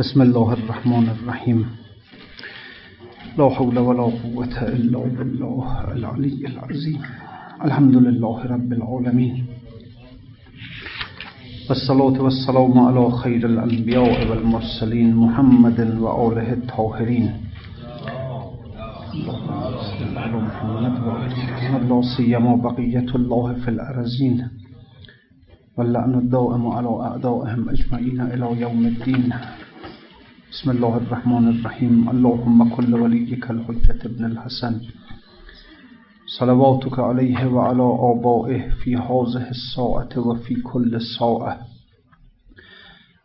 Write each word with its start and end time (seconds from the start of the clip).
بسم 0.00 0.22
الله 0.22 0.52
الرحمن 0.52 1.08
الرحیم 1.08 1.64
لا 3.38 3.48
حول 3.48 3.78
ولا 3.78 4.02
قوة 4.02 4.62
إلا 4.62 4.98
بالله 4.98 5.92
العلی 5.94 6.46
العظیم 6.46 7.00
الحمد 7.64 7.96
لله 7.96 8.46
رب 8.52 8.72
العالمین 8.72 9.44
والصلاة 11.70 12.22
والسلام 12.22 12.78
على 12.78 13.10
خير 13.10 13.46
الأنبياء 13.46 14.30
والمرسلين 14.30 15.16
محمد 15.16 15.80
وآله 16.00 16.52
الطاهرين. 16.52 17.30
محمد 20.48 20.96
وآله 21.06 21.78
لا 21.92 22.00
سيما 22.16 22.56
بقية 22.56 23.10
الله 23.14 23.54
في 23.64 23.68
الأرزين. 23.70 24.48
واللعن 25.76 26.14
الدائم 26.14 26.66
على 26.66 26.88
أعدائهم 26.88 27.68
أجمعين 27.68 28.20
إلى 28.20 28.60
يوم 28.60 28.86
الدين. 28.86 29.32
بسم 30.50 30.70
الله 30.70 30.96
الرحمن 30.96 31.48
الرحيم. 31.48 32.08
اللهم 32.08 32.74
كل 32.76 32.94
وليك 32.94 33.50
الحجة 33.50 34.00
ابن 34.04 34.24
الحسن. 34.24 34.80
صلواتك 36.38 36.98
عليه 36.98 37.46
وعلى 37.46 37.86
آبائه 38.12 38.70
في 38.70 38.96
هذه 38.96 39.50
الساعة 39.50 40.28
وفي 40.28 40.54
كل 40.54 41.00
ساعة. 41.18 41.58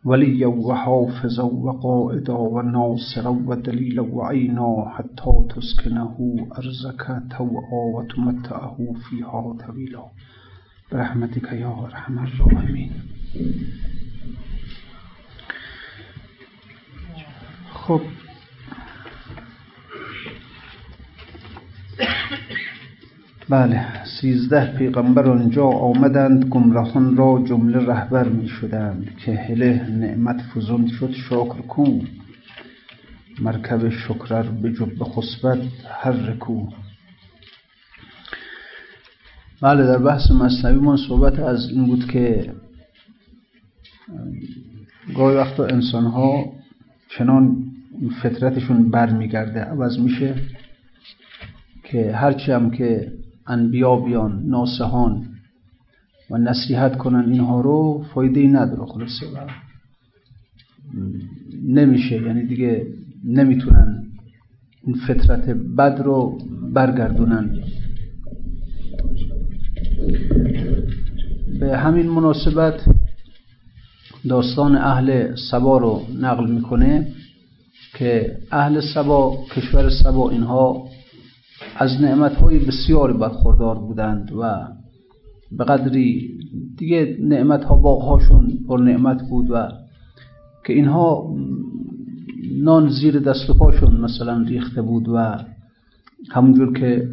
وليا 0.04 0.46
وحافظا 0.46 1.42
وقائدا 1.42 2.32
وناصرا 2.32 3.28
ودليلا 3.28 4.02
وعينا 4.02 4.84
حتى 4.88 5.32
تسكنه 5.54 6.16
أرزك 6.58 7.04
توعا 7.38 7.82
وتمتعه 7.94 8.76
فيها 9.10 9.56
طويلا 9.66 10.04
برحمتك 10.92 11.52
يا 11.52 11.84
أرحم 11.84 12.18
الراحمين. 12.18 12.92
خب. 17.86 18.00
بله 23.48 24.04
سیزده 24.20 24.78
پیغمبر 24.78 25.30
آنجا 25.30 25.64
آمدند 25.64 26.44
گمراهان 26.44 27.16
را 27.16 27.42
جمله 27.48 27.86
رهبر 27.86 28.28
می 28.28 28.48
شدند 28.48 29.16
که 29.16 29.34
هله 29.34 29.88
نعمت 29.90 30.42
فزون 30.42 30.88
شد 30.88 31.12
شکر 31.12 31.60
کو. 31.68 32.00
مرکب 33.40 33.88
شکرر 33.88 34.42
به 34.42 34.72
جب 34.72 35.04
خصبت 35.04 35.58
هر 35.88 36.12
رکو. 36.12 36.68
بله 39.62 39.86
در 39.86 39.98
بحث 39.98 40.30
مصنوی 40.30 40.78
من 40.78 40.96
صحبت 41.08 41.38
از 41.38 41.70
این 41.70 41.86
بود 41.86 42.06
که 42.10 42.52
گاهی 45.16 45.36
وقتا 45.36 45.64
انسان 45.66 46.04
ها 46.04 46.52
چنان 47.08 47.65
فطرتشون 48.22 48.90
برمیگرده. 48.90 49.60
عوض 49.60 49.98
میشه 49.98 50.34
که 51.84 52.12
هرچی 52.12 52.52
هم 52.52 52.70
که 52.70 53.12
انبیا 53.46 53.96
بیان 53.96 54.42
ناسهان 54.46 55.26
و 56.30 56.38
نصیحت 56.38 56.96
کنن 56.96 57.32
اینها 57.32 57.60
رو 57.60 58.04
فایده 58.14 58.40
ای 58.40 58.48
نداره 58.48 58.86
خلاصه. 58.86 59.26
و 59.26 59.38
نمیشه 61.64 62.22
یعنی 62.22 62.46
دیگه 62.46 62.86
نمی‌تونن 63.24 64.02
این 64.82 64.96
فطرت 65.06 65.48
بد 65.48 66.02
رو 66.04 66.38
برگردونن. 66.74 67.50
به 71.60 71.78
همین 71.78 72.06
مناسبت 72.06 72.80
داستان 74.28 74.76
اهل 74.76 75.34
سبا 75.50 75.78
رو 75.78 76.02
نقل 76.20 76.50
می‌کنه. 76.50 77.12
که 77.98 78.38
اهل 78.52 78.80
سبا 78.94 79.38
کشور 79.54 79.90
سبا 80.02 80.30
اینها 80.30 80.88
از 81.76 82.00
نعمتهای 82.00 82.58
بسیاری 82.58 83.12
برخوردار 83.12 83.78
بودند 83.78 84.32
و 84.32 84.68
به 85.52 85.64
قدری 85.64 86.38
دیگه 86.76 87.16
نعمتها 87.20 87.76
باغهاشون 87.76 88.58
پر 88.68 88.80
نعمت 88.80 89.22
بود 89.30 89.50
و 89.50 89.68
که 90.66 90.72
اینها 90.72 91.36
نان 92.62 92.88
زیر 92.88 93.18
دست 93.18 93.50
و 93.50 93.54
پاشون 93.54 93.96
مثلا 93.96 94.42
ریخته 94.42 94.82
بود 94.82 95.08
و 95.08 95.36
همونجور 96.30 96.78
که 96.78 97.08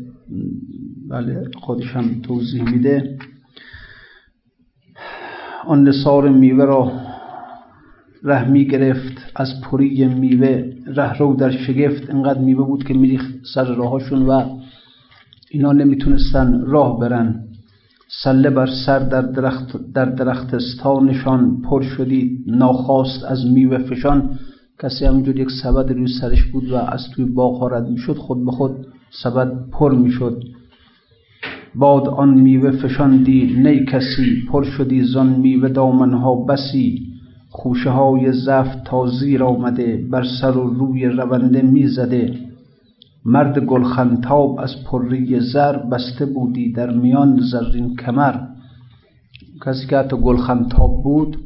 بله 1.09 1.51
خودش 1.55 1.88
هم 1.88 2.21
توضیح 2.21 2.63
میده 2.63 3.17
آن 5.67 5.88
نصار 5.88 6.29
میوه 6.29 6.65
را 6.65 6.91
ره 8.23 8.50
می 8.50 8.66
گرفت 8.66 9.31
از 9.35 9.61
پری 9.61 10.07
میوه 10.07 10.73
ره 10.88 11.17
رو 11.17 11.35
در 11.35 11.51
شگفت 11.51 12.09
انقدر 12.09 12.39
میوه 12.39 12.66
بود 12.66 12.84
که 12.84 12.94
میریخت 12.94 13.34
سر 13.53 13.75
راهاشون 13.75 14.22
و 14.22 14.59
اینا 15.51 15.72
نمی‌تونستن 15.72 16.62
راه 16.66 17.00
برن. 17.00 17.44
سله 18.23 18.50
بر 18.50 18.69
سر 18.85 19.00
در 19.00 19.22
درخت 19.22 19.94
در 19.94 20.06
درختستانشان 20.06 21.62
پر 21.62 21.81
شدی 21.81 22.44
ناخواست 22.47 23.23
از 23.23 23.45
میوه 23.45 23.78
فشان. 23.78 24.39
کسی 24.79 25.06
همینجور 25.06 25.39
یک 25.39 25.50
سبد 25.63 25.91
روی 25.91 26.07
سرش 26.22 26.44
بود 26.44 26.72
و 26.72 26.75
از 26.75 27.09
توی 27.16 27.25
باغ 27.25 27.73
رد 27.73 27.89
می‌شد 27.89 28.13
خود 28.16 28.45
به 28.45 28.51
خود 28.51 28.88
سبد 29.23 29.69
پر 29.72 29.95
می‌شد. 29.95 30.44
باد 31.75 32.07
آن 32.07 32.33
میوه 32.33 32.72
فشاندی 32.72 33.56
نی 33.57 33.85
کسی 33.85 34.44
پر 34.50 34.63
شدی 34.63 35.03
زان 35.03 35.29
میوه 35.29 35.69
دامنها 35.69 36.45
بسی. 36.45 37.12
خوشه 37.55 37.89
های 37.89 38.31
زفت 38.31 38.83
تا 38.83 39.07
زیر 39.07 39.43
آمده 39.43 40.07
بر 40.11 40.23
سر 40.41 40.57
و 40.57 40.67
روی 40.67 41.05
رونده 41.05 41.61
می‌زده. 41.61 42.33
مرد 43.25 43.59
گلخنتاب 43.59 44.59
از 44.59 44.83
پری 44.85 45.39
زر 45.39 45.77
بسته 45.77 46.25
بودی 46.25 46.71
در 46.71 46.89
میان 46.91 47.39
زرین 47.51 47.95
کمر. 47.95 48.35
کسی 49.65 49.87
که 49.87 49.97
حتی 49.97 50.17
گلخنتاب 50.17 51.03
بود 51.03 51.37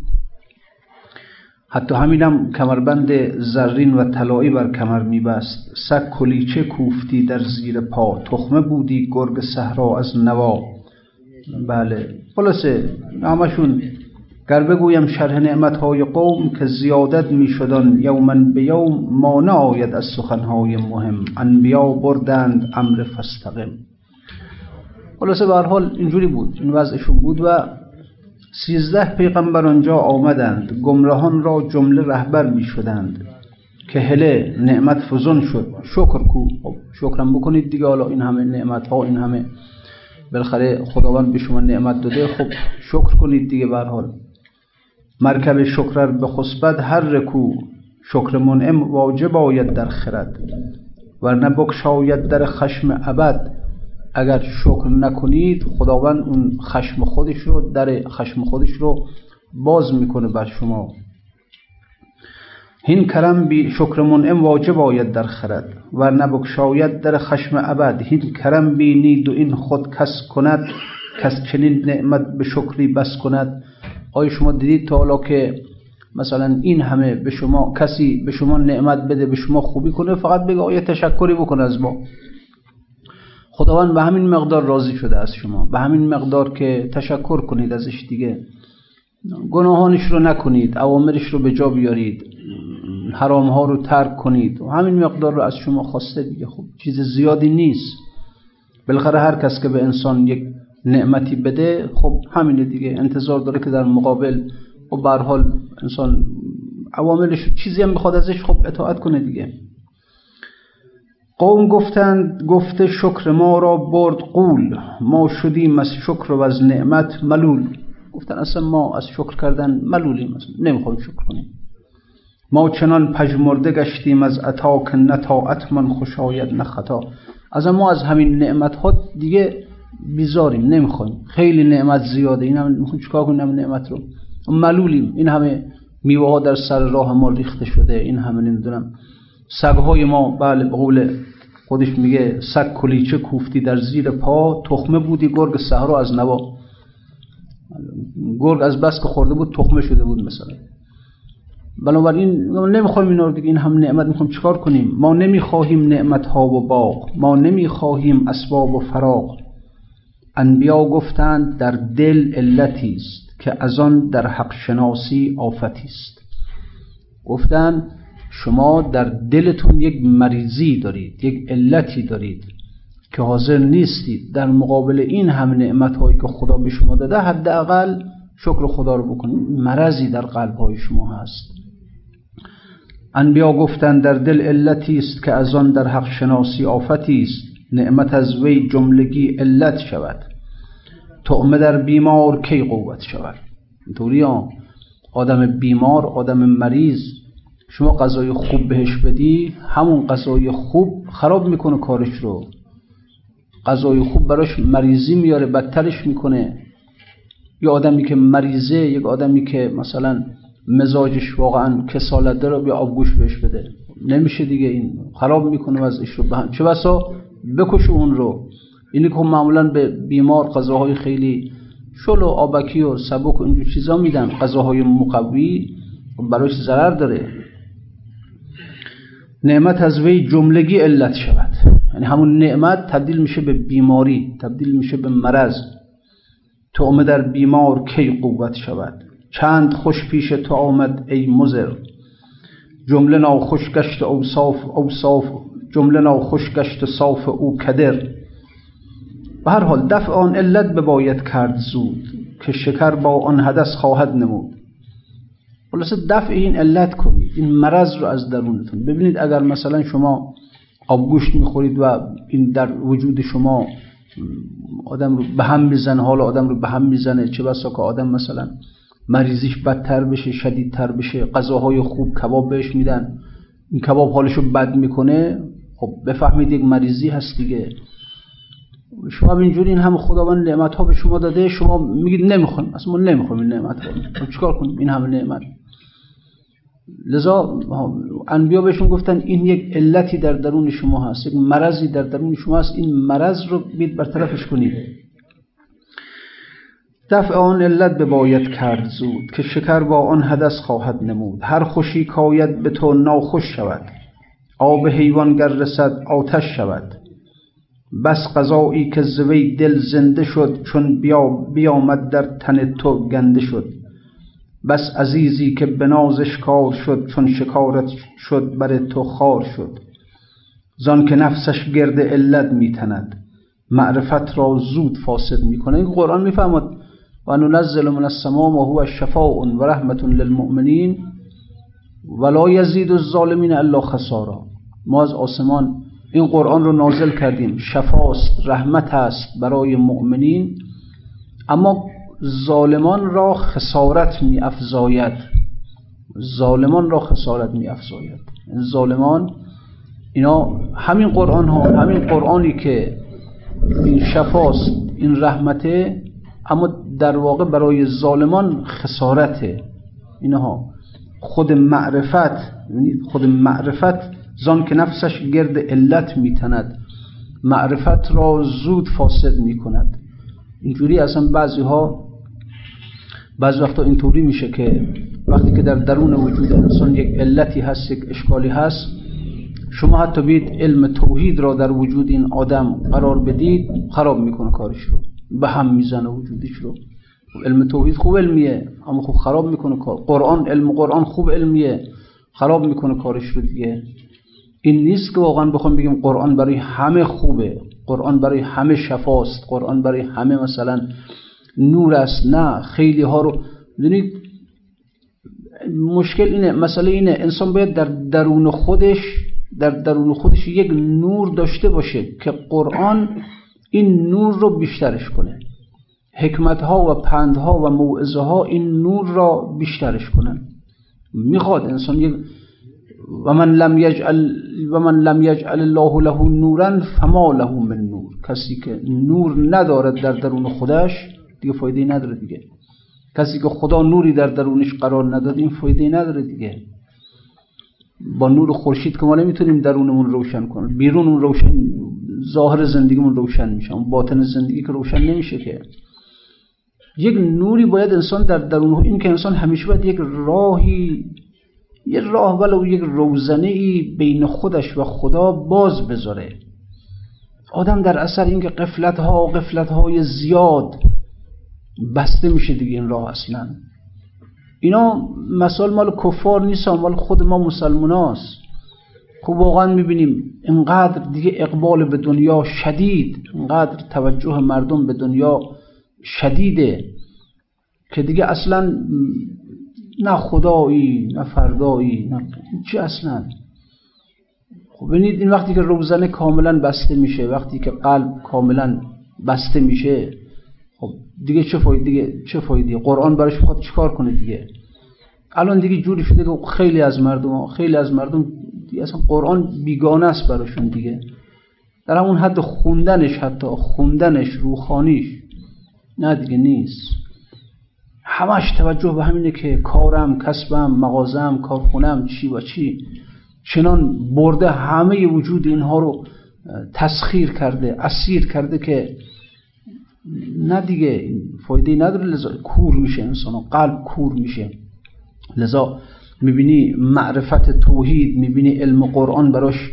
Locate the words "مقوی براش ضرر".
224.81-226.89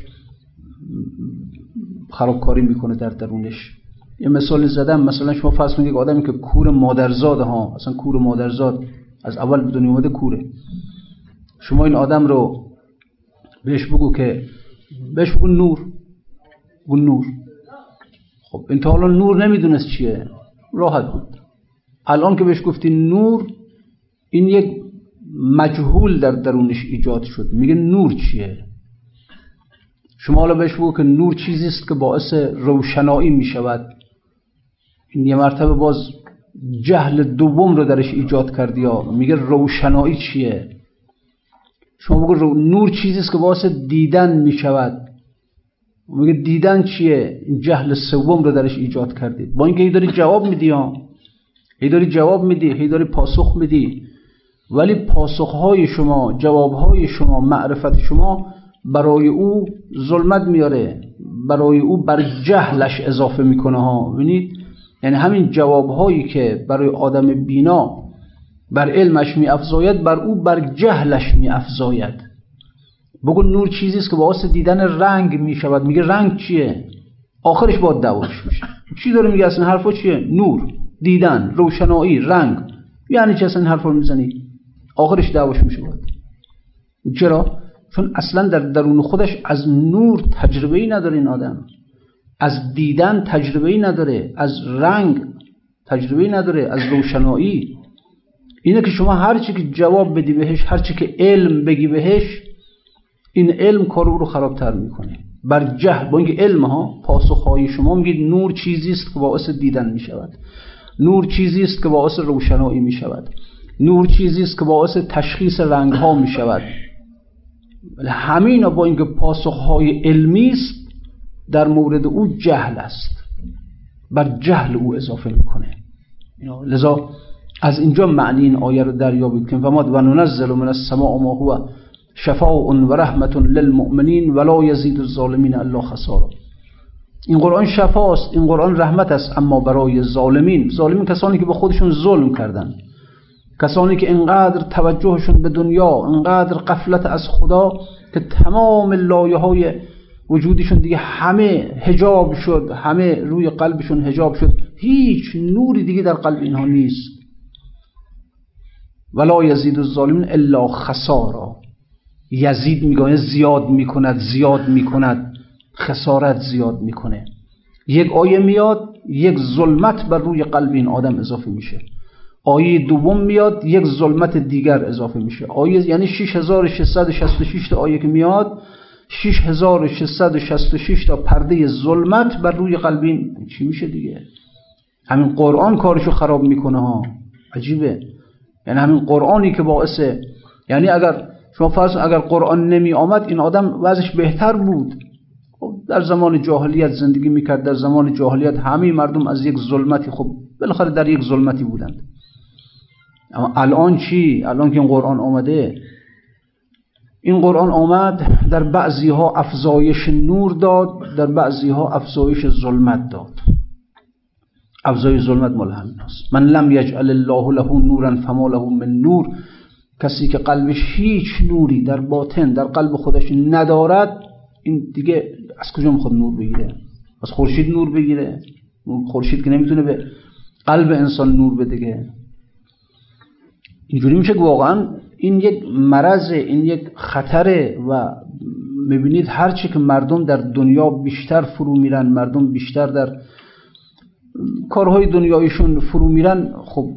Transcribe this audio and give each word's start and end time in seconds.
خرابکاری 2.10 2.62
می‌کنه 2.62 2.94
در 2.94 3.08
درونش. 3.08 3.83
یه 4.18 4.28
مثال 4.28 4.66
زدم 4.66 5.00
مثلا 5.00 5.32
شما 5.34 5.50
فرض 5.50 5.74
کنید 5.74 5.88
یک 5.88 5.96
آدمی 5.96 6.22
که 6.22 6.32
کور 6.32 6.70
مادرزاد 6.70 7.40
ها 7.40 7.74
اصلا 7.74 7.94
کور 7.94 8.18
مادرزاد 8.18 8.84
از 9.24 9.38
اول 9.38 9.64
به 9.64 9.70
دنیا 9.70 9.90
اومده 9.90 10.08
کوره. 10.08 10.44
شما 11.60 11.84
این 11.84 11.94
آدم 11.94 12.26
رو 12.26 12.64
بهش 13.64 13.86
بگو 13.86 14.12
که 14.12 14.42
بهش 15.14 15.32
بگو 15.32 15.46
نور. 15.46 15.80
بگو 16.86 16.96
نور. 16.96 17.24
خب 18.50 18.66
این 18.70 18.80
تا 18.80 18.90
حالا 18.90 19.08
نور 19.08 19.46
نمی‌دونست 19.46 19.86
چیه. 19.98 20.26
راحت 20.72 21.12
بود. 21.12 21.28
الان 22.06 22.36
که 22.36 22.44
بهش 22.44 22.62
گفتی 22.64 22.90
نور 22.90 23.46
این 24.30 24.48
یک 24.48 24.82
مجهول 25.56 26.20
در 26.20 26.30
درونش 26.30 26.84
ایجاد 26.90 27.22
شد. 27.22 27.46
میگه 27.52 27.74
نور 27.74 28.12
چیه؟ 28.12 28.64
شما 30.18 30.40
حالا 30.40 30.54
بهش 30.54 30.74
بگو 30.74 30.92
که 30.92 31.02
نور 31.02 31.34
چیزی 31.34 31.66
است 31.66 31.88
که 31.88 31.94
باعث 31.94 32.34
روشنایی 32.54 33.30
می‌شود. 33.30 33.80
این 33.80 34.03
یه 35.14 35.36
مرتبه 35.36 35.72
باز 35.74 35.96
جهل 36.84 37.22
دوم 37.22 37.76
رو 37.76 37.84
درش 37.84 38.14
ایجاد 38.14 38.56
کردی 38.56 38.80
یا 38.80 39.02
میگه 39.02 39.34
روشنایی 39.34 40.16
چیه؟ 40.16 40.70
شما 41.98 42.26
بگو 42.26 42.54
نور 42.54 42.90
چیزی 42.90 43.18
است 43.18 43.32
که 43.32 43.38
باعث 43.38 43.64
دیدن 43.88 44.36
می‌شود. 44.36 45.00
میگه 46.08 46.32
دیدن 46.32 46.82
چیه؟ 46.82 47.40
این 47.46 47.60
جهل 47.60 47.94
سوم 48.10 48.42
رو 48.42 48.52
درش 48.52 48.78
ایجاد 48.78 49.18
کردید 49.18 49.54
با 49.54 49.66
اینکه 49.66 49.82
ای 49.82 49.90
داری 49.90 50.06
جواب 50.06 50.46
میدی 50.46 50.70
ها. 50.70 50.92
ای 51.80 51.88
داری 51.88 52.06
جواب 52.06 52.44
میدی 52.44 52.70
ای 52.72 52.88
داری 52.88 53.04
پاسخ 53.04 53.56
میدی. 53.56 54.02
ولی 54.70 54.94
پاسخهای 54.94 55.86
شما 55.86 56.38
جوابهای 56.38 57.08
شما 57.08 57.40
معرفت 57.40 57.98
شما 57.98 58.46
برای 58.84 59.28
او 59.28 59.64
ظلمت 60.08 60.42
میاره. 60.42 61.00
برای 61.48 61.78
او 61.78 62.04
بر 62.04 62.22
جهلش 62.46 63.00
اضافه 63.00 63.42
می‌کنه 63.42 63.78
ها. 63.78 64.12
ببینید؟ 64.12 64.63
یعنی 65.04 65.16
همین 65.16 65.50
جوابهایی 65.50 66.28
که 66.28 66.66
برای 66.68 66.88
آدم 66.88 67.44
بینا 67.44 68.04
بر 68.70 68.90
علمش 68.90 69.36
میافزاید 69.36 70.02
بر 70.02 70.20
او 70.20 70.42
بر 70.42 70.60
جهلش 70.60 71.34
میافزاید. 71.34 72.14
بگو 73.26 73.42
نور 73.42 73.68
چیزی 73.68 73.98
است 73.98 74.10
که 74.10 74.16
باعث 74.16 74.44
دیدن 74.44 74.80
رنگ 74.80 75.40
می‌شود. 75.40 75.84
میگه 75.84 76.02
رنگ 76.06 76.36
چیه؟ 76.36 76.84
آخرش 77.42 77.78
با 77.78 77.92
دعواش 77.92 78.46
میشه. 78.46 78.66
چی 79.02 79.12
داره 79.12 79.30
میگه 79.30 79.46
اصلا؟ 79.46 79.64
حرفا 79.64 79.92
چیه؟ 79.92 80.16
نور 80.30 80.72
دیدن 81.00 81.52
روشنایی 81.56 82.18
رنگ. 82.18 82.58
یعنی 83.10 83.34
چه 83.34 83.46
اصلا 83.46 83.64
حرفا 83.64 83.90
می‌زنی؟ 83.90 84.42
آخرش 84.96 85.32
دعواش 85.32 85.62
میشه. 85.62 85.80
باید 85.80 86.00
چرا؟ 87.20 87.58
چون 87.94 88.12
اصلا 88.14 88.48
در 88.48 88.58
درون 88.58 89.02
خودش 89.02 89.38
از 89.44 89.68
نور 89.68 90.22
تجربه 90.32 90.78
ای 90.78 90.86
نداره 90.86 91.16
این 91.16 91.28
آدم. 91.28 91.66
از 92.40 92.74
دیدن 92.74 93.24
تجربه 93.26 93.78
نداره 93.78 94.32
از 94.36 94.50
رنگ 94.66 95.20
تجربه 95.86 96.28
نداره 96.28 96.68
از 96.70 96.80
روشنایی. 96.90 97.76
اینه 98.62 98.80
که 98.80 98.90
شما 98.90 99.14
هرچی 99.14 99.52
که 99.52 99.70
جواب 99.70 100.18
بدی 100.18 100.32
بهش 100.32 100.64
هرچی 100.66 100.94
که 100.94 101.14
علم 101.18 101.64
بگی 101.64 101.86
بهش 101.86 102.42
این 103.32 103.50
علم 103.50 103.84
کارو 103.84 104.18
رو 104.18 104.24
خرابتر 104.24 104.72
می‌کنه. 104.72 105.18
بر 105.44 105.76
جهل 105.76 106.10
با 106.10 106.18
اینکه 106.18 106.42
علم 106.42 106.64
ها 106.64 107.00
پاسخهای 107.04 107.68
شما 107.68 107.94
میگید 107.94 108.28
نور 108.28 108.52
چیزی 108.52 108.90
است 108.90 109.14
که 109.14 109.20
باعث 109.20 109.50
دیدن 109.50 109.92
می‌شود. 109.92 110.30
نور 110.98 111.26
چیزی 111.26 111.62
است 111.62 111.82
که 111.82 111.88
باعث 111.88 112.18
روشنایی 112.18 112.80
می‌شود. 112.80 113.30
نور 113.80 114.06
چیزی 114.06 114.42
است 114.42 114.58
که 114.58 114.64
باعث 114.64 114.96
تشخیص 115.08 115.60
رنگ 115.60 115.92
ها 115.92 116.14
می‌شود. 116.14 116.62
همین 118.06 118.68
با 118.68 118.84
اینکه 118.84 119.04
پاسخهای 119.04 119.98
علمی 119.98 120.50
است 120.50 120.83
در 121.52 121.68
مورد 121.68 122.06
او 122.06 122.26
جهل 122.26 122.78
است. 122.78 123.24
بر 124.10 124.28
جهل 124.40 124.76
او 124.76 124.94
اضافه 124.94 125.30
می‌کنه. 125.30 125.76
لذا 126.66 127.08
از 127.62 127.78
اینجا 127.78 128.06
معنی 128.06 128.42
این 128.42 128.56
آیه 128.56 128.82
رو 128.82 128.92
دریابید 128.92 129.48
که 129.48 129.58
فماد 129.58 129.88
و 129.88 130.00
ننزل 130.00 130.52
من 130.52 130.68
السماء 130.68 131.18
ما 131.18 131.34
هو 131.34 131.68
شفاء 132.14 132.72
و 132.88 132.92
رحمت 132.92 133.36
للمؤمنین 133.36 134.34
ولا 134.34 134.64
یزید 134.64 135.00
الظالمین 135.00 135.54
الا 135.54 135.80
خسارا. 135.80 136.30
این 137.28 137.38
قرآن 137.38 137.66
شفاست 137.66 138.30
این 138.32 138.46
قرآن 138.46 138.76
رحمت 138.76 139.12
است 139.12 139.38
اما 139.38 139.60
برای 139.60 140.02
ظالمین. 140.02 140.70
ظالمین 140.70 141.04
کسانی 141.04 141.38
که 141.38 141.44
به 141.44 141.52
خودشون 141.52 141.90
ظلم 141.90 142.34
کردن. 142.34 142.74
کسانی 143.62 143.96
که 143.96 144.10
انقدر 144.10 144.60
توجهشون 144.60 145.42
به 145.42 145.48
دنیا 145.48 146.04
انقدر 146.06 146.56
قفلت 146.56 147.06
از 147.06 147.28
خدا 147.28 147.72
که 148.14 148.20
تمام 148.20 148.92
لایه 148.92 149.36
های 149.36 149.74
وجودشون 150.30 150.78
دیگه 150.78 150.96
همه 150.96 151.72
هجاب 151.80 152.34
شد 152.34 152.70
همه 152.74 153.14
روی 153.14 153.50
قلبشون 153.50 154.04
هجاب 154.04 154.34
شد. 154.34 154.52
هیچ 154.76 155.36
نوری 155.36 155.84
دیگه 155.84 156.02
در 156.02 156.12
قلب 156.12 156.42
اینها 156.42 156.64
نیست. 156.64 157.14
ولا 159.14 159.44
یزید 159.44 159.78
الظالمین 159.78 160.24
الا 160.24 160.68
خسارا. 160.68 161.56
یزید 162.30 162.84
میگه 162.84 163.16
زیاد 163.16 163.68
می‌کند 163.68 164.18
زیاد 164.18 164.68
می‌کند. 164.68 165.34
خسارت 165.78 166.40
زیاد 166.40 166.80
می‌کنه. 166.80 167.24
یک 167.86 168.12
آیه 168.12 168.38
میاد 168.38 168.94
یک 169.08 169.38
ظلمت 169.38 170.08
بر 170.08 170.18
روی 170.18 170.44
قلب 170.44 170.72
این 170.72 170.88
آدم 170.88 171.18
اضافه 171.18 171.50
میشه. 171.50 171.80
آیه 172.44 172.86
دوم 172.86 173.20
میاد 173.20 173.64
یک 173.64 173.84
ظلمت 173.86 174.36
دیگر 174.36 174.84
اضافه 174.84 175.18
میشه. 175.18 175.46
آیه 175.46 175.88
یعنی 175.88 176.06
6666 176.06 177.68
تا 177.68 177.76
آیه 177.76 177.98
که 177.98 178.08
میاد 178.08 178.58
6666 179.22 181.04
تا 181.06 181.16
پرده 181.16 181.66
ظلمت 181.66 182.36
بر 182.42 182.52
روی 182.52 182.76
قلبین 182.76 183.36
چی 183.58 183.66
میشه 183.66 183.86
دیگه؟ 183.86 184.20
همین 185.06 185.34
قرآن 185.34 185.76
کارشو 185.76 186.10
خراب 186.10 186.42
می‌کنه 186.42 186.80
ها. 186.80 187.02
عجیبه. 187.54 188.00
یعنی 188.66 188.80
همین 188.80 188.98
قرآنی 188.98 189.52
که 189.52 189.62
باعثه 189.62 190.20
یعنی 190.68 190.88
اگر 190.88 191.28
شما 191.58 191.68
فرض 191.68 191.96
اگر 191.96 192.18
قرآن 192.18 192.68
نمی 192.68 192.92
آمد 192.92 193.24
این 193.28 193.40
آدم 193.40 193.80
وضعش 193.82 194.10
بهتر 194.10 194.52
بود. 194.52 194.94
خب 195.60 195.72
در 195.88 196.02
زمان 196.02 196.42
جاهلیت 196.42 196.92
زندگی 196.92 197.28
می‌کرد 197.28 197.62
در 197.62 197.74
زمان 197.74 198.14
جاهلیت 198.14 198.56
همه 198.56 198.92
مردم 198.92 199.26
از 199.26 199.46
یک 199.46 199.58
ظلمتی 199.70 200.10
خب 200.10 200.26
بالاخره 200.60 200.90
در 200.90 201.08
یک 201.08 201.20
ظلمتی 201.22 201.64
بودند. 201.64 202.00
اما 203.34 203.52
الان 203.56 203.98
چی؟ 203.98 204.44
الان 204.44 204.70
که 204.70 204.80
این 204.80 204.88
قرآن 204.88 205.20
آمده 205.20 205.74
این 207.26 207.40
قرآن 207.40 207.70
آمد 207.70 208.48
در 208.50 208.62
بعضی 208.62 209.08
ها 209.08 209.32
افزایش 209.36 210.08
نور 210.08 210.52
داد 210.52 210.88
در 211.16 211.26
بعضی 211.26 211.70
ها 211.70 211.88
افزایش 211.88 212.46
ظلمت 212.48 213.08
داد. 213.08 213.32
افزایش 214.84 215.22
ظلمت 215.22 215.52
مال 215.52 215.72
است 215.72 216.34
من 216.34 216.46
لم 216.46 216.70
یجعل 216.70 217.10
الله 217.10 217.52
له 217.52 217.72
نورا 217.72 218.16
فما 218.16 218.48
له 218.48 218.68
من 218.68 218.88
نور. 218.88 219.26
کسی 220.00 220.28
که 220.28 220.38
قلبش 220.38 220.76
هیچ 220.96 221.26
نوری 221.48 221.84
در 221.84 222.00
باطن 222.00 222.52
در 222.52 222.64
قلب 222.64 222.92
خودش 222.96 223.32
ندارد 223.32 224.20
این 224.62 224.86
دیگه 224.94 225.38
از 225.58 225.72
کجا 225.72 225.90
می‌خواد 225.90 226.12
نور 226.12 226.36
بگیره؟ 226.36 226.74
از 227.22 227.30
خورشید 227.30 227.70
نور 227.70 227.90
بگیره؟ 227.90 228.40
خورشید 229.06 229.44
که 229.44 229.50
نمی‌تونه 229.50 229.82
به 229.82 230.04
قلب 230.66 230.92
انسان 230.92 231.36
نور 231.36 231.56
بده 231.56 232.10
اینجوری 233.86 234.18
میشه 234.18 234.34
که 234.34 234.40
واقعا 234.40 234.88
این 235.24 235.40
یک 235.40 235.64
مرض 235.68 236.30
این 236.30 236.64
یک 236.64 236.88
خطره 236.94 237.78
و 237.88 238.14
می‌بینید 238.88 239.26
هرچی 239.28 239.68
که 239.68 239.78
مردم 239.78 240.24
در 240.24 240.36
دنیا 240.36 240.90
بیشتر 240.90 241.42
فرو 241.42 241.80
میرن 241.80 242.06
مردم 242.06 242.52
بیشتر 242.52 242.86
در 242.86 243.08
کارهای 244.70 245.06
دنیایشون 245.06 245.80
فرو 245.80 246.08
میرن 246.08 246.52
خب 246.64 246.90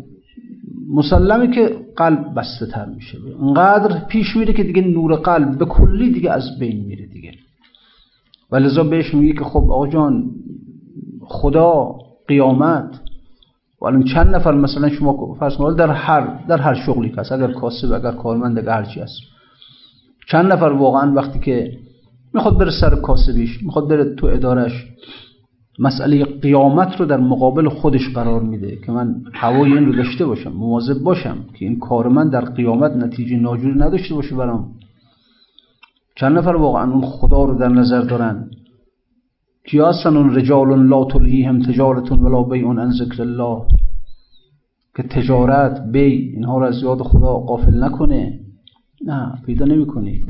مسلمه 0.90 1.48
که 1.56 1.76
قلب 1.96 2.34
بسته 2.36 2.66
تر 2.66 2.86
میشه. 2.86 3.18
اونقدر 3.40 4.06
پیش 4.08 4.36
میره 4.36 4.54
که 4.54 4.64
دیگه 4.64 4.82
نور 4.82 5.16
قلب 5.16 5.58
به 5.58 5.66
کلی 5.66 6.12
دیگه 6.12 6.32
از 6.32 6.60
بین 6.60 6.86
میره 6.86 7.06
دیگه. 7.06 7.32
و 8.52 8.56
لذا 8.56 8.84
بهش 8.84 9.14
میگه 9.14 9.34
که 9.34 9.44
خب 9.44 9.72
آقا 9.72 9.88
جان 9.88 10.32
خدا 11.22 11.96
قیامت 12.28 13.00
و 13.82 13.86
الان 13.86 14.04
چند 14.04 14.36
نفر 14.36 14.56
مثلا 14.56 14.90
شما 14.90 15.36
فرض 15.40 15.58
در 15.78 15.92
هر 15.92 16.40
در 16.48 16.58
هر 16.58 16.74
شغلی 16.74 17.10
که 17.10 17.34
اگر 17.34 17.52
کاسب 17.52 17.94
اگر 17.94 18.12
کارمند 18.12 18.60
اگر 18.60 18.70
هرچی 18.70 19.00
هست. 19.00 19.20
چند 20.28 20.52
نفر 20.52 20.66
واقعا 20.66 21.14
وقتی 21.14 21.40
که 21.40 21.78
می‌خواد 22.34 22.58
بره 22.58 22.72
سر 22.82 22.96
کاسبیش 22.96 23.64
می‌خواد 23.64 23.90
بره 23.90 24.16
تو 24.16 24.28
ادارش 24.28 24.86
مسئله 25.80 26.26
قیامت 26.26 27.00
رو 27.00 27.06
در 27.06 27.18
مقابل 27.18 27.70
خودش 27.70 28.10
قرار 28.14 28.42
میده 28.42 28.76
که 28.86 28.92
من 28.92 29.16
هوای 29.34 29.74
این 29.74 29.86
رو 29.86 29.96
داشته 29.96 30.26
باشم 30.26 30.52
مواظب 30.52 31.04
باشم 31.04 31.38
که 31.60 31.66
این 31.66 31.80
کار 31.80 32.08
من 32.08 32.30
در 32.30 32.42
قیامت 32.42 32.92
نتیجه 32.92 33.38
ناجوری 33.38 33.80
نداشته 33.80 34.16
باشه 34.16 34.36
برام. 34.36 34.72
چند 36.16 36.38
نفر 36.38 36.56
واقعا 36.56 36.92
اون 36.92 37.02
خدا 37.02 37.46
رو 37.46 37.58
در 37.58 37.70
نظر 37.70 38.02
دارن. 38.02 38.50
کیا 39.68 39.90
هستن 39.90 40.18
اون 40.18 40.36
رجال 40.36 40.88
لا 40.88 41.06
تلهیهم 41.06 41.62
تجارت 41.62 42.12
ولا 42.12 42.44
بیع 42.44 42.68
عن 42.68 42.92
ذکر 42.92 43.22
الله. 43.22 43.68
که 44.96 45.04
تجارت 45.04 45.92
بی 45.92 46.00
اینها 46.00 46.60
رو 46.60 46.66
از 46.66 46.84
یاد 46.84 47.02
خدا 47.02 47.34
قافل 47.34 47.84
نکنه. 47.84 48.40
نه 49.06 49.42
پیدا 49.46 49.66
نمی‌کنید 49.66 50.26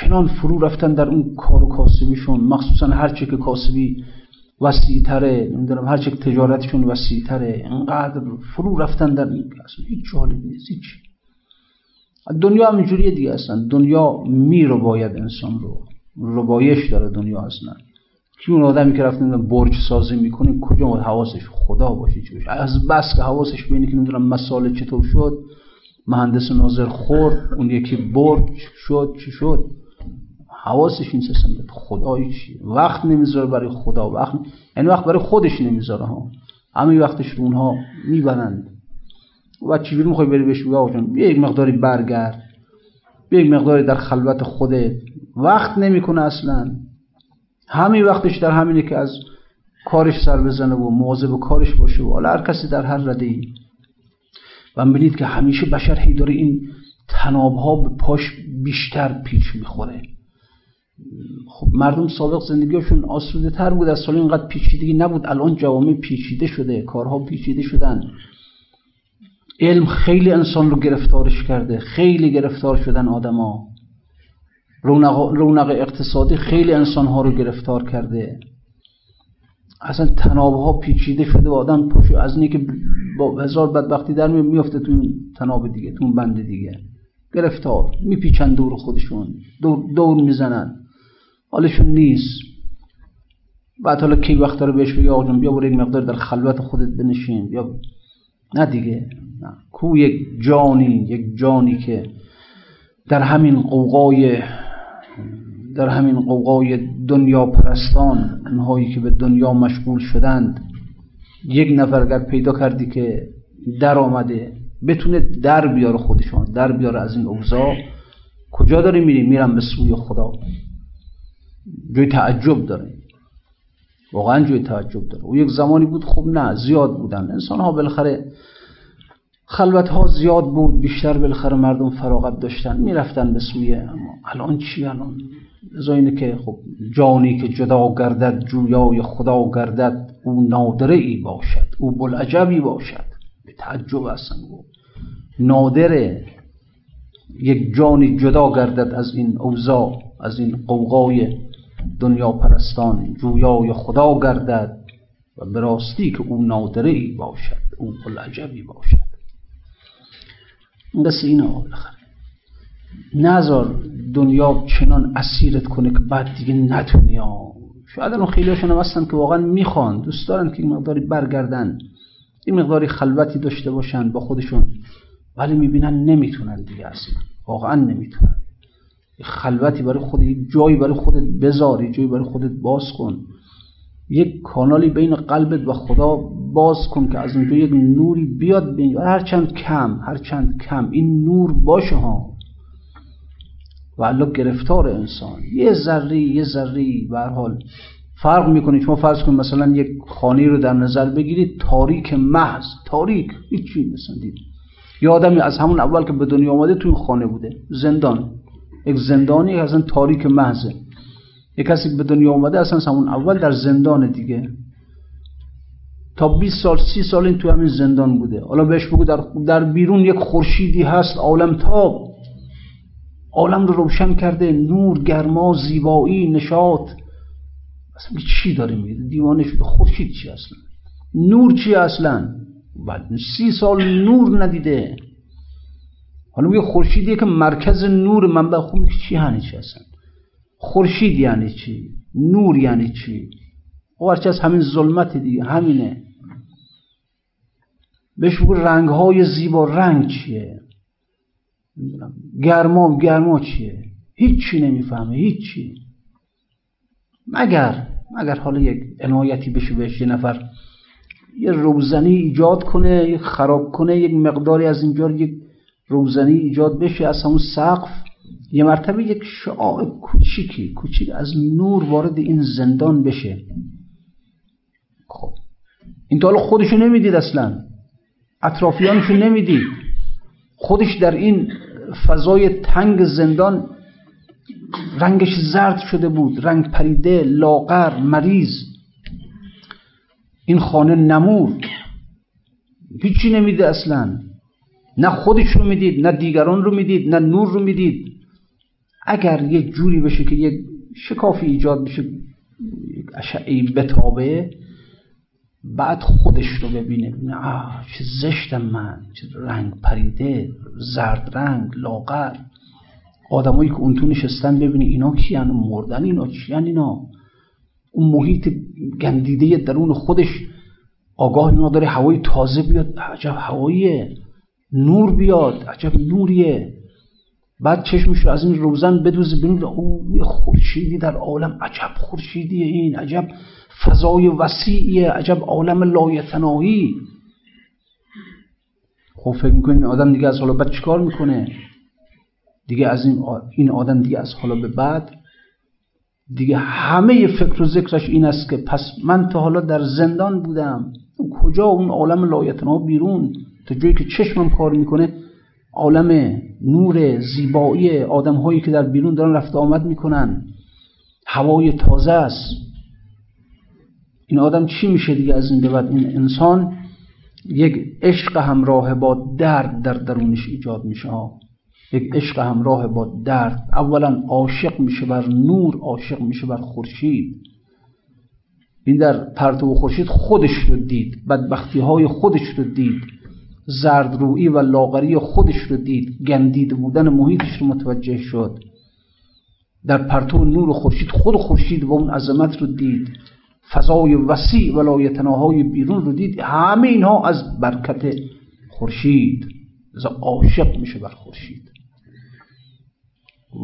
چنان 0.00 0.26
فرو 0.26 0.58
رفتن 0.58 0.94
در 0.94 1.08
اون 1.08 1.34
کار 1.34 1.64
و 1.64 1.68
کاسبیشون. 1.68 2.40
مخصوصا 2.40 2.86
هرچی 2.86 3.26
که 3.26 3.36
کاسبی 3.36 4.04
وسیع 4.60 5.02
تره 5.02 5.50
نمی‌دونم 5.54 5.88
هرچی 5.88 6.10
که 6.10 6.16
تجارتشون 6.16 6.84
وسیع 6.84 7.24
تره 7.26 7.62
انقدر 7.66 8.20
فرو 8.56 8.78
رفتن 8.78 9.14
در 9.14 9.28
این 9.28 9.44
اصلا 9.64 9.84
هیچ 9.88 10.04
جالب 10.12 10.44
نیست 10.44 10.70
هیچ. 10.70 10.84
دنیا 12.40 12.70
هم 12.70 12.82
دیگه 13.14 13.30
اصلا. 13.30 13.66
دنیا 13.70 14.16
می 14.26 14.64
رو 14.64 14.80
باید 14.80 15.16
انسان 15.16 15.58
رو. 15.60 15.89
ربایش 16.16 16.90
داره 16.90 17.08
دنیا 17.08 17.40
اصلا 17.40 17.72
کی 18.44 18.52
اون 18.52 18.62
آدمی 18.62 18.96
که 18.96 19.02
رفته 19.02 19.24
برج 19.24 19.72
سازی 19.88 20.16
می‌کنه 20.16 20.60
کجا 20.60 20.86
حواسش 20.86 21.48
خدا 21.50 21.88
باشه 21.88 22.22
چی 22.22 22.34
باشه؟ 22.34 22.50
از 22.50 22.86
بس 22.86 23.04
که 23.16 23.22
حواسش 23.22 23.66
بینه 23.66 23.86
که 23.86 23.94
نمی‌دونم 23.96 24.28
مسائل 24.28 24.74
چطور 24.74 25.04
شد. 25.12 25.38
مهندس 26.06 26.52
ناظر 26.52 26.86
خورد 26.86 27.54
اون 27.58 27.70
یکی 27.70 27.96
برج 27.96 28.42
شد 28.86 29.14
چی 29.24 29.30
شد؟ 29.30 29.64
حواسش 30.64 31.08
این 31.12 31.22
سیستم 31.22 31.48
خدایی 31.70 32.30
چی 32.32 32.58
وقت 32.64 33.04
نمی‌ذاره 33.04 33.46
برای 33.46 33.68
خدا 33.68 34.10
وقت 34.10 34.38
یعنی 34.76 34.88
وقت 34.88 35.04
برای 35.04 35.22
خودش 35.22 35.60
نمی‌ذاره 35.60 36.04
ها. 36.04 36.30
همه 36.74 36.98
وقتش 36.98 37.26
رو 37.26 37.44
اونها 37.44 37.74
می‌برند. 38.08 38.66
و 39.68 39.78
چجوری 39.78 40.08
می‌خوای 40.08 40.28
بری 40.28 40.44
بهش؟ 40.44 40.62
بگی 40.62 41.20
یک 41.20 41.38
مقداری 41.38 41.72
برگرد. 41.72 42.42
یک 43.32 43.50
مقداری 43.50 43.82
در 43.82 43.94
خلوت 43.94 44.42
خودت. 44.42 44.96
وقت 45.42 45.78
نمی‌کنه 45.78 46.20
اصلا. 46.20 46.76
همین 47.68 48.04
وقتش 48.04 48.36
در 48.36 48.50
همینه 48.50 48.82
که 48.82 48.96
از 48.96 49.10
کارش 49.86 50.14
سر 50.24 50.42
بزنه 50.42 50.74
و 50.74 50.90
مواظب 50.90 51.38
کارش 51.38 51.74
باشه 51.74 52.02
و 52.02 52.22
هر 52.26 52.42
کسی 52.42 52.68
در 52.68 52.86
هر 52.86 52.96
رده 52.96 53.24
ای. 53.24 53.54
و 54.76 54.86
ببینید 54.86 55.16
که 55.16 55.26
همیشه 55.26 55.66
بشر 55.66 55.98
هی 55.98 56.14
داره 56.14 56.32
این 56.32 56.68
تناب 57.08 57.54
ها 57.54 57.76
به 57.76 57.96
پاش 57.96 58.20
بیشتر 58.64 59.22
پیچ 59.22 59.44
می‌خوره. 59.54 60.02
خب 61.48 61.66
مردم 61.72 62.08
سابق 62.08 62.42
زندگیشون 62.48 63.04
آسوده 63.04 63.50
تر 63.50 63.70
بود 63.74 63.88
از 63.88 63.98
سال 63.98 64.16
اینقدر 64.16 64.46
پیچیدگی 64.46 64.94
نبود. 64.94 65.26
الان 65.26 65.56
جوامع 65.56 65.94
پیچیده 65.94 66.46
شده 66.46 66.82
کارها 66.82 67.18
پیچیده 67.18 67.62
شدن. 67.62 68.00
علم 69.60 69.86
خیلی 69.86 70.32
انسان 70.32 70.70
رو 70.70 70.80
گرفتارش 70.80 71.44
کرده 71.44 71.78
خیلی 71.78 72.32
گرفتار 72.32 72.76
شدن 72.76 73.08
آدما 73.08 73.69
رونق, 74.82 75.18
رونق 75.18 75.68
اقتصادی 75.70 76.36
خیلی 76.36 76.72
انسان 76.72 77.06
ها 77.06 77.22
رو 77.22 77.32
گرفتار 77.32 77.90
کرده. 77.90 78.40
اصلا 79.82 80.06
تناب 80.06 80.54
ها 80.54 80.72
پیچیده 80.72 81.24
شده 81.24 81.48
و 81.48 81.52
آدم 81.52 81.88
پشو 81.88 82.16
از 82.16 82.34
اینی 82.34 82.48
که 82.48 82.66
با 83.18 83.40
هزار 83.40 83.72
بدبختی 83.72 84.14
در 84.14 84.28
میفته 84.28 84.78
تو 84.80 84.92
این 84.92 85.14
تناب 85.36 85.72
دیگه 85.72 85.92
تو 85.92 86.12
بند 86.12 86.46
دیگه. 86.46 86.78
گرفتار. 87.34 87.90
میپیچن 88.04 88.54
دور 88.54 88.76
خودشون. 88.76 89.34
دور, 89.62 89.84
دور 89.96 90.22
می‌زنن. 90.22 90.76
حالشون 91.50 91.86
نیست. 91.86 92.40
بعد 93.84 94.00
حالا 94.00 94.16
کی 94.16 94.34
وقت 94.34 94.62
رو 94.62 94.72
بهش 94.72 94.92
بگی 94.92 95.08
آقا 95.08 95.32
بیا 95.32 95.52
برو 95.52 95.66
یک 95.66 95.78
مقدار 95.78 96.02
در 96.02 96.14
خلوت 96.14 96.60
خودت 96.60 96.88
بنشین. 96.98 97.48
بیا. 97.48 97.70
نه 98.54 98.66
دیگه. 98.66 99.08
نه. 99.42 99.48
کو 99.72 99.96
یک 99.96 100.42
جانی 100.42 101.06
یک 101.08 101.36
جانی 101.36 101.78
که 101.78 102.06
در 103.08 103.22
همین 103.22 103.62
قوقای 103.62 104.42
در 105.76 105.88
همین 105.88 106.20
قوقای 106.20 106.88
دنیا 107.08 107.46
پرستان 107.46 108.40
اونهایی 108.46 108.94
که 108.94 109.00
به 109.00 109.10
دنیا 109.10 109.52
مشغول 109.52 109.98
شدند. 109.98 110.64
یک 111.44 111.78
نفر 111.78 112.00
اگر 112.00 112.18
پیدا 112.18 112.58
کردی 112.58 112.86
که 112.86 113.28
در 113.80 113.98
آمده 113.98 114.52
بتونه 114.88 115.20
در 115.20 115.74
بیاره 115.74 115.98
خودشان 115.98 116.44
در 116.52 116.72
بیاره 116.72 117.00
از 117.00 117.16
این 117.16 117.26
اوضاع. 117.26 117.74
کجا 118.50 118.82
داری 118.82 119.04
میری؟ 119.04 119.26
میرم 119.26 119.54
به 119.54 119.60
سوی 119.60 119.94
خدا. 119.94 120.32
جای 121.96 122.06
تعجب 122.06 122.66
داره. 122.66 122.90
واقعا 124.12 124.44
جای 124.44 124.62
تعجب 124.62 125.08
داره. 125.08 125.24
او 125.24 125.36
یک 125.36 125.48
زمانی 125.48 125.86
بود 125.86 126.04
خب 126.04 126.24
نه 126.26 126.54
زیاد 126.54 126.98
بودن. 126.98 127.30
انسان 127.30 127.60
ها 127.60 127.72
بالاخره 127.72 128.24
خلوت 129.46 129.88
ها 129.88 130.06
زیاد 130.06 130.44
بود 130.44 130.80
بیشتر 130.80 131.18
بالاخره 131.18 131.56
مردم 131.56 131.90
فراغت 131.90 132.40
داشتن. 132.40 132.80
می‌رفتن 132.80 133.32
به 133.32 133.40
سوی 133.52 133.74
اما 133.74 134.14
الان 134.24 134.58
چی 134.58 134.84
الان؟ 134.84 135.18
از 135.78 135.88
اینه 135.88 136.10
که 136.10 136.38
خب 136.44 136.58
جانی 136.94 137.40
که 137.40 137.48
جدا 137.48 137.94
گردد 137.98 138.44
جویای 138.44 139.02
خدا 139.02 139.50
گردد 139.54 140.10
او 140.24 140.48
نادره 140.48 140.94
ای 140.94 141.16
باشد 141.16 141.66
او 141.78 141.90
بلعجبی 141.90 142.60
باشد. 142.60 143.04
به 143.44 143.52
تعجب 143.58 144.02
اصلا 144.02 144.38
نادره 145.38 146.26
یک 147.40 147.74
جانی 147.74 148.16
جدا 148.16 148.52
گردد 148.52 148.94
از 148.94 149.14
این 149.14 149.38
اوضاع 149.38 150.02
از 150.20 150.38
این 150.38 150.64
قوقای 150.66 151.38
دنیا 152.00 152.32
پرستان 152.32 153.14
جویای 153.14 153.72
خدا 153.72 154.18
گردد 154.20 154.76
و 155.38 155.44
به 155.44 155.60
راستی 155.60 156.10
که 156.10 156.20
او 156.20 156.42
نادره 156.42 156.90
ای 156.90 157.12
باشد 157.12 157.56
او 157.78 157.94
بلعجبی 158.06 158.62
باشد. 158.62 159.10
این 160.92 161.02
قصه 161.02 161.26
اینه 161.26 161.44
نظر 163.14 163.64
دنیا 164.14 164.64
چنان 164.66 165.12
اسیرت 165.16 165.64
کنه 165.64 165.90
که 165.90 165.98
بعد 165.98 166.28
دیگه 166.38 166.54
نتونی. 166.54 167.18
شاید 167.94 168.12
الان 168.12 168.26
خیلی 168.26 168.50
هاشون 168.50 168.70
هستن 168.70 169.04
که 169.04 169.16
واقعا 169.16 169.38
می‌خوان. 169.38 170.00
دوست 170.02 170.28
دارن 170.28 170.50
که 170.50 170.62
این 170.62 170.72
مقداری 170.72 171.00
برگردن. 171.00 171.78
این 172.46 172.60
مقداری 172.60 172.86
خلوتی 172.86 173.38
داشته 173.38 173.70
باشن 173.70 174.12
با 174.12 174.20
خودشون. 174.20 174.66
ولی 175.36 175.54
می‌بینن 175.54 176.04
نمی‌تونن 176.04 176.56
دیگه 176.56 176.86
اصلا. 176.86 177.14
واقعا 177.48 177.74
نمی‌تونن. 177.74 178.34
خلوتی 179.22 179.82
برای 179.82 180.04
خود 180.04 180.22
یک 180.22 180.38
جایی 180.50 180.76
برای 180.76 180.94
خودت 180.94 181.22
بذار 181.42 181.84
یک 181.84 181.94
جایی 181.94 182.08
برای 182.08 182.24
خودت 182.24 182.50
باز 182.62 182.82
کن. 182.98 183.18
یک 184.08 184.42
کانالی 184.42 184.90
بین 184.90 185.14
قلبت 185.14 185.68
و 185.68 185.72
خدا 185.72 186.16
باز 186.52 186.76
کن 186.90 187.08
که 187.08 187.18
از 187.18 187.36
اونجا 187.36 187.56
یک 187.56 187.72
نوری 187.72 188.24
بیاد 188.24 188.76
بین. 188.76 188.96
هر 188.96 189.20
چند 189.20 189.52
کم 189.52 190.00
هر 190.06 190.16
چند 190.16 190.62
کم 190.62 190.90
این 190.90 191.24
نور 191.24 191.52
باشه 191.52 191.96
ها. 191.96 192.30
الله 194.04 194.32
گرفتار 194.32 194.88
انسان. 194.88 195.40
یه 195.54 195.72
ذری 195.72 196.22
یه 196.22 196.44
ذری 196.44 197.08
به 197.10 197.20
حال. 197.20 197.58
فرق 198.22 198.48
می‌کنه. 198.48 198.80
شما 198.80 198.96
فرض 198.96 199.22
کن 199.22 199.34
مثلا 199.34 199.66
یک 199.66 199.86
خانه 200.08 200.48
رو 200.48 200.58
در 200.58 200.72
نظر 200.72 201.10
بگیرید 201.10 201.60
تاریک 201.60 202.14
محض 202.14 202.64
تاریک 202.86 203.32
هیچی 203.50 203.92
مثلا 203.92 204.16
دید. 204.20 204.34
یه 205.02 205.08
آدمی 205.08 205.40
از 205.40 205.58
همون 205.58 205.80
اول 205.80 206.04
که 206.04 206.12
به 206.12 206.26
دنیا 206.26 206.52
آمده 206.52 206.74
توی 206.74 206.92
خانه 206.92 207.26
بوده. 207.26 207.50
زندان. 207.70 208.30
یک 208.86 208.96
زندانی 208.96 209.54
اصلا 209.54 209.80
تاریک 209.80 210.26
محضه. 210.26 210.74
یک 211.58 211.66
کسی 211.66 211.96
به 211.96 212.04
دنیا 212.04 212.32
آمده 212.32 212.60
اصلا 212.60 212.78
همون 212.78 213.08
اول 213.08 213.38
در 213.38 213.52
زندان 213.52 214.10
دیگه. 214.10 214.48
تا 216.16 216.28
20 216.28 216.62
سال 216.62 216.78
30 216.94 217.02
سال 217.02 217.26
این 217.26 217.38
توی 217.38 217.50
همین 217.50 217.68
زندان 217.68 218.18
بوده. 218.18 218.40
حالا 218.44 218.64
بهش 218.64 218.86
بگو 218.86 219.04
در, 219.04 219.24
در 219.46 219.64
بیرون 219.64 220.00
یک 220.00 220.16
خورشیدی 220.18 220.82
هست 220.82 221.16
عالم 221.18 221.56
تاب. 221.56 222.09
عالم 223.32 223.66
رو 223.66 223.74
روشن 223.74 224.14
کرده 224.14 224.52
نور 224.52 225.02
گرما 225.02 225.54
زیبایی 225.68 226.30
نشاط. 226.30 226.90
اصلا 227.96 228.18
چی 228.42 228.54
داره 228.54 228.74
میگه؟ 228.74 229.00
دیوانه 229.08 229.42
شده. 229.42 229.62
خورشید 229.62 230.12
چی 230.12 230.28
اصلا؟ 230.28 230.58
نور 231.14 231.52
چی 231.64 231.74
اصلا؟ 231.74 232.34
بعد 232.86 233.16
سی 233.36 233.52
سال 233.52 233.84
نور 234.04 234.44
ندیده. 234.44 234.96
حالا 236.32 236.48
میگه 236.48 236.62
خورشیدیه 236.62 237.16
که 237.16 237.24
مرکز 237.24 237.84
نور 237.84 238.26
منبع 238.26 238.60
خوب 238.60 238.88
چی 239.08 239.14
یعنی 239.14 239.40
چی 239.40 239.56
اصلا؟ 239.56 239.82
خورشید 240.58 241.18
یعنی 241.18 241.50
چی؟ 241.50 241.90
نور 242.14 242.58
یعنی 242.58 242.92
چی؟ 242.92 243.30
او 243.98 244.10
از 244.10 244.40
همین 244.40 244.60
ظلمت 244.60 245.16
دیگه 245.16 245.44
همینه. 245.44 246.02
بهش 248.16 248.40
بگو 248.40 248.54
رنگ 248.54 248.88
های 248.88 249.24
زیبا. 249.24 249.64
رنگ 249.64 250.08
چیه؟ 250.08 250.59
گرما 252.42 252.98
گرما 252.98 253.40
چیه؟ 253.40 253.84
هیچی 254.16 254.60
نمی‌فهمه 254.60 255.16
هیچی. 255.16 255.74
مگر 257.26 257.86
مگر 258.18 258.38
حالا 258.38 258.60
یک 258.60 258.82
عنایتی 259.00 259.50
بشه 259.50 259.74
بهش 259.74 260.00
یه 260.00 260.06
نفر 260.06 260.42
یه 261.38 261.52
روزنی 261.52 262.16
ایجاد 262.16 262.64
کنه 262.64 263.10
یه 263.10 263.18
خراب 263.18 263.72
کنه 263.72 263.98
یک 263.98 264.14
مقداری 264.14 264.66
از 264.66 264.82
اینجا 264.82 265.10
یک 265.10 265.30
روزنی 265.88 266.32
ایجاد 266.32 266.78
بشه 266.78 267.06
از 267.06 267.22
همون 267.24 267.38
سقف. 267.54 267.90
یه 268.52 268.64
مرتبه 268.64 269.04
یک 269.04 269.22
شعاع 269.24 270.00
کوچیکی 270.00 270.72
کوچیک 270.72 271.10
از 271.14 271.28
نور 271.56 271.84
وارد 271.84 272.18
این 272.18 272.42
زندان 272.56 273.02
بشه. 273.02 273.38
خب. 275.08 275.32
این 276.08 276.20
تا 276.20 276.36
خودشو 276.36 276.76
نمی‌دید 276.76 277.14
اصلا. 277.14 277.58
اطرافیانشو 278.42 279.12
نمی‌دید. 279.12 279.62
خودش 280.56 280.96
در 281.00 281.14
این 281.14 281.52
فضای 282.06 282.48
تنگ 282.48 283.04
زندان 283.04 283.70
رنگش 285.00 285.34
زرد 285.52 285.78
شده 285.90 286.08
بود 286.08 286.46
رنگ 286.46 286.70
پریده 286.70 287.22
لاغر 287.22 288.00
مریض. 288.00 288.64
این 290.46 290.58
خانه 290.58 290.94
نمود. 290.94 291.66
هیچی 293.02 293.30
نمیده 293.32 293.68
اصلا. 293.68 294.18
نه 294.98 295.10
خودش 295.10 295.46
رو 295.56 295.64
می‌دید 295.64 296.06
نه 296.06 296.12
دیگران 296.12 296.62
رو 296.62 296.74
می‌دید 296.74 297.14
نه 297.14 297.18
نور 297.18 297.52
رو 297.52 297.62
می‌دید. 297.62 298.12
اگر 299.06 299.42
یک 299.42 299.74
جوری 299.74 300.00
بشه 300.00 300.24
که 300.24 300.34
یک 300.34 300.54
شکافی 301.08 301.46
ایجاد 301.46 301.84
بشه 301.84 302.02
یک 302.02 303.06
اشعه 303.14 303.62
بتابه 303.62 304.50
بعد 305.64 306.00
خودش 306.00 306.46
رو 306.46 306.68
ببینه 306.68 307.10
ببینه 307.10 307.34
آه 307.36 307.84
چه 307.98 308.04
زشتم 308.22 308.62
من 308.62 309.00
چه 309.14 309.26
رنگ 309.34 309.72
پریده 309.82 310.50
زرد 310.94 311.30
رنگ 311.34 311.70
لاغر. 311.76 312.36
آدمایی 313.30 313.70
که 313.70 313.76
اون 313.76 313.94
تو 313.94 314.06
نشستن 314.06 314.58
ببینه 314.58 314.84
اینا 314.84 315.14
کیان 315.14 315.50
مردن 315.50 316.04
اینا 316.04 316.26
چیان 316.26 316.64
اینا؟ 316.64 317.00
اون 317.92 318.12
محیط 318.12 318.48
گندیده 319.00 319.56
درون 319.56 319.92
خودش 319.92 320.46
آگاه 321.16 321.70
داره 321.70 321.86
هوای 321.86 322.18
تازه 322.18 322.62
بیاد. 322.62 322.98
عجب 322.98 323.34
هواییه. 323.38 324.14
نور 324.72 325.16
بیاد. 325.16 325.64
عجب 325.64 326.00
نوریه. 326.00 326.74
بعد 327.60 327.84
چشمش 327.84 328.18
رو 328.18 328.30
از 328.30 328.44
این 328.44 328.54
روزن 328.54 329.02
بدوزه 329.02 329.36
ببینه 329.36 329.64
او 329.64 330.18
خورشیدی 330.22 330.98
در 330.98 331.16
عالم 331.16 331.58
عجب 331.60 331.94
خورشیدیه 331.96 332.66
این 332.66 332.96
عجب 332.96 333.28
فضای 333.84 334.28
وسیعیه 334.28 335.10
عجب 335.10 335.38
عالم 335.46 335.82
لایتناهی 335.82 336.94
خب 339.16 339.32
فکر 339.32 339.52
می‌کنین 339.52 339.84
آدم 339.84 340.12
دیگه 340.12 340.28
از 340.28 340.40
حالا 340.40 340.52
بعد 340.52 340.70
چیکار 340.70 341.00
می‌کنه؟ 341.00 341.48
دیگه 342.68 342.88
از 342.88 343.04
این 343.04 343.24
این 343.56 343.70
آدم 343.70 344.02
دیگه 344.02 344.18
از 344.18 344.34
حالا 344.34 344.54
به 344.54 344.68
بعد 344.68 345.10
دیگه 346.34 346.56
همه 346.56 347.26
فکر 347.26 347.62
و 347.62 347.66
ذکرش 347.66 348.08
این 348.08 348.24
است 348.24 348.50
که 348.50 348.56
پس 348.56 348.80
من 349.04 349.28
تا 349.28 349.40
حالا 349.40 349.60
در 349.60 349.80
زندان 349.82 350.42
بودم. 350.42 350.92
کجا؟ 351.42 351.64
اون 351.64 351.88
عالم 351.90 352.24
لایتنا 352.24 352.78
بیرون. 352.78 353.32
تا 353.66 353.74
جایی 353.74 353.94
که 353.94 354.04
چشمم 354.18 354.50
کار 354.50 354.72
می‌کنه 354.72 355.14
عالم 355.72 356.40
نور 356.62 357.20
زیبایی 357.20 358.02
آدم 358.02 358.34
هایی 358.34 358.60
که 358.60 358.70
در 358.70 358.82
بیرون 358.82 359.14
دارن 359.14 359.32
رفت 359.32 359.54
آمد 359.54 359.84
می‌کنن. 359.84 360.44
هوای 361.26 361.72
تازه 361.72 362.12
است. 362.12 362.69
این 364.30 364.38
آدم 364.38 364.66
چی 364.66 364.86
میشه 364.86 365.14
دیگه 365.14 365.34
از 365.34 365.50
این 365.50 365.60
بعد؟ 365.60 365.86
این 365.86 366.16
انسان 366.16 366.76
یک 367.44 367.74
عشق 368.02 368.36
همراه 368.36 368.94
با 368.94 369.34
درد 369.38 369.82
در 369.82 369.94
درونش 369.94 370.48
ایجاد 370.48 370.84
میشه. 370.84 371.08
یک 371.92 372.02
عشق 372.14 372.38
همراه 372.38 372.86
با 372.86 373.12
درد. 373.24 373.68
اولا 373.72 374.22
عاشق 374.28 374.80
میشه 374.80 375.06
بر 375.06 375.28
نور 375.28 375.76
عاشق 375.76 376.20
میشه 376.20 376.46
بر 376.46 376.56
خورشید. 376.56 377.36
این 378.86 378.96
در 378.96 379.24
پرتو 379.36 379.74
خورشید 379.74 380.06
خودش 380.06 380.56
رو 380.68 380.76
دید 380.76 381.26
بدبختی 381.28 381.80
های 381.80 382.06
خودش 382.06 382.48
رو 382.56 382.64
دید 382.64 383.02
زردرویی 383.66 384.48
و 384.48 384.58
لاغری 384.58 385.18
خودش 385.18 385.56
رو 385.56 385.76
دید 385.76 386.22
گندید 386.26 386.76
بودن 386.76 387.08
محیطش 387.08 387.56
رو 387.60 387.66
متوجه 387.66 388.18
شد. 388.18 388.58
در 389.86 389.98
پرتو 389.98 390.44
نور 390.44 390.72
خورشید 390.72 391.10
خود 391.10 391.36
خورشید 391.36 391.84
و 391.84 391.92
اون 391.92 392.10
عظمت 392.10 392.56
رو 392.62 392.66
دید. 392.66 393.08
فضای 393.72 394.14
وسیع 394.14 394.76
و 394.76 394.82
لایتناهای 394.82 395.62
بیرون 395.62 396.04
رو 396.04 396.12
دید 396.12 396.40
همه 396.40 396.88
اینها 396.88 397.28
از 397.28 397.60
برکت 397.60 398.14
خورشید 398.70 399.46
عاشق 400.22 400.76
میشه 400.76 400.98
بر 400.98 401.08
خورشید. 401.08 401.62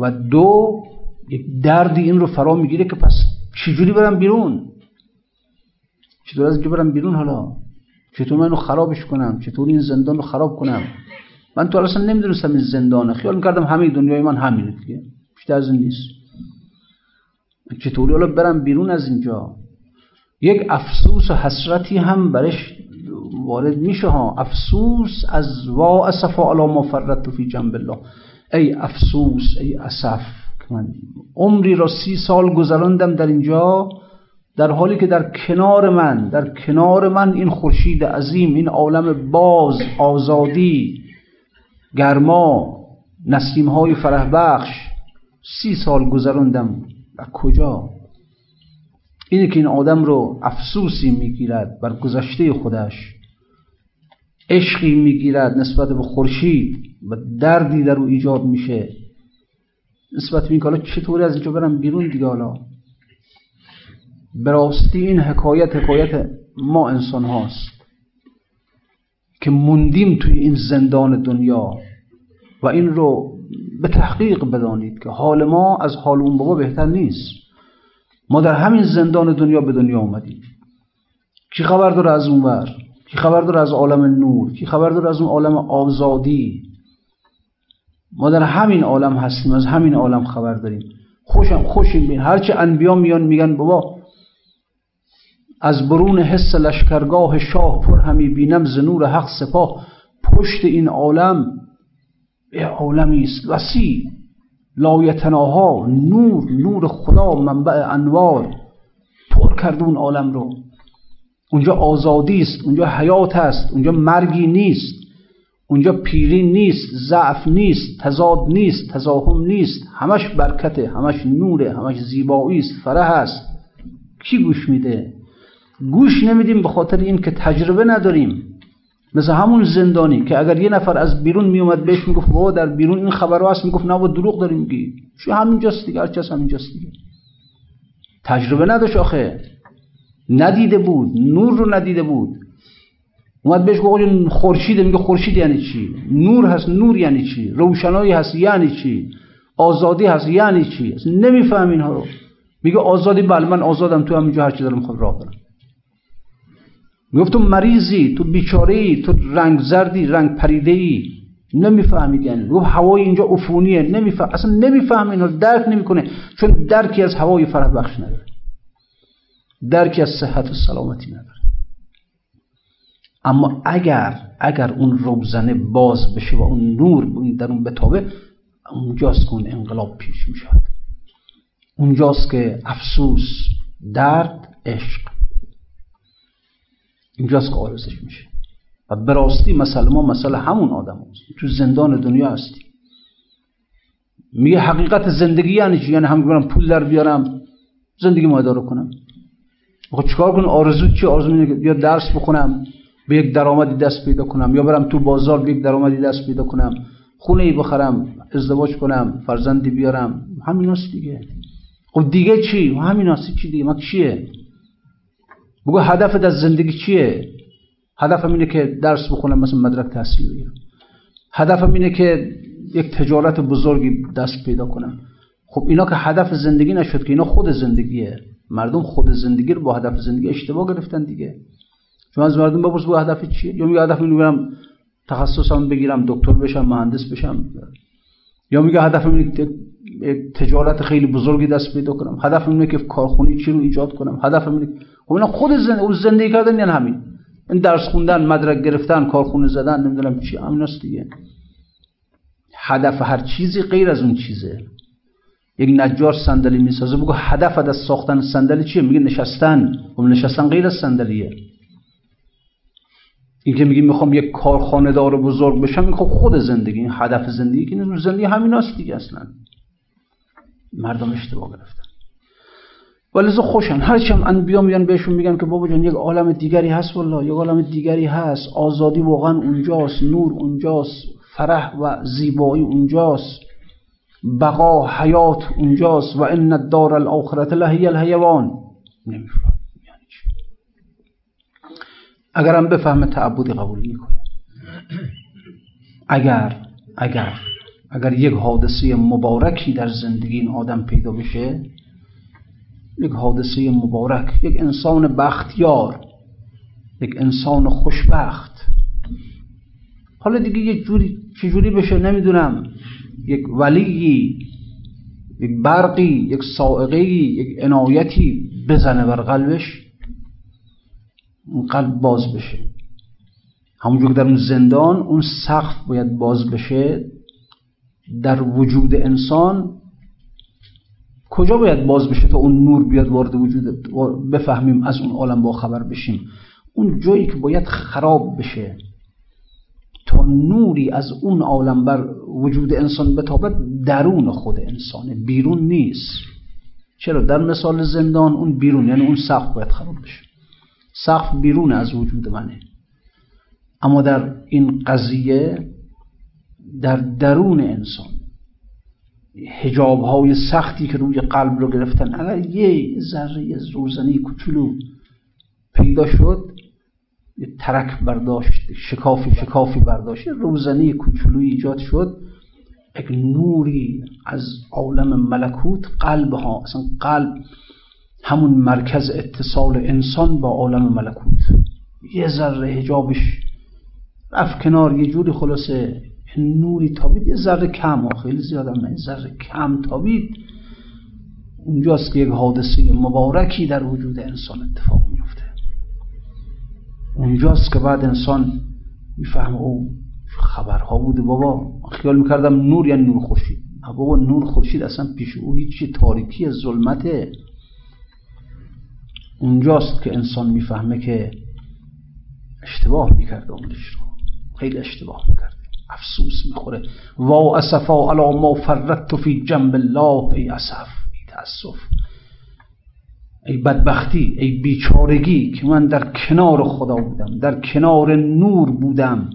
و 0.01 0.11
دو 0.11 0.83
یک 1.29 1.47
دردی 1.63 2.01
این 2.01 2.21
رو 2.21 2.27
فرا 2.27 2.55
می‌گیره 2.55 2.85
که 2.85 2.97
پس 2.97 3.13
چجوری 3.65 3.93
برم 3.93 4.19
بیرون؟ 4.19 4.69
چطور 6.25 6.47
از 6.47 6.55
اینجا 6.55 6.85
بیرون 6.85 7.15
حالا؟ 7.15 7.53
چطور 8.19 8.39
من 8.39 8.45
اینو 8.45 8.57
خرابش 8.57 9.05
کنم؟ 9.05 9.41
چطور 9.41 9.69
این 9.69 9.81
زندان 9.81 10.17
رو 10.17 10.23
خراب 10.23 10.57
کنم؟ 10.57 10.83
من 11.57 11.69
تو 11.69 11.79
اصلا 11.79 12.05
نمی‌دونستم 12.05 12.51
این 12.51 12.65
زندانه. 12.73 13.15
خیال 13.15 13.37
می‌کردم 13.37 13.65
همه 13.65 13.91
دنیای 13.91 14.23
من 14.23 14.37
همینه 14.37 14.71
دیگه. 14.71 15.03
بیشتر 15.37 15.55
از 15.55 15.71
این 15.71 15.81
نیست. 15.81 16.09
چطوری 17.81 18.13
حالا 18.13 18.27
برم 18.27 18.65
بیرون 18.65 18.91
از 18.91 19.09
اینجا؟ 19.09 19.57
یک 20.41 20.67
افسوس 20.71 21.31
و 21.31 21.35
حسرتی 21.35 21.99
هم 21.99 22.33
برش 22.33 22.75
وارد 23.47 23.79
میشه 23.79 24.09
ها. 24.09 24.35
افسوس 24.39 25.25
از 25.29 25.69
وا 25.69 26.07
اسفا 26.07 26.53
علی 26.53 26.73
ما 26.73 26.83
فرت 26.83 27.31
فی 27.31 27.49
جنب 27.49 27.75
الله. 27.75 27.99
ای 28.53 28.73
افسوس 28.73 29.57
ای 29.61 29.75
اسف 29.75 30.21
من 30.71 30.87
عمری 31.37 31.75
را 31.75 31.87
سی 31.87 32.17
سال 32.17 32.55
گذراندم 32.55 33.15
در 33.15 33.27
اینجا 33.27 33.89
در 34.57 34.71
حالی 34.71 34.97
که 34.97 35.07
در 35.07 35.31
کنار 35.47 35.89
من 35.89 36.29
در 36.29 36.49
کنار 36.49 37.09
من 37.09 37.33
این 37.33 37.51
خورشید 37.51 38.05
عظیم 38.05 38.55
این 38.55 38.69
عالم 38.69 39.31
باز 39.31 39.79
آزادی 39.99 41.03
گرما 41.97 42.77
نسیم 43.27 43.69
های 43.69 43.95
فرح 43.95 44.31
بخش 44.31 44.69
سی 45.61 45.75
سال 45.75 46.09
گذراندم. 46.09 46.83
و 47.19 47.25
کجا؟ 47.33 47.91
اینه 49.31 49.47
که 49.47 49.57
این 49.57 49.67
آدم 49.67 50.05
رو 50.05 50.41
افسوسی 50.43 51.11
می‌گیرد 51.11 51.81
بر 51.83 51.93
گذشته 51.93 52.53
خودش 52.53 53.15
عشقی 54.51 54.95
می‌گیرد 54.95 55.59
نسبت 55.59 55.89
به 55.89 56.03
خورشید 56.03 56.77
و 57.11 57.17
دردی 57.41 57.83
در 57.83 57.97
او 57.97 58.07
ایجاد 58.07 58.45
میشه. 58.45 58.89
نسبت 60.13 60.43
به 60.43 60.51
این 60.51 60.63
حالا 60.63 60.79
چطوری 60.79 61.25
از 61.25 61.35
اینجا 61.35 61.53
برم 61.53 61.79
بیرون 61.81 62.09
دیگه 62.09 62.27
حالا؟ 62.27 62.55
براستی 64.35 65.07
این 65.07 65.21
حکایت 65.21 65.77
حکایت 65.77 66.31
ما 66.57 66.89
انسان 66.89 67.25
هاست 67.25 67.77
که 69.41 69.51
موندیم 69.51 70.19
توی 70.19 70.39
این 70.39 70.55
زندان 70.71 71.23
دنیا 71.23 71.71
و 72.63 72.67
این 72.67 72.87
رو 72.87 73.39
به 73.83 73.89
تحقیق 73.89 74.45
بدانید 74.45 74.99
که 75.03 75.09
حال 75.09 75.45
ما 75.45 75.77
از 75.77 75.97
حال 75.97 76.21
اون 76.21 76.39
بابا 76.39 76.55
بهتر 76.55 76.87
نیست. 76.87 77.46
ما 78.31 78.41
در 78.41 78.55
همین 78.55 78.83
زندان 78.83 79.33
دنیا 79.33 79.61
به 79.61 79.73
دنیا 79.73 79.99
اومدیم. 79.99 80.43
کی 81.57 81.65
خبر 81.65 81.91
داره 81.91 82.11
از 82.11 82.29
اون 82.29 82.43
ور؟ 82.43 82.69
کی 83.11 83.17
خبر 83.17 83.41
داره 83.41 83.61
از 83.61 83.73
عالم 83.73 84.05
نور؟ 84.05 84.53
کی 84.53 84.67
خبر 84.67 84.91
داره 84.91 85.09
از 85.09 85.21
اون 85.21 85.31
عالم 85.31 85.57
آزادی؟ 85.57 86.63
ما 88.17 88.31
در 88.31 88.43
همین 88.43 88.83
عالم 88.83 89.17
هستیم 89.17 89.53
از 89.53 89.67
همین 89.67 89.95
عالم 89.95 90.25
خبر 90.25 90.55
داریم. 90.55 90.83
خوشم 91.25 91.63
خوشیم 91.63 92.09
بین. 92.09 92.21
هرچه 92.21 92.55
انبیا 92.55 92.95
میان 92.95 93.23
میگن 93.23 93.57
بابا 93.57 93.97
از 95.61 95.89
برون 95.89 96.19
حس 96.19 96.55
لشکرگاه 96.55 97.39
شاه 97.39 97.81
پر 97.81 97.99
همی 97.99 98.29
بینم 98.29 98.65
ز 98.65 98.79
نور 98.79 99.07
حق 99.07 99.29
سپاه. 99.41 99.87
پشت 100.25 100.65
این 100.65 100.89
عالم 100.89 101.47
یه 102.53 102.67
عالمی 102.67 103.23
است 103.23 103.49
وسیع. 103.49 104.16
لایتناها 104.77 105.87
نور 105.87 106.51
نور 106.51 106.87
خدا 106.87 107.35
منبع 107.35 107.93
انوار. 107.93 108.55
پر 109.31 109.57
کرده 109.57 109.85
اون 109.85 109.97
عالم 109.97 110.33
رو. 110.33 110.55
اونجا 111.53 111.75
آزادی 111.75 112.43
است 112.43 112.65
اونجا 112.65 112.87
حیات 112.87 113.37
است 113.37 113.73
اونجا 113.73 113.93
مرگی 113.93 114.47
نیست 114.47 115.07
اونجا 115.69 115.93
پیری 115.93 116.43
نیست 116.43 116.95
ضعف 117.09 117.49
نیست 117.49 118.01
تضاد 118.01 118.39
نیست 118.49 118.91
تزاهم 118.91 119.47
نیست. 119.47 119.89
همش 119.95 120.29
برکته 120.29 120.89
همش 120.89 121.27
نوره 121.27 121.77
همش 121.77 122.01
زیبایی 122.01 122.59
است 122.59 122.73
فرح 122.85 123.11
است. 123.11 123.43
کی 124.25 124.39
گوش 124.39 124.69
میده؟ 124.69 125.13
گوش 125.91 126.25
نمیدیم 126.25 126.63
به 126.63 126.69
خاطر 126.69 126.97
این 126.97 127.19
که 127.19 127.31
تجربه 127.31 127.85
نداریم. 127.85 128.56
مثل 129.15 129.33
همون 129.33 129.65
زندانی 129.65 130.25
که 130.25 130.39
اگر 130.39 130.61
یه 130.61 130.69
نفر 130.69 130.99
از 130.99 131.25
بیرون 131.25 131.45
میومد 131.45 131.85
بهش 131.85 132.09
می‌گفت 132.09 132.29
بابا 132.29 132.51
در 132.51 132.67
بیرون 132.67 132.99
این 132.99 133.11
خبر 133.11 133.51
هست. 133.51 133.65
می‌گفت 133.65 133.87
نه 133.87 134.09
دروغ 134.09 134.41
داریم 134.41 134.59
میگی. 134.59 134.93
شو 135.19 135.33
همینجاست 135.33 135.87
دیگه 135.87 136.01
هرچی 136.01 136.21
همینجاست 136.31 136.73
دیگه. 136.73 136.89
تجربه 138.25 138.67
نداشت 138.67 138.97
آخه. 138.97 139.41
ندیده 140.29 140.79
بود 140.79 141.09
نور 141.21 141.59
رو 141.59 141.75
ندیده 141.75 142.03
بود. 142.03 142.29
اومد 143.43 143.65
بهش 143.65 143.81
گفت 143.83 144.29
خورشید 144.29 144.81
میگه 144.81 144.99
خورشید 144.99 145.37
یعنی 145.37 145.63
چی؟ 145.63 145.95
نور 146.11 146.47
هست 146.47 146.69
نور 146.69 146.97
یعنی 146.97 147.25
چی؟ 147.25 147.51
روشنایی 147.51 148.13
هست 148.13 148.35
یعنی 148.35 148.71
چی؟ 148.71 149.11
آزادی 149.57 150.07
هست 150.07 150.29
یعنی 150.29 150.65
چی؟ 150.65 150.97
نمیفهم 151.07 151.71
اینها 151.71 151.93
رو. 151.93 152.05
میگه 152.63 152.79
آزادی 152.79 153.23
بله 153.23 153.49
من 153.49 153.63
آزادم 153.63 154.03
تو 154.03 154.17
همینجا 154.17 154.45
هر 154.45 154.51
چی 154.51 154.63
دارم 154.63 154.79
می‌خوام 154.79 154.99
راه 154.99 155.19
برم 155.19 155.31
می‌گفت 157.13 157.33
تو 157.33 157.39
مریضی 157.39 158.15
تو 158.15 158.25
بیچاره 158.25 159.03
تو 159.03 159.13
رنگ 159.13 159.61
زردی 159.61 160.07
رنگ 160.07 160.37
پریده 160.37 160.71
ای 160.71 161.13
نمی‌فهمید 161.55 162.23
یعنی 162.23 162.49
گفت 162.49 162.67
هوای 162.67 163.03
اینجا 163.03 163.25
عفونیه. 163.25 163.83
نمیفهم 163.83 164.29
اصلا 164.33 164.51
نمیفهم 164.51 165.11
اینو 165.11 165.39
درک 165.39 165.69
نمی‌کنه. 165.69 166.11
چون 166.39 166.51
درکی 166.51 167.03
از 167.03 167.15
هوای 167.15 167.47
فرح 167.47 167.69
بخش 167.69 168.01
نداره. 168.01 168.27
درکی 169.71 170.03
از 170.03 170.09
صحت 170.21 170.51
و 170.51 170.55
سلامتی 170.67 171.11
نداره. 171.11 171.27
اما 173.25 173.63
اگر 173.65 174.21
اگر 174.41 174.73
اون 174.73 174.99
روزنه 174.99 175.55
باز 175.55 176.15
بشه 176.17 176.37
و 176.37 176.43
اون 176.43 176.77
نور 176.77 177.07
در 177.39 177.53
اون 177.53 177.65
بتابه 177.65 178.07
اونجاست 178.73 179.21
که 179.27 179.33
اون 179.33 179.47
انقلاب 179.47 179.99
پیش 179.99 180.29
می‌شود. 180.29 180.63
اونجاست 181.79 182.31
که 182.31 182.59
افسوس 182.65 183.29
درد 183.95 184.49
عشق. 184.67 185.16
اینجاست 187.17 187.49
که 187.49 187.55
آرزش 187.55 188.03
میشه. 188.03 188.25
و 188.91 188.97
به 188.97 189.13
راستی 189.13 189.53
مسئله 189.53 189.89
ما 189.89 190.03
مسئله 190.03 190.39
همون 190.39 190.69
آدم 190.69 190.97
هست. 191.11 191.39
تو 191.39 191.49
زندان 191.49 192.01
دنیا 192.01 192.31
هستی 192.31 192.67
میگه 194.33 194.59
حقیقت 194.59 195.09
زندگی 195.09 195.53
یعنی 195.53 195.79
چی؟ 195.79 195.93
یعنی 195.93 196.07
هم 196.07 196.29
برم 196.29 196.49
پول 196.49 196.69
در 196.69 196.85
بیارم 196.85 197.41
زندگی 198.01 198.27
ما 198.27 198.39
اداره 198.39 198.61
کنم. 198.61 198.91
خب 199.91 200.09
چیکار 200.09 200.33
کنم؟ 200.33 200.49
آرزو 200.49 200.89
چی؟ 200.89 201.07
آرزو 201.07 201.35
میگه 201.35 201.59
یا 201.61 201.75
درس 201.75 202.11
بخونم 202.15 202.65
به 203.09 203.17
یک 203.17 203.35
درآمدی 203.35 203.75
دست 203.75 204.05
پیدا 204.05 204.25
کنم. 204.25 204.55
یا 204.55 204.63
برم 204.63 204.85
تو 204.85 204.99
بازار 204.99 205.43
به 205.43 205.51
یک 205.51 205.63
درآمدی 205.63 205.97
دست 205.97 206.27
پیدا 206.27 206.45
کنم. 206.45 206.75
خونه 207.19 207.43
ای 207.43 207.53
بخرم 207.53 208.07
ازدواج 208.33 208.77
کنم 208.77 209.23
فرزندی 209.27 209.71
بیارم. 209.71 210.27
همین 210.47 210.71
هست 210.71 210.93
دیگه. 210.93 211.21
خب 211.93 212.11
دیگه 212.11 212.43
چی؟ 212.43 212.75
همین 212.75 213.09
هست 213.09 213.37
چی 213.43 213.51
دیگه؟ 213.51 213.65
ما 213.65 213.75
چیه 213.75 214.29
بگو 215.67 215.79
هدفت 215.79 216.25
از 216.25 216.35
زندگی 216.41 216.73
چیه؟ 216.73 217.29
هدفم 217.99 218.33
اینه 218.33 218.47
که 218.47 218.79
درس 218.83 219.09
بخونم 219.13 219.39
مثلا 219.39 219.59
مدرک 219.59 219.93
تحصیل 219.93 220.31
بگیرم. 220.31 220.53
هدفم 221.33 221.73
اینه 221.73 221.91
که 221.91 222.31
یک 222.75 222.91
تجارت 222.91 223.41
بزرگی 223.41 224.03
دست 224.17 224.45
پیدا 224.45 224.67
کنم. 224.67 224.99
خب 225.47 225.67
اینا 225.69 225.85
که 225.85 225.95
هدف 225.95 226.35
زندگی 226.35 226.75
نشد 226.75 227.05
که 227.05 227.11
اینا 227.11 227.25
خود 227.25 227.51
زندگیه. 227.51 228.21
مردم 228.51 228.83
خود 228.83 229.11
زندگی 229.11 229.55
رو 229.55 229.61
با 229.61 229.75
هدف 229.75 229.99
زندگی 229.99 230.29
اشتباه 230.29 230.75
گرفتن 230.75 231.05
دیگه. 231.05 231.35
شما 232.15 232.25
از 232.25 232.39
مردم 232.39 232.63
بپرس 232.63 232.85
با 232.85 233.01
هدف 233.01 233.29
چیه؟ 233.29 233.55
یا 233.55 233.67
میگه 233.67 233.83
هدف 233.83 234.01
اینه 234.01 234.17
برم 234.17 234.49
تخصصم 235.09 235.69
بگیرم 235.69 236.05
دکتر 236.09 236.33
بشم 236.33 236.65
مهندس 236.65 237.13
بشم. 237.13 237.45
یا 238.51 238.63
میگه 238.63 238.83
هدف 238.83 239.07
اینه 239.07 239.33
تجارت 240.35 240.83
خیلی 240.83 241.07
بزرگی 241.07 241.47
دست 241.47 241.75
پیدا 241.75 241.93
کنم. 241.93 242.19
هدف 242.23 242.49
اینه 242.49 242.67
که 242.67 242.79
کارخونه 242.79 243.37
چی 243.45 243.53
رو 243.53 243.61
ایجاد 243.61 243.95
کنم. 243.95 244.21
هدف 244.23 244.49
اینه 244.49 244.69
خب 245.07 245.13
اینا 245.13 245.27
خود 245.27 245.51
زندگی, 245.57 246.03
زندگی 246.03 246.33
کردن 246.33 246.59
یعنی 246.59 246.71
همین. 246.71 247.03
این 247.51 247.61
درس 247.61 247.89
خوندن 247.89 248.27
مدرک 248.27 248.65
گرفتن 248.65 249.05
کارخونه 249.09 249.49
زدن 249.49 249.87
نمی‌دونم 249.87 250.21
چی 250.21 250.37
همیناست 250.37 250.83
دیگه. 250.83 251.07
هدف 252.57 253.03
هر 253.03 253.19
چیزی 253.19 253.63
غیر 253.63 253.91
از 253.91 254.03
اون 254.03 254.15
چیزه. 254.15 254.59
یک 255.59 255.71
نجار 255.81 256.15
صندلی 256.27 256.59
می‌سازه 256.59 256.97
بگو 256.97 257.13
هدف 257.13 257.59
از 257.59 257.77
ساختن 257.77 258.21
صندلی 258.21 258.65
چیه؟ 258.65 258.83
میگه 258.83 259.01
نشستن. 259.01 259.75
و 259.75 259.95
خب 259.97 260.03
نشستن 260.03 260.49
غیر 260.49 260.67
از 260.67 260.73
صندلیه. 260.81 261.37
این 263.45 263.57
که 263.57 263.65
میگی 263.65 263.81
می‌خوام 263.81 264.13
یک 264.13 264.31
کارخانه 264.31 264.93
دار 264.93 265.17
بزرگ 265.21 265.61
بشم 265.61 265.85
این 265.85 265.97
خب 265.97 266.05
خود 266.05 266.39
زندگی 266.39 266.81
این 266.81 266.91
هدف 266.93 267.31
زندگی 267.31 267.67
که 267.67 267.85
زندگی 267.97 268.25
همیناست 268.25 268.77
دیگه 268.77 268.95
اصلا. 268.95 269.27
مردم 270.73 271.13
اشتباه 271.13 271.49
گرفتن. 271.49 271.86
ولی 273.15 273.31
خوشن. 273.31 273.81
هرچی 273.81 274.13
هم 274.13 274.23
انبیا 274.23 274.63
میان 274.63 274.87
بهشون 274.87 275.15
میگن 275.15 275.37
که 275.37 275.47
بابا 275.47 275.69
جان 275.69 275.85
یک 275.85 275.95
عالم 275.95 276.33
دیگری 276.33 276.69
هست 276.69 276.97
والله. 276.97 277.25
یک 277.25 277.31
عالم 277.31 277.63
دیگری 277.63 278.07
هست. 278.07 278.49
آزادی 278.55 279.01
واقعا 279.01 279.37
اونجاست. 279.37 280.03
نور 280.03 280.33
اونجاست. 280.33 281.03
فرح 281.37 281.77
و 281.77 282.05
زیبایی 282.05 282.63
اونجاست. 282.63 283.41
بقا 284.41 284.89
حیات 284.89 285.43
اونجاست. 285.59 286.17
و 286.17 286.23
ان 286.23 286.53
الدار 286.53 286.95
الاخرت 286.95 287.53
لهی 287.53 287.87
الحیوان. 287.87 288.51
نمیفهم. 289.07 289.53
یعنی 289.87 290.07
اگرم 292.35 292.69
بفهمه 292.69 293.07
تعبدی 293.07 293.53
قبول 293.53 293.79
می‌کنه. 293.81 294.17
اگر 296.09 296.57
اگر 296.97 297.33
اگر 297.91 298.13
یک 298.13 298.33
حادثه 298.33 298.95
مبارکی 298.95 299.73
در 299.73 299.89
زندگی 299.89 300.39
این 300.41 300.49
آدم 300.49 300.83
پیدا 300.83 301.13
بشه 301.13 301.63
یک 302.99 303.13
حادثه 303.13 303.71
مبارک 303.71 304.45
یک 304.45 304.61
انسان 304.61 305.17
بختیار 305.17 306.01
یک 307.01 307.11
انسان 307.17 307.69
خوشبخت. 307.69 308.53
حالا 310.19 310.39
دیگه 310.39 310.59
یک 310.59 310.85
جوری 310.85 311.19
چجوری 311.41 311.71
بشه 311.71 311.99
نمی‌دونم. 311.99 312.67
یک 313.25 313.49
ولیی 313.49 314.39
یک 315.41 315.51
برقی 315.63 316.03
یک 316.03 316.41
سائقه 316.59 317.05
یک 317.05 317.59
عنایتی 317.63 318.51
بزنه 318.69 319.07
بر 319.07 319.23
قلبش 319.23 319.83
اون 321.47 321.67
قلب 321.67 322.01
باز 322.01 322.23
بشه. 322.37 322.59
همونجور 323.81 324.09
که 324.09 324.15
در 324.15 324.25
اون 324.25 324.37
زندان 324.37 324.97
اون 324.97 325.23
سقف 325.47 325.87
باید 325.89 326.19
باز 326.19 326.51
بشه. 326.51 327.05
در 328.23 328.43
وجود 328.43 328.95
انسان 328.95 329.71
کجا 331.37 331.57
باید 331.57 331.87
باز 331.87 332.09
بشه 332.09 332.29
تا 332.29 332.39
اون 332.39 332.65
نور 332.65 332.89
بیاد 332.89 333.09
وارد 333.09 333.35
وجود 333.35 333.65
بفهمیم 334.33 334.83
از 334.83 335.01
اون 335.01 335.11
عالم 335.11 335.43
با 335.43 335.53
خبر 335.53 335.83
بشیم؟ 335.83 336.21
اون 336.75 337.01
جایی 337.01 337.27
که 337.27 337.37
باید 337.37 337.65
خراب 337.65 338.39
بشه 338.39 338.77
تا 340.07 340.25
نوری 340.25 340.91
از 340.91 341.13
اون 341.23 341.43
عالم 341.43 341.85
بر 341.85 342.07
وجود 342.29 342.75
انسان 342.75 343.15
بتابد 343.15 343.57
درون 343.87 344.33
خود 344.33 344.61
انسانه 344.61 345.15
بیرون 345.15 345.59
نیست. 345.59 346.13
چرا؟ 346.99 347.23
در 347.23 347.39
مثال 347.39 347.83
زندان 347.83 348.33
اون 348.33 348.59
بیرون 348.59 348.89
یعنی 348.89 349.07
اون 349.07 349.17
سقف 349.29 349.55
باید 349.55 349.71
خراب 349.71 349.95
بشه. 350.03 350.23
سقف 351.05 351.41
بیرون 351.41 351.73
از 351.73 351.95
وجود 351.95 352.29
منه. 352.29 352.61
اما 353.83 354.03
در 354.03 354.35
این 354.49 354.83
قضیه 354.87 355.69
در 356.83 356.97
درون 356.97 357.61
انسان 357.61 358.16
هجاب 359.63 360.01
های 360.01 360.35
سختی 360.51 360.87
که 360.87 360.99
روی 360.99 361.21
قلب 361.21 361.59
رو 361.59 361.71
گرفتن. 361.71 362.21
اگر 362.21 362.39
یه 362.39 363.01
ذره 363.01 363.57
روزنی 363.75 364.19
کوچولو 364.19 364.73
پیدا 365.75 366.07
شد 366.07 366.51
یه 367.39 367.49
ترک 367.59 368.01
برداشت 368.01 368.73
شکافی 368.91 369.31
شکافی 369.31 369.81
برداشت 369.81 370.29
روزنی 370.29 370.93
کوچولوی 370.93 371.51
ایجاد 371.51 371.79
شد. 371.79 372.17
یک 372.99 373.11
نوری 373.11 374.05
از 374.27 374.43
عالم 374.73 375.29
ملکوت 375.29 375.87
قلب 376.01 376.33
ها 376.33 376.63
اصلا 376.63 376.83
قلب 377.01 377.35
همون 378.25 378.51
مرکز 378.51 379.11
اتصال 379.11 379.77
انسان 379.77 380.41
با 380.41 380.49
عالم 380.49 380.95
ملکوت. 380.95 381.39
یه 382.15 382.29
ذره 382.29 382.69
هجابش 382.69 383.41
رفت 384.33 384.63
کنار 384.63 384.99
یه 384.99 385.13
جوری 385.13 385.33
خلاصه 385.33 386.03
نوری 386.39 386.89
تابید 386.89 387.29
یه 387.29 387.37
ذره 387.37 387.67
کم 387.69 388.09
خیلی 388.23 388.43
زیاد 388.43 388.69
هم 388.69 388.87
نه 388.87 388.97
ذره 388.97 389.37
کم 389.37 389.83
تابید. 389.83 390.37
اونجاست 391.59 392.13
که 392.13 392.19
یک 392.19 392.29
حادثه 392.29 392.93
مبارکی 392.93 393.67
در 393.67 393.85
وجود 393.85 394.19
انسان 394.19 394.59
اتفاق 394.63 395.09
میفته 395.09 395.43
اونجاست 397.17 397.73
که 397.73 397.79
بعد 397.79 398.05
انسان 398.05 398.61
می‌فهمه 399.19 399.57
او 399.57 399.91
خبرها 400.27 400.99
بوده 400.99 401.23
بابا. 401.23 401.73
خیال 401.93 402.19
می‌کردم 402.19 402.55
نور 402.55 402.87
یعنی 402.87 403.03
نور 403.03 403.21
خورشید. 403.21 403.59
بابا 403.97 404.17
نور 404.17 404.45
خورشید 404.45 404.83
اصلا 404.83 405.07
پیش 405.19 405.37
او 405.37 405.55
هیچی 405.55 405.93
تاریکی 405.93 406.51
ظلمته. 406.51 407.33
اونجاست 409.39 410.03
که 410.03 410.15
انسان 410.15 410.51
می‌فهمه 410.51 410.99
که 410.99 411.31
اشتباه 412.63 413.17
می‌کرده 413.17 413.53
اونش 413.53 413.87
رو. 413.87 414.07
خیلی 414.59 414.79
اشتباه 414.79 415.25
می‌کرده 415.29 415.56
افسوس 415.91 416.47
می‌خوره. 416.47 416.83
وا 417.19 417.59
اسفا 417.59 418.11
علا 418.11 418.31
ما 418.31 418.55
فردت 418.55 419.17
فی 419.17 419.45
جنب 419.45 419.75
الله 419.75 420.35
ای 420.35 420.49
اسف. 420.49 420.89
ای 421.13 421.21
تاسف 421.29 421.81
ای 423.47 423.57
بدبختی 423.57 424.37
ای 424.39 424.61
بیچارگی 424.63 425.51
که 425.51 425.67
من 425.67 425.87
در 425.87 426.13
کنار 426.13 426.65
خدا 426.65 426.95
بودم 426.95 427.39
در 427.39 427.61
کنار 427.61 428.17
نور 428.17 428.71
بودم 428.71 429.31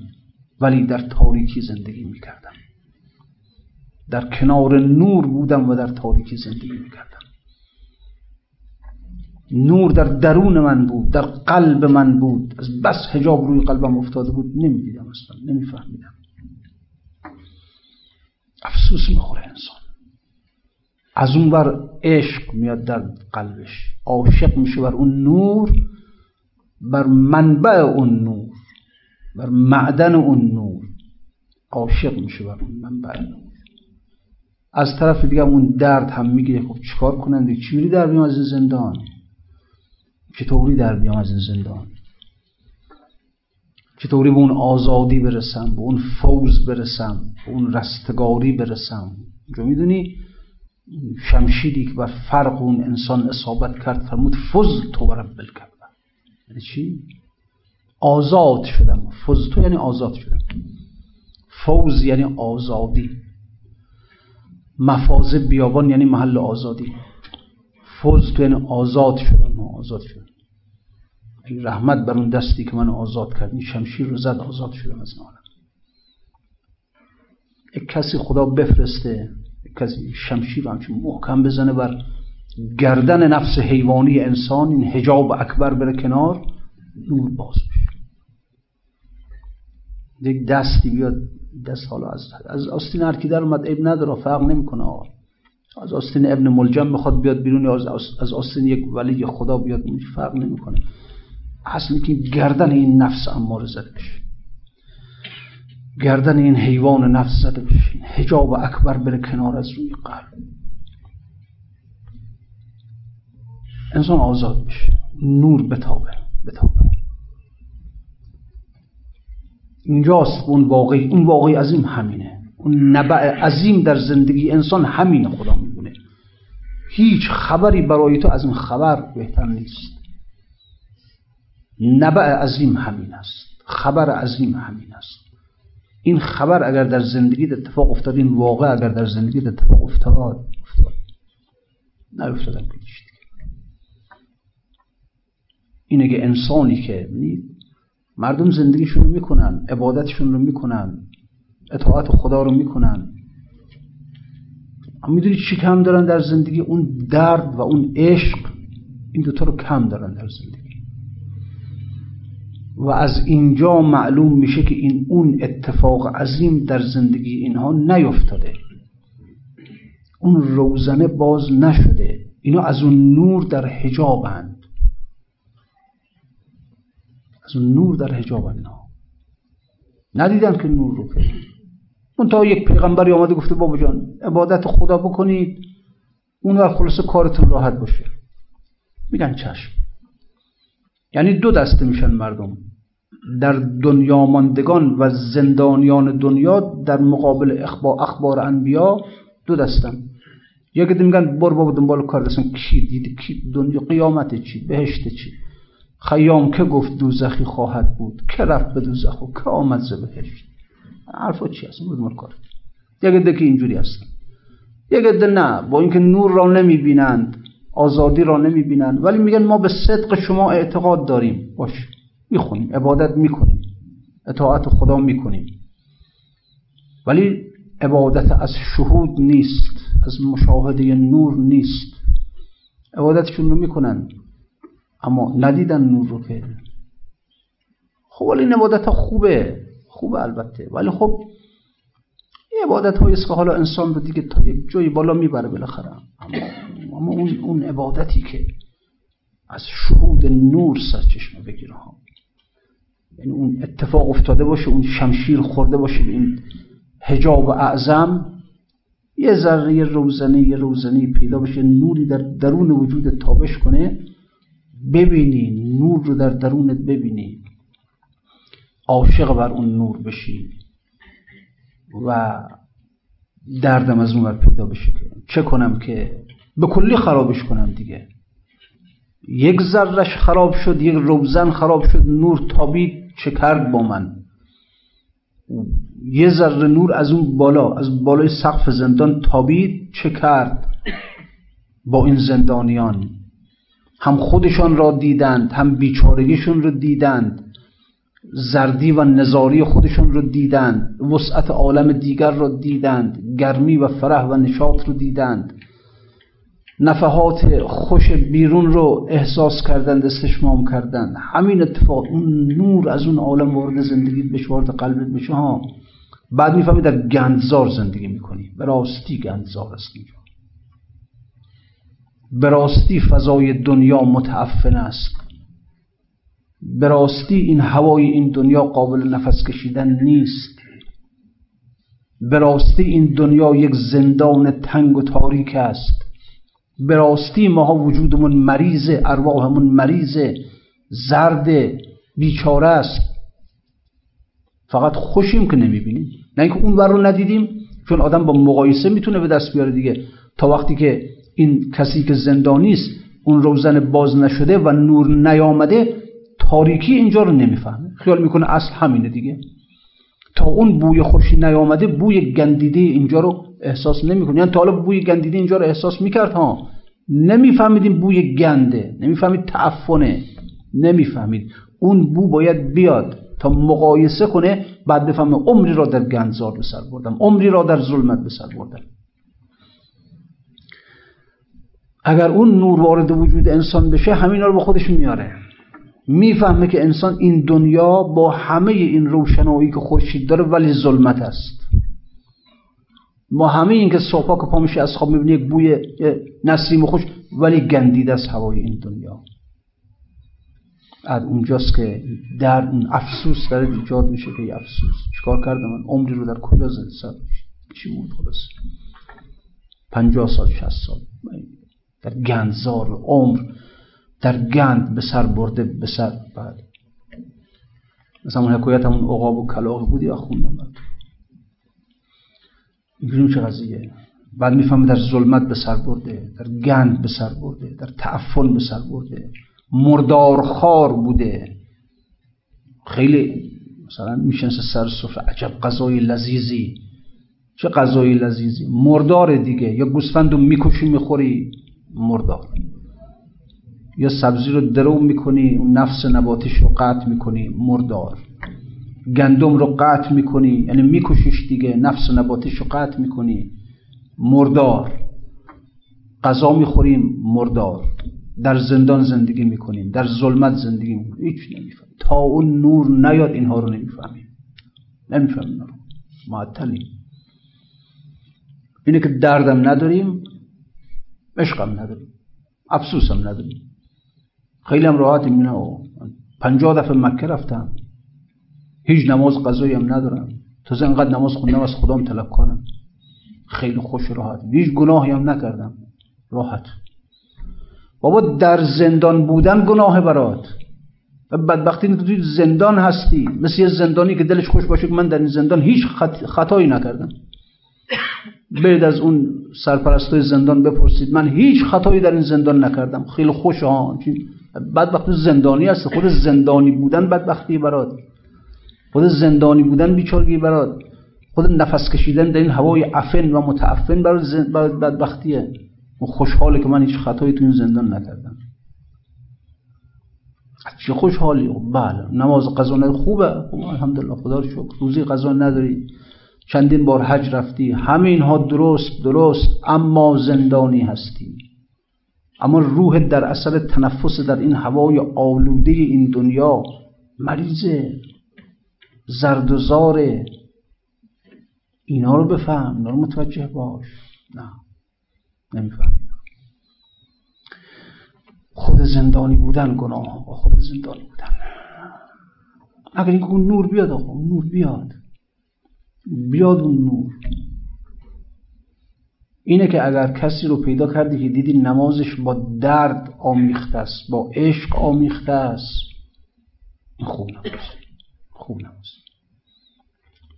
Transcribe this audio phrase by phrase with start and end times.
[0.62, 2.52] ولی در تاریکی زندگی می‌کردم.
[4.10, 7.18] در کنار نور بودم و در تاریکی زندگی می‌کردم.
[9.52, 12.56] نور در درون من بود در قلب من بود.
[12.60, 16.14] از بس هجاب روی قلبم افتاده بود نمی‌دیدم اصلا نمیفهمیدم.
[18.62, 19.82] افسوس می‌خوره انسان.
[21.16, 23.00] از اون بر عشق میاد در
[23.34, 23.70] قلبش
[24.06, 25.72] عاشق میشه بر اون نور
[26.82, 28.50] بر منبع اون نور
[29.36, 30.84] بر معدن اون نور
[31.72, 33.52] عاشق میشه بر اون منبع نور.
[34.74, 38.96] از طرف دیگه اون درد هم میگه خب چیکار کنند؟ چیوری در میام از زندان؟
[40.40, 41.88] چطوری در بیام از این زندان؟
[44.04, 49.12] چطوری به اون آزادی برسم به اون فوز برسم به اون رستگاری برسم؟
[49.58, 50.16] جو می‌دونی؟
[51.32, 55.66] شمشیری که بر فرق اون انسان اصابت کرد فرمود فز تو برم بلکم
[56.52, 57.00] یعنی چی؟
[58.00, 59.10] آزاد شدم.
[59.26, 60.38] فز تو یعنی آزاد شدم.
[61.66, 63.10] فوز یعنی آزادی.
[64.80, 66.94] مفاز بیابان یعنی محل آزادی.
[68.02, 70.31] فوز تو یعنی آزاد شدم آزاد شدم.
[71.60, 73.52] رحمت بر اون دستی که من آزاد کرد.
[73.52, 75.38] این شمشیر رو زد آزاد شدم از عالم.
[77.76, 79.30] یک کسی خدا بفرسته
[79.66, 82.02] یک کسی شمشیر همچون محکم بزنه بر
[82.80, 86.42] گردن نفس حیوانی انسان این هجاب اکبر بره کنار
[87.10, 87.82] نور باز بشه.
[90.22, 91.14] یک دستی بیاد
[91.68, 95.06] دست حالا از از آستین هر کی در اومد عیب نداره فرق نمی‌کنه آقا.
[95.82, 97.68] از آستین ابن ملجم می‌خواد بیاد بیرون
[98.22, 99.84] از آستین یک ولی خدا بیاد
[100.16, 100.82] فرق نمی‌کنه.
[101.66, 104.22] اصلی که گردن این نفس اماره زده بشه.
[106.02, 108.00] گردن این حیوان نفس زده بشه.
[108.04, 110.44] هجاب اکبر بره کنار از روی قلب.
[113.96, 114.98] انسان آزاد بشه.
[115.22, 116.12] نور بتابه
[116.48, 116.82] بتابه.
[119.86, 122.42] اینجاست اون واقعی اون واقعی عظیم همینه.
[122.58, 125.94] اون نبع عظیم در زندگی انسان همینه خدا میبونه
[126.92, 130.01] هیچ خبری برای تو از این خبر بهتر نیست.
[131.82, 133.62] نبع عظیم همین است.
[133.66, 135.32] خبر عظیم همین است.
[136.04, 140.16] این خبر اگر در زندگی اتفاق افتاد این واقع اگر در زندگی اتفاق افتاد
[140.62, 140.94] افتاد.
[142.14, 142.74] نیفتادم که
[145.88, 147.10] اینه که انسانی که
[148.18, 150.98] مردم زندگیشون رو می‌کنن عبادتشون رو می‌کنن
[151.72, 153.14] اطاعت خدا رو می‌کنن.
[155.04, 158.38] اما می‌دونی چی کم دارن در زندگی؟ اون درد و اون عشق
[159.14, 160.61] این دوتا رو کم دارن در زندگی.
[162.82, 168.54] و از اینجا معلوم میشه که این اون اتفاق عظیم در زندگی اینها نیفتاده.
[170.20, 172.20] اون روزنه باز نشده.
[172.42, 174.66] اینا از اون نور در حجابند.
[177.46, 178.82] از اون نور در حجاب اینا.
[180.16, 181.26] ندیدن که نور رو که
[182.18, 185.58] اون تا یک پیغمبری آمده گفته بابا جان عبادت خدا بکنید
[186.42, 188.06] اون وقت خلاص کارتون راحت باشه.
[189.12, 189.72] میگن چشم.
[191.14, 192.58] یعنی دو دسته میشن مردم.
[193.42, 198.98] در دنیا ماندگان و زندانیان دنیا در مقابل اخبار, اخبار انبیا
[199.46, 199.94] دو دستن.
[200.76, 205.32] یکی میگن بر بابا دنبال کار کی دید کی؟ دنیا قیامت چی؟ بهشت چی؟
[206.10, 210.46] خیام که گفت دوزخی خواهد بود؟ که رفت به دوزخ و که آمد ز بهشت
[211.14, 212.36] حرفا چی هست دنبال کار
[213.04, 214.06] یک عده که اینجوری هستن.
[214.92, 217.38] یک عده نه با اینکه نور را نمی‌بینند
[217.74, 221.50] آزادی را نمی‌بینند ولی میگن ما به صدق شما اعتقاد داریم.
[221.58, 221.88] باش.
[222.32, 223.62] می‌خونیم عبادت می‌کنیم
[224.28, 225.46] اطاعت خدا می‌کنیم.
[227.08, 227.44] ولی
[227.82, 231.94] عبادت از شهود نیست از مشاهده نور نیست.
[232.98, 234.10] عبادتشون رو می‌کنن
[235.04, 236.44] اما ندیدن نور رو که.
[238.10, 240.70] خب ولی این عبادت ها خوبه خوبه البته.
[240.72, 241.20] ولی خب
[242.52, 245.92] این عبادت هایی است که حالا انسان رو دیگه تا یک جایی بالا می‌بره بالاخره.
[246.94, 248.48] اما اون, اون عبادتی که
[249.50, 251.96] از شهود نور سرچشمه بگیره ها.
[253.26, 256.40] یعنی اون اتفاق افتاده باشه اون شمشیر خورده باشه به این
[257.02, 258.26] هجاب اعظم
[259.18, 264.00] یه ذره یه روزنه یه روزنه پیدا بشه نوری در درون وجود تابش کنه
[264.94, 267.42] ببینی نور رو در درونت ببینی.
[268.88, 270.50] عاشق بر اون نور بشی
[272.06, 272.40] و
[273.62, 274.92] دردم از اون پیدا بشه
[275.28, 276.22] چه کنم که
[276.58, 278.08] به کلی خرابش کنم دیگه.
[279.28, 283.01] یک ذرش خراب شد یک روزن خراب شد نور تابید.
[283.18, 284.12] چه کرد با من.
[286.04, 290.68] یه ذره نور از اون بالا از بالای سقف زندان تابید چه کرد
[291.86, 293.10] با این زندانیان.
[294.00, 297.46] هم خودشان را دیدند هم بیچارگیشون رو دیدند.
[298.34, 304.36] زردی و نظاری خودشون رو دیدند وسعت عالم دیگر را دیدند گرمی و فرح و
[304.36, 305.54] نشاط رو دیدند.
[306.82, 313.58] نفحات خوش بیرون رو احساس کردند استشمام کردند همین اتفاق اون نور از اون عالم
[313.58, 315.34] وارد زندگیت بشه وارد قلبت بشه.
[315.34, 315.62] ها
[316.32, 318.50] بعد می‌فهمی در گندزار زندگی می‌کنی.
[318.58, 320.14] به راستی گندزار است اینجا.
[322.32, 325.16] به راستی فضای دنیا متعفن است.
[326.80, 330.60] به راستی این هوای این دنیا قابل نفس کشیدن نیست.
[332.30, 336.11] به راستی این دنیا یک زندان تنگ و تاریک است.
[336.88, 340.18] به راستی ماها وجودمون مریض ارواحمون مریض
[340.90, 341.72] زرد
[342.18, 343.02] بیچاره است.
[344.68, 346.08] فقط خوشیم که نمی‌بینیم.
[346.38, 347.50] نه اینکه اون رو ندیدیم
[347.90, 350.02] چون آدم با مقایسه می‌تونه به دست بیاره دیگه.
[350.38, 351.02] تا وقتی که
[351.36, 352.90] این کسی که زندانی است
[353.24, 355.96] اون روزن باز نشده و نور نیامده
[356.40, 357.90] تاریکی اینجا رو نمی‌فهمه.
[357.98, 359.38] خیال می‌کنه اصل همینه دیگه.
[360.36, 365.00] تا اون بوی خوشی نیامده بوی گندیده اینجا رو احساس نمی‌کنه یعنی تا حالا بوی
[365.00, 366.68] گندیده اینجا رو احساس می‌کرد ها.
[367.10, 368.96] نمیفهمیدیم بوی گنده.
[369.00, 370.24] نمی‌فهمید تعفنه.
[370.74, 371.52] نمی‌فهمید.
[371.80, 376.82] اون بو باید بیاد تا مقایسه کنه بعد بفهمه عمری را در گندزار به سر
[376.92, 377.18] بردم.
[377.20, 378.82] عمری را در ظلمت به سر بردم.
[382.06, 385.32] اگر اون نور وارد وجود انسان بشه همینا رو به خودش میاره.
[386.08, 391.61] می‌فهمه که انسان این دنیا با همه این روشنایی که خورشید داره ولی ظلمت است.
[393.32, 395.78] ما همه این که صبح که پا از خواب می‌بینی یک بوی
[396.44, 397.02] نسیم خوش
[397.40, 399.20] ولی گندیده از هوای این دنیا.
[401.06, 402.04] از اونجاست که
[402.40, 404.96] در اون افسوس داره ایجاد میشه که افسوس.
[405.20, 407.16] چیکار کردم من؟ عمری رو در کجا زد
[407.76, 408.38] چی بود خلاص
[409.92, 411.00] پنجاه سال شست سال.
[412.02, 413.40] در گندزار عمر
[414.22, 416.60] در گند به سر برده به سر بعد.
[418.26, 420.71] مثلا اون حکایت همون عقاب و کلاغ بودی یا خوندم؟ بعد
[423.10, 423.92] چه قضیه؟
[424.38, 428.60] بعد می‌فهمه در ظلمت به سر برده در گند به سر برده در تعفن به
[428.60, 429.30] سر برده
[429.72, 431.56] مردارخار بوده.
[432.88, 433.52] خیلی
[433.88, 435.24] مثلا میشنسه سر سفره.
[435.24, 436.76] عجب غذای لذیذی.
[437.58, 439.74] چه غذای لذیذی؟ مردار دیگه.
[439.74, 441.52] یا گوسفند رو می‌کشی می‌خوری
[441.94, 442.48] مردار.
[443.98, 448.18] یا سبزی رو درو می‌کنی اون نفس نباتش رو قطع می‌کنی مردار.
[449.18, 450.50] گندم رو قطع می‌کنی.
[450.50, 451.76] یعنی میکشیش دیگه.
[451.76, 453.52] نفس نباتش رو قطع می‌کنی.
[454.18, 454.94] مردار.
[456.24, 457.84] غذا می‌خوریم مردار.
[458.44, 459.92] در زندان زندگی می‌کنیم.
[459.92, 461.28] در ظلمت زندگی می‌کنیم.
[461.28, 461.96] هیچ نمی‌فهمیم.
[462.00, 464.28] تا اون نور نیاد اینها رو نمی‌فهمیم.
[465.10, 465.74] نمی‌فهمیم رو.
[466.30, 466.88] معطلیم.
[468.88, 470.24] اینه که دردم نداریم
[471.38, 472.08] عشقم نداریم.
[472.70, 473.62] افسوسم نداریم.
[474.66, 475.78] خیلی هم راحتیم اینه
[476.42, 477.76] پنجاه دفعه مکه رفتم.
[478.92, 480.30] هیچ نماز قضایی هم ندارم.
[480.66, 482.60] تازه انقدر نماز خوندم از خدام طلب کنم.
[483.48, 484.40] خیلی خوش راحت.
[484.54, 485.74] هیچ گناهی هم نکردم.
[486.32, 486.66] راحت.
[488.02, 490.48] بابا در زندان بودن گناه برات.
[491.32, 493.30] و بدبختی که توی زندان هستی.
[493.42, 495.86] مثل یه زندانی که دلش خوش باشه که من در این زندان هیچ
[496.26, 497.10] خطایی نکردم.
[498.52, 499.30] برید از اون
[499.66, 501.14] سرپرستای زندان بپرسید.
[501.14, 503.06] من هیچ خطایی در این زندان نکردم.
[503.06, 504.00] خیلی خوش ها
[504.76, 507.94] بدبختی زندانی هست خود زندانی بودن بدبختی برات.
[508.94, 510.80] خود زندانی بودن بیچارگی برات.
[511.34, 515.54] خود نفس کشیدن در این هوای عفن و متعفن برات بدبختیه.
[516.02, 518.38] و خوشحاله که من هیچ خطایی تو این زندان نکردم.
[520.86, 522.12] چه خوشحالی؟ بله.
[522.14, 523.36] نماز قضا خوبه.
[523.54, 524.16] الحمدلله.
[524.16, 524.80] خدا رو شکر.
[524.80, 525.88] روزی قضا نداری.
[526.48, 527.72] چندین بار حج رفتی.
[527.72, 529.50] همه اینها درست درست.
[529.68, 531.38] اما زندانی هستی.
[532.42, 536.64] اما روح در اثر تنفس در این هوای آلوده این دنیا
[537.20, 537.92] مریضه.
[539.06, 540.26] زرد و زاره
[541.86, 543.86] اینا رو بفهم اینا رو متوجه باش.
[544.36, 544.52] نه
[545.54, 545.94] نمیفهم
[548.54, 551.38] خود زندانی بودن گناه خود زندانی بودن.
[552.96, 554.92] اگر این اون نور بیاد آقا؟ نور بیاد.
[556.32, 557.12] بیاد اون نور.
[559.44, 564.32] اینه که اگر کسی رو پیدا کردی که دیدی نمازش با درد آمیخته است با
[564.36, 565.82] عشق آمیخته است
[566.98, 567.81] این خوب نماز
[568.52, 568.88] خوب نماز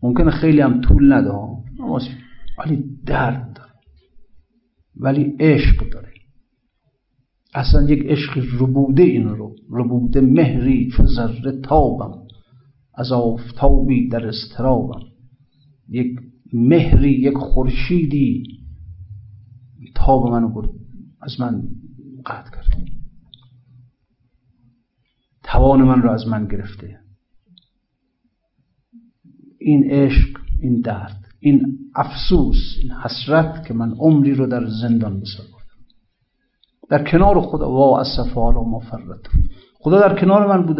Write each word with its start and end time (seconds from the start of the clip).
ممکنه 0.03 0.31
خیلی 0.31 0.61
هم 0.61 0.81
طول 0.81 1.13
نده. 1.13 1.33
نماز 1.79 2.07
ولی 2.57 2.83
درد 3.05 3.53
داره. 3.55 3.71
ولی 4.95 5.23
عشق 5.39 5.89
داره. 5.89 6.13
اصلا 7.53 7.89
یک 7.89 8.05
عشق 8.05 8.61
ربوده 8.61 9.03
این 9.03 9.29
رو 9.29 9.55
ربوده 9.69 10.21
مهری 10.21 10.91
چون 10.97 11.05
ذره 11.05 11.61
تابم. 11.61 12.23
از 12.93 13.11
آفتابی 13.11 14.07
در 14.07 14.27
استرابم 14.27 15.01
یک 15.89 16.19
مهری 16.53 17.11
یک 17.11 17.37
خورشیدی 17.37 18.43
تاب 19.95 20.31
منو 20.31 20.49
برد. 20.49 20.69
از 21.21 21.39
من 21.39 21.63
قطع 22.25 22.51
کرد. 22.51 22.77
توان 25.43 25.81
من 25.81 26.01
رو 26.01 26.11
از 26.11 26.27
من 26.27 26.47
گرفته. 26.47 27.02
این 29.63 29.91
عشق 29.91 30.37
این 30.61 30.81
درد 30.81 31.17
این 31.39 31.77
افسوس 31.95 32.77
این 32.81 32.91
حسرت 32.91 33.67
که 33.67 33.73
من 33.73 33.93
عمری 33.99 34.33
رو 34.35 34.47
در 34.47 34.65
زندان 34.81 35.19
بسر 35.19 35.43
در 36.89 37.03
کنار 37.03 37.41
خدا 37.41 37.71
وا 37.71 37.99
اسف 37.99 38.37
و 38.37 38.51
ما 38.51 38.81
خدا 39.79 40.07
در 40.07 40.19
کنار 40.19 40.47
من 40.47 40.65
بود 40.65 40.79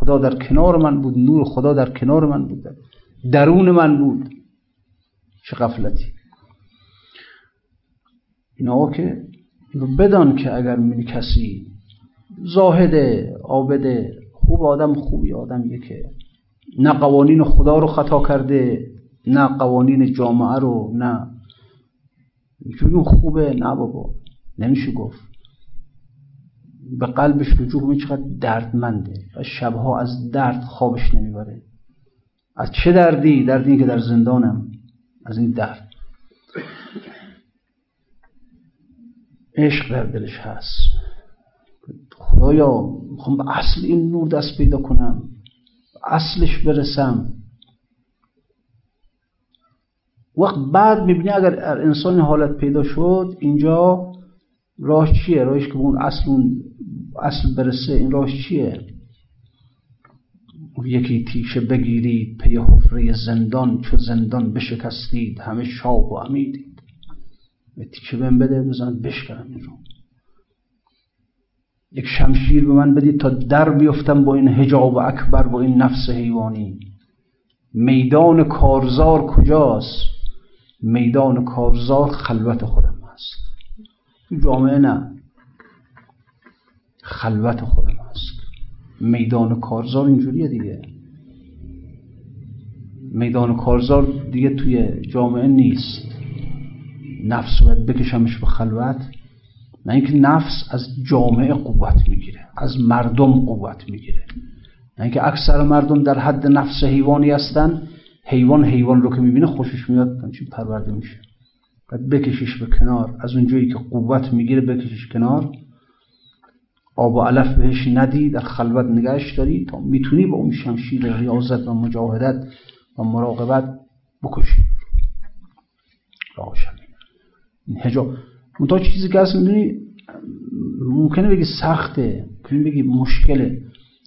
خدا 0.00 0.18
در 0.18 0.34
کنار 0.34 0.76
من 0.76 1.02
بود 1.02 1.18
نور 1.18 1.44
خدا 1.44 1.72
در 1.72 1.90
کنار 1.90 2.26
من 2.26 2.48
بود. 2.48 2.64
درون 3.32 3.70
من 3.70 3.98
بود. 3.98 4.28
چه 5.50 5.56
غفلتی. 5.56 6.04
اینا 8.56 8.90
که 8.90 9.22
بدان 9.98 10.36
که 10.36 10.54
اگر 10.54 10.76
می 10.76 11.04
کسی 11.04 11.66
زاهده 12.54 13.36
آبده 13.44 14.18
خوب 14.32 14.62
آدم 14.62 14.94
خوبی 14.94 15.32
آدمیه 15.32 15.78
که 15.78 16.02
نه 16.78 16.92
قوانین 16.92 17.44
خدا 17.44 17.78
رو 17.78 17.86
خطا 17.86 18.22
کرده 18.28 18.86
نه 19.26 19.48
قوانین 19.48 20.12
جامعه 20.12 20.58
رو 20.58 20.92
نه. 20.94 21.26
چون 22.78 23.02
خوبه؟ 23.02 23.54
نه 23.54 23.74
بابا. 23.74 24.10
نمیشه 24.58 24.92
گفت. 24.92 25.20
به 26.98 27.06
قلبش 27.06 27.46
رجوع 27.60 27.82
کنه 27.82 27.96
چقدر 27.96 28.22
دردمنده. 28.40 29.14
و 29.36 29.42
شبها 29.42 30.00
از 30.00 30.30
درد 30.32 30.62
خوابش 30.62 31.14
نمی‌بره. 31.14 31.62
از 32.56 32.70
چه 32.84 32.92
دردی؟ 32.92 33.44
دردی 33.44 33.78
که 33.78 33.86
در 33.86 33.98
زندانم. 33.98 34.68
از 35.26 35.38
این 35.38 35.50
درد. 35.50 35.88
عشق 39.56 39.90
در 39.90 40.04
دلش 40.04 40.38
هست. 40.38 40.76
خدایا 42.16 42.88
می‌خوام 43.10 43.36
به 43.36 43.58
اصل 43.58 43.84
این 43.84 44.10
نور 44.10 44.28
دست 44.28 44.58
پیدا 44.58 44.78
کنم. 44.78 45.22
اصلش 46.04 46.58
برسم. 46.58 47.32
وقت 50.36 50.56
بعد 50.72 51.04
می‌بینی 51.04 51.28
اگر 51.28 51.78
انسان 51.80 52.20
حالت 52.20 52.56
پیدا 52.56 52.82
شد 52.82 53.36
اینجا 53.40 54.12
راه 54.78 55.12
چیه؟ 55.12 55.44
راهش 55.44 55.66
که 55.66 55.76
اون 55.76 56.02
اصل 56.02 56.22
اون 56.26 56.62
اصل 57.22 57.54
برسه 57.56 57.92
این 57.92 58.10
راه 58.10 58.28
چیه؟ 58.30 58.86
یکی 60.84 61.24
تیشه 61.24 61.60
بگیرید 61.60 62.38
پی 62.38 62.56
حفره 62.56 63.12
زندان 63.26 63.80
چو 63.80 63.96
زندان 63.96 64.52
بشکستید 64.52 65.38
همه 65.38 65.64
شاه 65.64 66.10
و 66.10 66.14
امیدید 66.14 66.80
تیشه 67.92 68.16
بهم 68.16 68.38
بده 68.38 68.62
بزن 68.62 69.00
بشکنم 69.00 69.46
این 69.48 69.60
رو. 69.60 69.72
یک 71.92 72.06
شمشیر 72.06 72.64
به 72.64 72.72
من 72.72 72.94
بدید 72.94 73.20
تا 73.20 73.28
در 73.28 73.70
بیفتم 73.70 74.24
با 74.24 74.34
این 74.34 74.48
هجاب 74.48 74.96
اکبر 74.96 75.42
با 75.42 75.60
این 75.60 75.82
نفس 75.82 76.10
حیوانی. 76.10 76.80
میدان 77.74 78.44
کارزار 78.44 79.26
کجاست؟ 79.26 80.02
میدان 80.82 81.44
کارزار 81.44 82.10
خلوت 82.10 82.64
خودم 82.64 82.94
هست 83.12 83.36
جامعه 84.44 84.78
نه. 84.78 85.10
خلوت 87.02 87.60
خودم 87.60 87.96
هست 88.10 88.40
میدان 89.00 89.60
کارزار 89.60 90.06
اینجوریه 90.06 90.48
دیگه. 90.48 90.82
میدان 93.12 93.56
کارزار 93.56 94.06
دیگه 94.32 94.54
توی 94.54 95.00
جامعه 95.08 95.46
نیست. 95.46 96.02
نفس 97.24 97.62
باید 97.64 97.86
بکشمش 97.86 98.38
به 98.38 98.46
خلوت. 98.46 99.19
نه 99.86 99.94
اینکه 99.94 100.12
نفس 100.12 100.64
از 100.70 100.88
جامعه 101.10 101.54
قوت 101.54 102.08
می‌گیره 102.08 102.40
از 102.56 102.80
مردم 102.80 103.32
قوت 103.32 103.90
می‌گیره. 103.90 104.24
نه 104.98 105.04
اینکه 105.04 105.26
اکثر 105.26 105.62
مردم 105.62 106.02
در 106.02 106.18
حد 106.18 106.46
نفس 106.46 106.84
حیوانی 106.84 107.30
هستن 107.30 107.82
حیوان 108.24 108.64
حیوان 108.64 109.02
رو 109.02 109.16
که 109.16 109.20
می‌بینه 109.20 109.46
خوشش 109.46 109.90
میاد 109.90 110.30
چی 110.32 110.44
پرورده 110.44 110.92
میشه. 110.92 111.20
باید 111.88 112.08
بکشیش 112.08 112.62
به 112.62 112.66
کنار. 112.66 113.16
از 113.20 113.34
اونجایی 113.34 113.68
که 113.68 113.74
قوت 113.74 114.32
می‌گیره 114.32 114.60
بکشیش 114.60 115.08
کنار. 115.08 115.52
آب 116.96 117.14
و 117.14 117.22
علف 117.22 117.58
بهش 117.58 117.88
ندی 117.88 118.30
در 118.30 118.40
خلوت 118.40 118.86
نگهش 118.86 119.38
داری 119.38 119.64
تا 119.64 119.80
می‌تونی 119.80 120.26
با 120.26 120.36
اون 120.36 120.52
شمشیر 120.52 121.16
ریاضت 121.16 121.68
و 121.68 121.74
مجاهدت 121.74 122.44
و 122.98 123.02
مراقبت 123.02 123.80
بکشی. 124.22 124.62
روشن 126.36 126.76
این 127.66 127.78
هجاب 127.80 128.14
تا 128.66 128.78
چیزی 128.78 129.08
که 129.08 129.20
اصلا 129.20 129.40
می‌دونی 129.40 129.74
ممکنه 130.88 131.28
بگی 131.28 131.44
سخته 131.60 132.24
ممکنه 132.36 132.62
بگی 132.62 132.82
مشکله. 132.82 133.58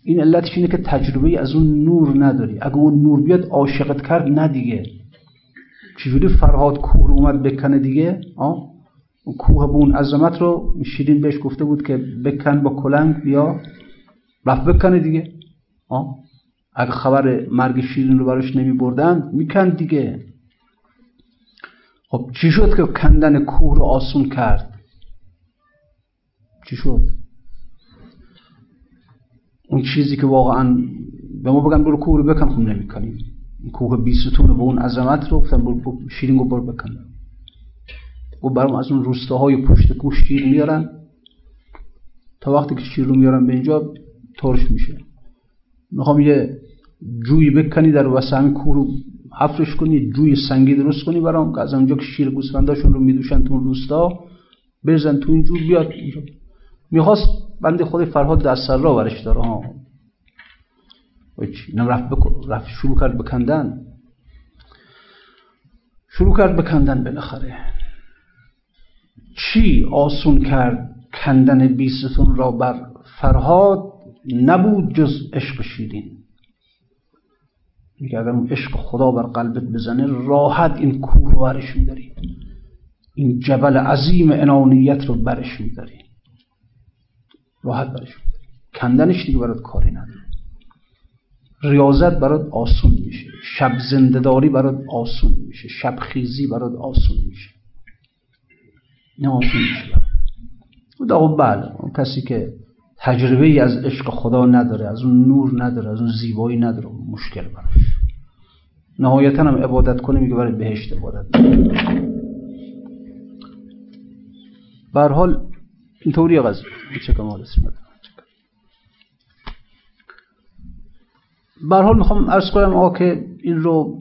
این 0.04 0.20
علتش 0.20 0.50
اینه 0.56 0.68
که 0.68 0.78
تجربه 0.78 1.40
از 1.40 1.56
اون 1.56 1.84
نور 1.84 2.26
نداری. 2.26 2.58
اگه 2.62 2.76
اون 2.76 3.02
نور 3.02 3.22
بیاد 3.22 3.46
عاشقت 3.46 4.08
کرد 4.08 4.28
نه 4.28 4.48
دیگه. 4.48 4.84
چجوری 5.98 6.28
فرهاد 6.28 6.78
کوه 6.80 7.12
اومد 7.12 7.44
بکنه 7.44 7.80
دیگه؟ 7.80 8.22
آه 8.36 8.74
کوه 9.38 9.68
بون 9.68 9.96
عظمت 9.96 10.42
رو 10.42 10.76
شیرین 10.86 11.22
بهش 11.22 11.36
گفته 11.44 11.64
بود 11.64 11.88
که 11.88 11.98
بکن 12.26 12.62
با 12.64 12.70
کلنگ 12.70 13.16
بیا. 13.24 13.60
رفت 14.46 14.66
بکنه 14.66 15.00
دیگه. 15.00 15.32
آه 15.90 16.16
اگه 16.76 16.92
خبر 16.92 17.46
مرگ 17.52 17.82
شیرین 17.82 18.20
رو 18.20 18.26
براش 18.26 18.56
نمی 18.56 18.74
بردن 18.78 19.30
میکن 19.34 19.70
دیگه. 19.70 20.20
خب 22.14 22.32
چی 22.42 22.52
شد 22.52 22.76
که 22.76 22.84
کندن 22.84 23.46
کوه 23.46 23.78
رو 23.78 23.86
آسون 23.86 24.30
کرد؟ 24.30 24.80
چی 26.70 26.76
شد؟ 26.76 27.02
اون 29.70 29.84
چیزی 29.96 30.16
که 30.16 30.26
واقعا 30.26 30.78
به 31.44 31.52
ما 31.52 31.70
بگن 31.70 31.84
برو 31.84 31.98
کوه 31.98 32.18
رو 32.18 32.24
بکن 32.34 32.50
خب 32.50 32.60
نمی‌کنیم. 32.60 33.18
این 33.60 33.72
کوه 33.72 34.04
بیستون 34.04 34.50
و 34.50 34.62
اون 34.62 34.80
عظمت 34.80 35.30
رو 35.30 35.40
گفتن 35.40 35.58
برو 35.58 36.00
شیرین 36.20 36.40
رو 36.40 36.46
برو 36.46 36.74
بکن. 36.74 36.90
و 38.44 38.50
برام 38.50 38.76
از 38.76 38.92
اون 38.92 39.04
روستاهای 39.04 39.66
پشت 39.66 39.94
کوه 39.94 40.16
شیر 40.16 40.46
میارن. 40.46 40.90
تا 42.42 42.54
وقتی 42.54 42.76
که 42.76 42.82
شیر 42.82 43.06
رو 43.06 43.16
میارن 43.16 43.48
به 43.48 43.54
اینجا 43.54 43.94
ترش 44.38 44.72
میشه. 44.72 44.98
می‌خوام 45.92 46.20
یه 46.20 46.58
جوی 47.26 47.50
بکنی 47.50 47.92
در 47.92 48.08
وسط 48.08 48.34
همین 48.34 48.54
کوه 48.54 48.76
رو 48.76 48.88
حفرش 49.40 49.76
کنی 49.76 50.12
جوی 50.12 50.36
سنگی 50.50 50.76
درست 50.76 51.06
کنی 51.06 51.20
برام 51.20 51.54
که 51.54 51.62
از 51.62 51.74
اونجا 51.74 51.96
که 51.96 52.06
شیر 52.06 52.30
گوسفنداشون 52.30 52.94
رو 52.94 53.00
میدوشن 53.00 53.44
تو 53.44 53.58
روستا 53.58 54.20
برزن 54.84 55.20
تو 55.20 55.32
این 55.32 55.44
جور 55.44 55.60
بیاد 55.60 55.92
اینجا. 55.92 56.22
می‌خواست 56.92 57.28
بند 57.62 57.84
خود 57.84 58.06
فرهاد 58.06 58.44
دست 58.44 58.70
را 58.70 58.96
ورش 58.96 59.22
داره 59.22 59.42
ها 59.42 59.62
اینم 61.68 61.88
رفت, 61.88 62.14
رفت 62.50 62.68
شروع 62.68 63.00
کرد 63.00 63.18
بکندن. 63.18 63.82
شروع 66.10 66.38
کرد 66.38 66.56
بکندن 66.56 67.04
بالاخره. 67.04 67.58
چی 69.36 69.86
آسون 69.92 70.44
کرد 70.44 70.96
کندن 71.26 71.68
بیستون 71.68 72.36
را 72.36 72.52
بر 72.52 72.86
فرهاد؟ 73.22 73.94
نبود 74.34 74.94
جز 74.96 75.30
عشق 75.34 75.62
شیرین. 75.62 76.23
میگه 78.04 78.20
اگر 78.20 78.32
عشق 78.52 78.72
خدا 78.72 79.12
بر 79.12 79.24
قلبت 79.24 79.64
بزنه 79.64 80.06
راحت 80.06 80.72
این 80.72 81.02
کوه 81.02 81.32
رو 81.32 81.42
برش 81.42 81.76
میداری 81.76 82.14
این 83.16 83.40
جبل 83.40 83.78
عظیم 83.78 84.32
انانیت 84.32 85.06
رو 85.06 85.16
برش 85.16 85.62
میداری 85.62 86.00
راحت 87.64 87.88
برش 87.88 88.10
میداری 88.18 88.44
کندنش 88.76 89.26
دیگه 89.26 89.40
برات 89.40 89.62
کاری 89.62 89.92
نداره. 89.92 90.20
ریاضت 91.64 92.20
برات 92.20 92.50
آسون 92.52 92.92
میشه. 92.92 93.30
شب 93.44 93.72
زندهداری 93.92 94.50
برات 94.50 94.84
آسون 94.90 95.32
میشه. 95.48 95.68
شب 95.68 95.96
خیزی 96.00 96.48
برات 96.48 96.76
آسون 96.76 97.18
میشه. 97.28 97.50
نه 99.20 99.30
آسون 99.30 99.62
میشه 99.62 100.02
خب 100.98 101.38
بله. 101.40 101.72
کسی 101.98 102.22
که 102.22 102.54
تجربه 102.98 103.46
ای 103.46 103.60
از 103.60 103.78
عشق 103.78 104.10
خدا 104.10 104.46
نداره 104.46 104.88
از 104.88 105.02
اون 105.04 105.26
نور 105.28 105.64
نداره 105.64 105.90
از 105.90 106.00
اون 106.00 106.12
زیبایی 106.22 106.58
نداره 106.58 106.90
مشکل 107.12 107.42
براش. 107.42 107.94
نهایتا 109.00 109.44
هم 109.44 109.56
عبادت 109.56 110.02
کنه 110.02 110.20
میگه 110.20 110.36
برای 110.36 110.52
بهشت 110.52 110.94
عبادت 110.94 111.26
بر 114.94 115.12
حال 115.12 115.46
اینطوری 116.02 116.42
قضیه 116.42 116.64
چه 117.08 117.14
کمال 117.14 117.42
اسم 117.42 117.74
بر 121.70 121.84
حال 121.84 121.98
می‌خوام 121.98 122.30
ارز 122.30 122.52
کنم 122.54 122.74
آقا 122.76 122.98
که 122.98 123.26
این 123.44 123.58
رو 123.58 124.00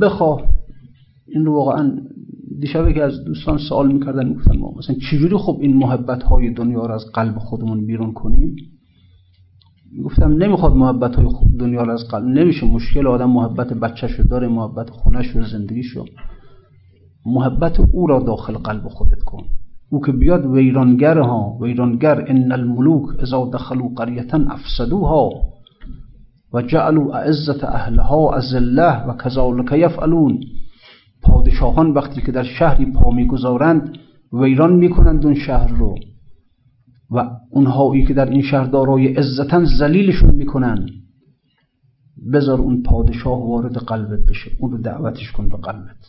بخواه 0.00 0.48
این 1.26 1.44
رو 1.44 1.52
واقعا 1.52 1.96
دیشبه 2.60 2.92
که 2.92 3.02
از 3.02 3.24
دوستان 3.24 3.58
سوال 3.58 3.92
می‌کردن 3.92 4.28
می‌گفتن 4.28 4.58
ما 4.58 4.74
مثلا 4.78 4.96
چجوری 5.10 5.36
خب 5.36 5.58
این 5.60 5.76
محبت 5.76 6.22
های 6.22 6.50
دنیا 6.50 6.86
رو 6.86 6.94
از 6.94 7.04
قلب 7.14 7.38
خودمون 7.38 7.86
بیرون 7.86 8.12
کنیم؟ 8.12 8.56
گفتم 10.04 10.32
نمی‌خواد 10.32 10.72
محبت 10.72 11.16
های 11.16 11.26
دنیا 11.58 11.82
رو 11.82 11.92
از 11.92 12.08
قلب 12.10 12.24
نمیشه 12.24 12.66
مشکل 12.66 13.06
آدم 13.06 13.30
محبت 13.30 13.72
بچهش 13.72 14.20
داره 14.20 14.48
محبت 14.48 14.90
خونش 14.90 15.36
و 15.36 15.42
زندگیشو. 15.42 16.04
محبت 17.26 17.80
او 17.80 18.06
را 18.06 18.20
داخل 18.20 18.52
قلب 18.52 18.88
خودت 18.88 19.22
کن. 19.26 19.44
او 19.90 20.00
که 20.00 20.12
بیاد 20.12 20.46
ویرانگر 20.46 21.18
ها 21.18 21.58
ویرانگر 21.60 22.24
ان 22.28 22.52
الملوک 22.52 23.20
اذا 23.20 23.50
دخلوا 23.52 23.88
قریتا 23.88 24.40
افسدوها 24.48 25.30
و 26.52 26.62
جعلوا 26.62 27.16
اعزت 27.16 27.64
اهلها 27.64 28.36
الله 28.54 29.06
و 29.06 29.16
کذالک 29.16 29.72
یفعلون. 29.72 30.40
پادشاهان 31.22 31.90
وقتی 31.90 32.20
که 32.22 32.32
در 32.32 32.42
شهری 32.42 32.92
پا 32.92 33.10
می‌گذارند 33.10 33.98
ویران 34.32 34.72
می‌کنند 34.72 35.26
اون 35.26 35.34
شهر 35.34 35.68
رو. 35.68 35.94
و 37.10 37.30
اونهایی 37.50 38.04
که 38.04 38.14
در 38.14 38.30
این 38.30 38.42
شهر 38.42 38.64
دارای 38.64 39.14
عزتا 39.14 39.64
ذلیلشون 39.64 40.34
می‌کنن 40.34 40.86
بذار 42.32 42.60
اون 42.60 42.82
پادشاه 42.82 43.48
وارد 43.48 43.76
قلبت 43.76 44.18
بشه. 44.28 44.50
اون 44.60 44.70
رو 44.70 44.78
دعوتش 44.78 45.32
کن 45.32 45.48
به 45.48 45.56
قلبت. 45.56 46.06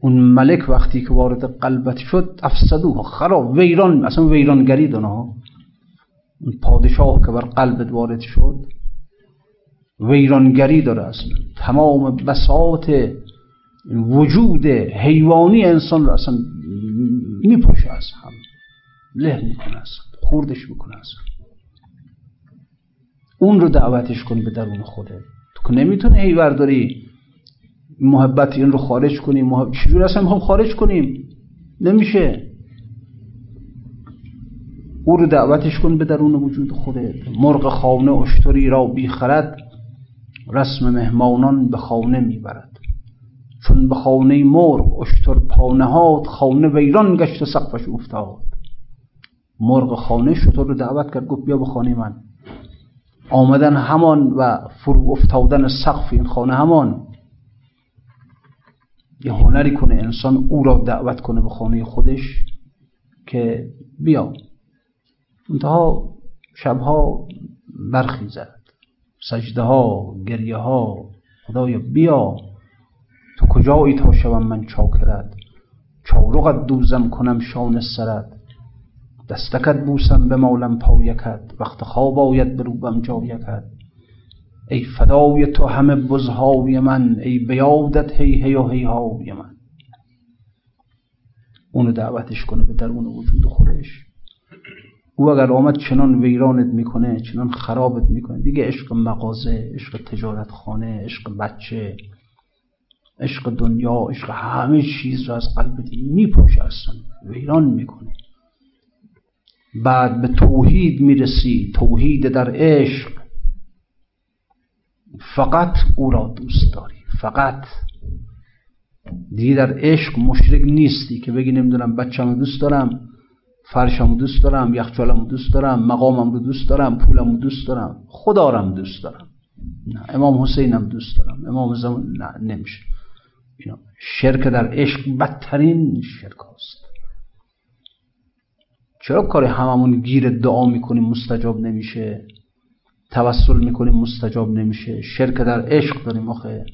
اون 0.00 0.20
ملک 0.20 0.68
وقتی 0.68 1.00
که 1.00 1.14
وارد 1.14 1.58
قلبت 1.58 1.96
شد 1.96 2.40
افسدو 2.42 3.02
خراب 3.02 3.50
ویران 3.50 4.04
اصلا 4.04 4.26
ویرانگری 4.26 4.88
دونه 4.88 5.08
اون 5.08 6.54
پادشاه 6.62 7.20
که 7.20 7.32
بر 7.32 7.40
قلبت 7.40 7.92
وارد 7.92 8.20
شد 8.20 8.66
ویرانگری 10.00 10.82
داره 10.82 11.02
اصلا 11.02 11.38
تمام 11.56 12.16
بساط 12.16 12.90
وجود 13.90 14.66
حیوانی 14.66 15.64
انسان 15.64 16.04
رو 16.04 16.12
اصلا 16.12 16.34
میپوشه 17.40 17.90
از 17.90 18.04
هم 18.22 18.32
له 19.14 19.40
می‌کنه 19.44 19.76
اصلا 19.76 20.04
خوردش 20.22 20.70
می‌کنه 20.70 20.96
اصلا 20.96 21.20
اون 23.38 23.60
رو 23.60 23.68
دعوتش 23.68 24.24
کن 24.24 24.44
به 24.44 24.50
درون 24.50 24.82
خوده 24.82 25.20
تو 25.64 25.74
نمی‌تونه 25.74 26.18
هی 26.18 26.34
داری 26.34 26.96
محبت 28.00 28.52
این 28.52 28.72
رو 28.72 28.78
خارج 28.78 29.20
کنیم 29.20 29.46
محبت... 29.46 29.72
چجور 29.84 30.02
اصلا 30.02 30.22
می‌خوام 30.22 30.40
خارج 30.40 30.74
کنیم؟ 30.74 31.28
نمیشه. 31.80 32.46
او 35.04 35.16
رو 35.16 35.26
دعوتش 35.26 35.78
کن 35.78 35.98
به 35.98 36.04
درون 36.04 36.34
وجود 36.34 36.72
خودت. 36.72 37.14
مرغ 37.38 37.68
خانه 37.68 38.12
اشتری 38.12 38.68
را 38.68 38.86
بیخرد. 38.86 39.56
رسم 40.52 40.90
مهمانان 40.90 41.68
به 41.68 41.76
خانه 41.76 42.20
می‌برد. 42.20 42.70
چون 43.66 43.88
به 43.88 43.94
خانه 43.94 44.44
مرغ 44.44 44.98
اشتر 45.00 45.34
پانهات 45.34 46.26
خانه 46.26 46.68
ویران 46.68 47.16
گشت 47.16 47.42
و 47.42 47.44
سقفش 47.44 47.88
افتاد. 47.88 48.42
مرغ 49.60 49.94
خانه 49.94 50.34
شطور 50.34 50.66
رو 50.66 50.74
دعوت 50.74 51.14
کرد 51.14 51.26
گفت 51.26 51.44
بیا 51.44 51.56
به 51.56 51.64
خانه 51.64 51.94
من. 51.94 52.14
آمدن 53.30 53.76
همان 53.76 54.26
و 54.26 54.68
فرو 54.84 55.10
افتادن 55.10 55.68
سقف 55.84 56.12
این 56.12 56.26
خانه 56.26 56.54
همان. 56.54 57.06
یه 59.24 59.32
هنری 59.32 59.74
کنه 59.74 59.94
انسان 59.94 60.36
او 60.36 60.62
را 60.62 60.82
دعوت 60.86 61.20
کنه 61.20 61.40
به 61.40 61.48
خانه 61.48 61.84
خودش 61.84 62.44
که 63.26 63.66
بیا. 63.98 64.32
منتها 65.48 66.08
شبها 66.56 67.28
برخیزد 67.92 68.59
سجده 69.28 69.62
ها 69.62 70.14
گریه 70.26 70.56
ها 70.56 71.10
خدایا 71.46 71.78
بیا. 71.78 72.36
تو 73.38 73.46
کجایی 73.46 73.94
تا 73.94 74.12
شوم 74.12 74.46
من 74.46 74.66
چاکرد 74.66 75.34
چارقت 76.04 76.66
دوزم 76.66 77.10
کنم 77.10 77.40
شان 77.40 77.80
سرد 77.96 78.40
دستکت 79.28 79.84
بوسم 79.86 80.28
به 80.28 80.36
مالم 80.36 80.78
پایکت. 80.78 81.40
وقت 81.60 81.84
خواب 81.84 82.18
آید 82.18 82.56
بروبم 82.56 83.00
جایکت. 83.00 83.64
ای 84.70 84.84
فدای 84.98 85.46
تو 85.46 85.66
همه 85.66 85.96
بزهای 85.96 86.80
من 86.80 87.16
ای 87.22 87.38
بیادت 87.38 88.12
هی 88.12 88.42
هی 88.42 88.54
و 88.54 88.68
هی 88.68 88.84
های 88.84 89.32
من. 89.32 89.50
اونو 91.72 91.92
دعوتش 91.92 92.44
کنه 92.44 92.64
به 92.64 92.74
درون 92.74 93.06
وجود 93.06 93.44
خودش. 93.46 94.09
او 95.20 95.30
اگر 95.30 95.52
آمد 95.52 95.78
چنان 95.78 96.22
ویرانت 96.22 96.74
می‌کنه 96.74 97.20
چنان 97.20 97.50
خرابت 97.50 98.10
می‌کنه. 98.10 98.42
دیگه 98.42 98.64
عشق 98.64 98.92
مغازه 98.92 99.70
عشق 99.74 100.04
تجارت 100.04 100.50
خانه 100.50 101.04
عشق 101.04 101.36
بچه 101.36 101.96
عشق 103.20 103.50
دنیا 103.50 104.06
عشق 104.10 104.30
همه 104.30 104.82
چیز 104.82 105.28
رو 105.28 105.34
از 105.34 105.44
قلبت 105.56 105.88
میپوشه 105.92 106.64
اصلا 106.64 106.94
ویران 107.26 107.64
می‌کنه. 107.64 108.12
بعد 109.84 110.22
به 110.22 110.28
توحید 110.28 111.00
می‌رسی 111.00 111.72
توحید 111.74 112.28
در 112.28 112.50
عشق. 112.54 113.10
فقط 115.36 115.76
او 115.96 116.10
را 116.10 116.34
دوست 116.36 116.74
داری 116.74 116.96
فقط. 117.20 117.64
دیگه 119.36 119.54
در 119.54 119.78
عشق 119.78 120.18
مشرک 120.18 120.62
نیستی 120.64 121.20
که 121.20 121.32
بگی 121.32 121.52
نمی‌دونم 121.52 121.96
بچه‌مو 121.96 122.34
دوست 122.34 122.60
دارم. 122.60 123.00
فرشمو 123.72 124.16
دوست 124.16 124.42
دارم 124.42 124.74
یخچالمو 124.74 125.24
دوست 125.24 125.52
دارم 125.54 125.86
مقامم 125.86 126.32
رو 126.32 126.38
دوست 126.38 126.68
دارم 126.68 126.98
پولمو 126.98 127.38
دوست 127.38 127.68
دارم. 127.68 128.02
خدا 128.08 128.62
دوست 128.62 129.02
دارم. 129.02 129.28
نه 129.86 130.04
امام 130.08 130.42
حسینم 130.42 130.88
دوست 130.88 131.16
دارم. 131.16 131.46
امام 131.46 131.74
زمان 131.74 132.12
نه 132.18 132.54
نمیشه. 132.54 132.80
شرک 134.00 134.40
در 134.40 134.68
عشق 134.68 135.16
بدترین 135.20 136.02
شرک 136.02 136.36
هست 136.54 136.90
چرا 139.02 139.22
کار 139.22 139.44
هممون 139.44 140.00
گیر 140.00 140.38
دعا 140.38 140.66
می‌کنیم 140.66 141.04
مستجاب 141.04 141.60
نمیشه؟ 141.60 142.26
توسل 143.10 143.56
می‌کنیم 143.56 143.94
مستجاب 143.94 144.50
نمیشه؟ 144.50 145.02
شرک 145.02 145.34
در 145.34 145.60
عشق 145.60 146.04
داریم 146.04 146.28
آخه. 146.28 146.64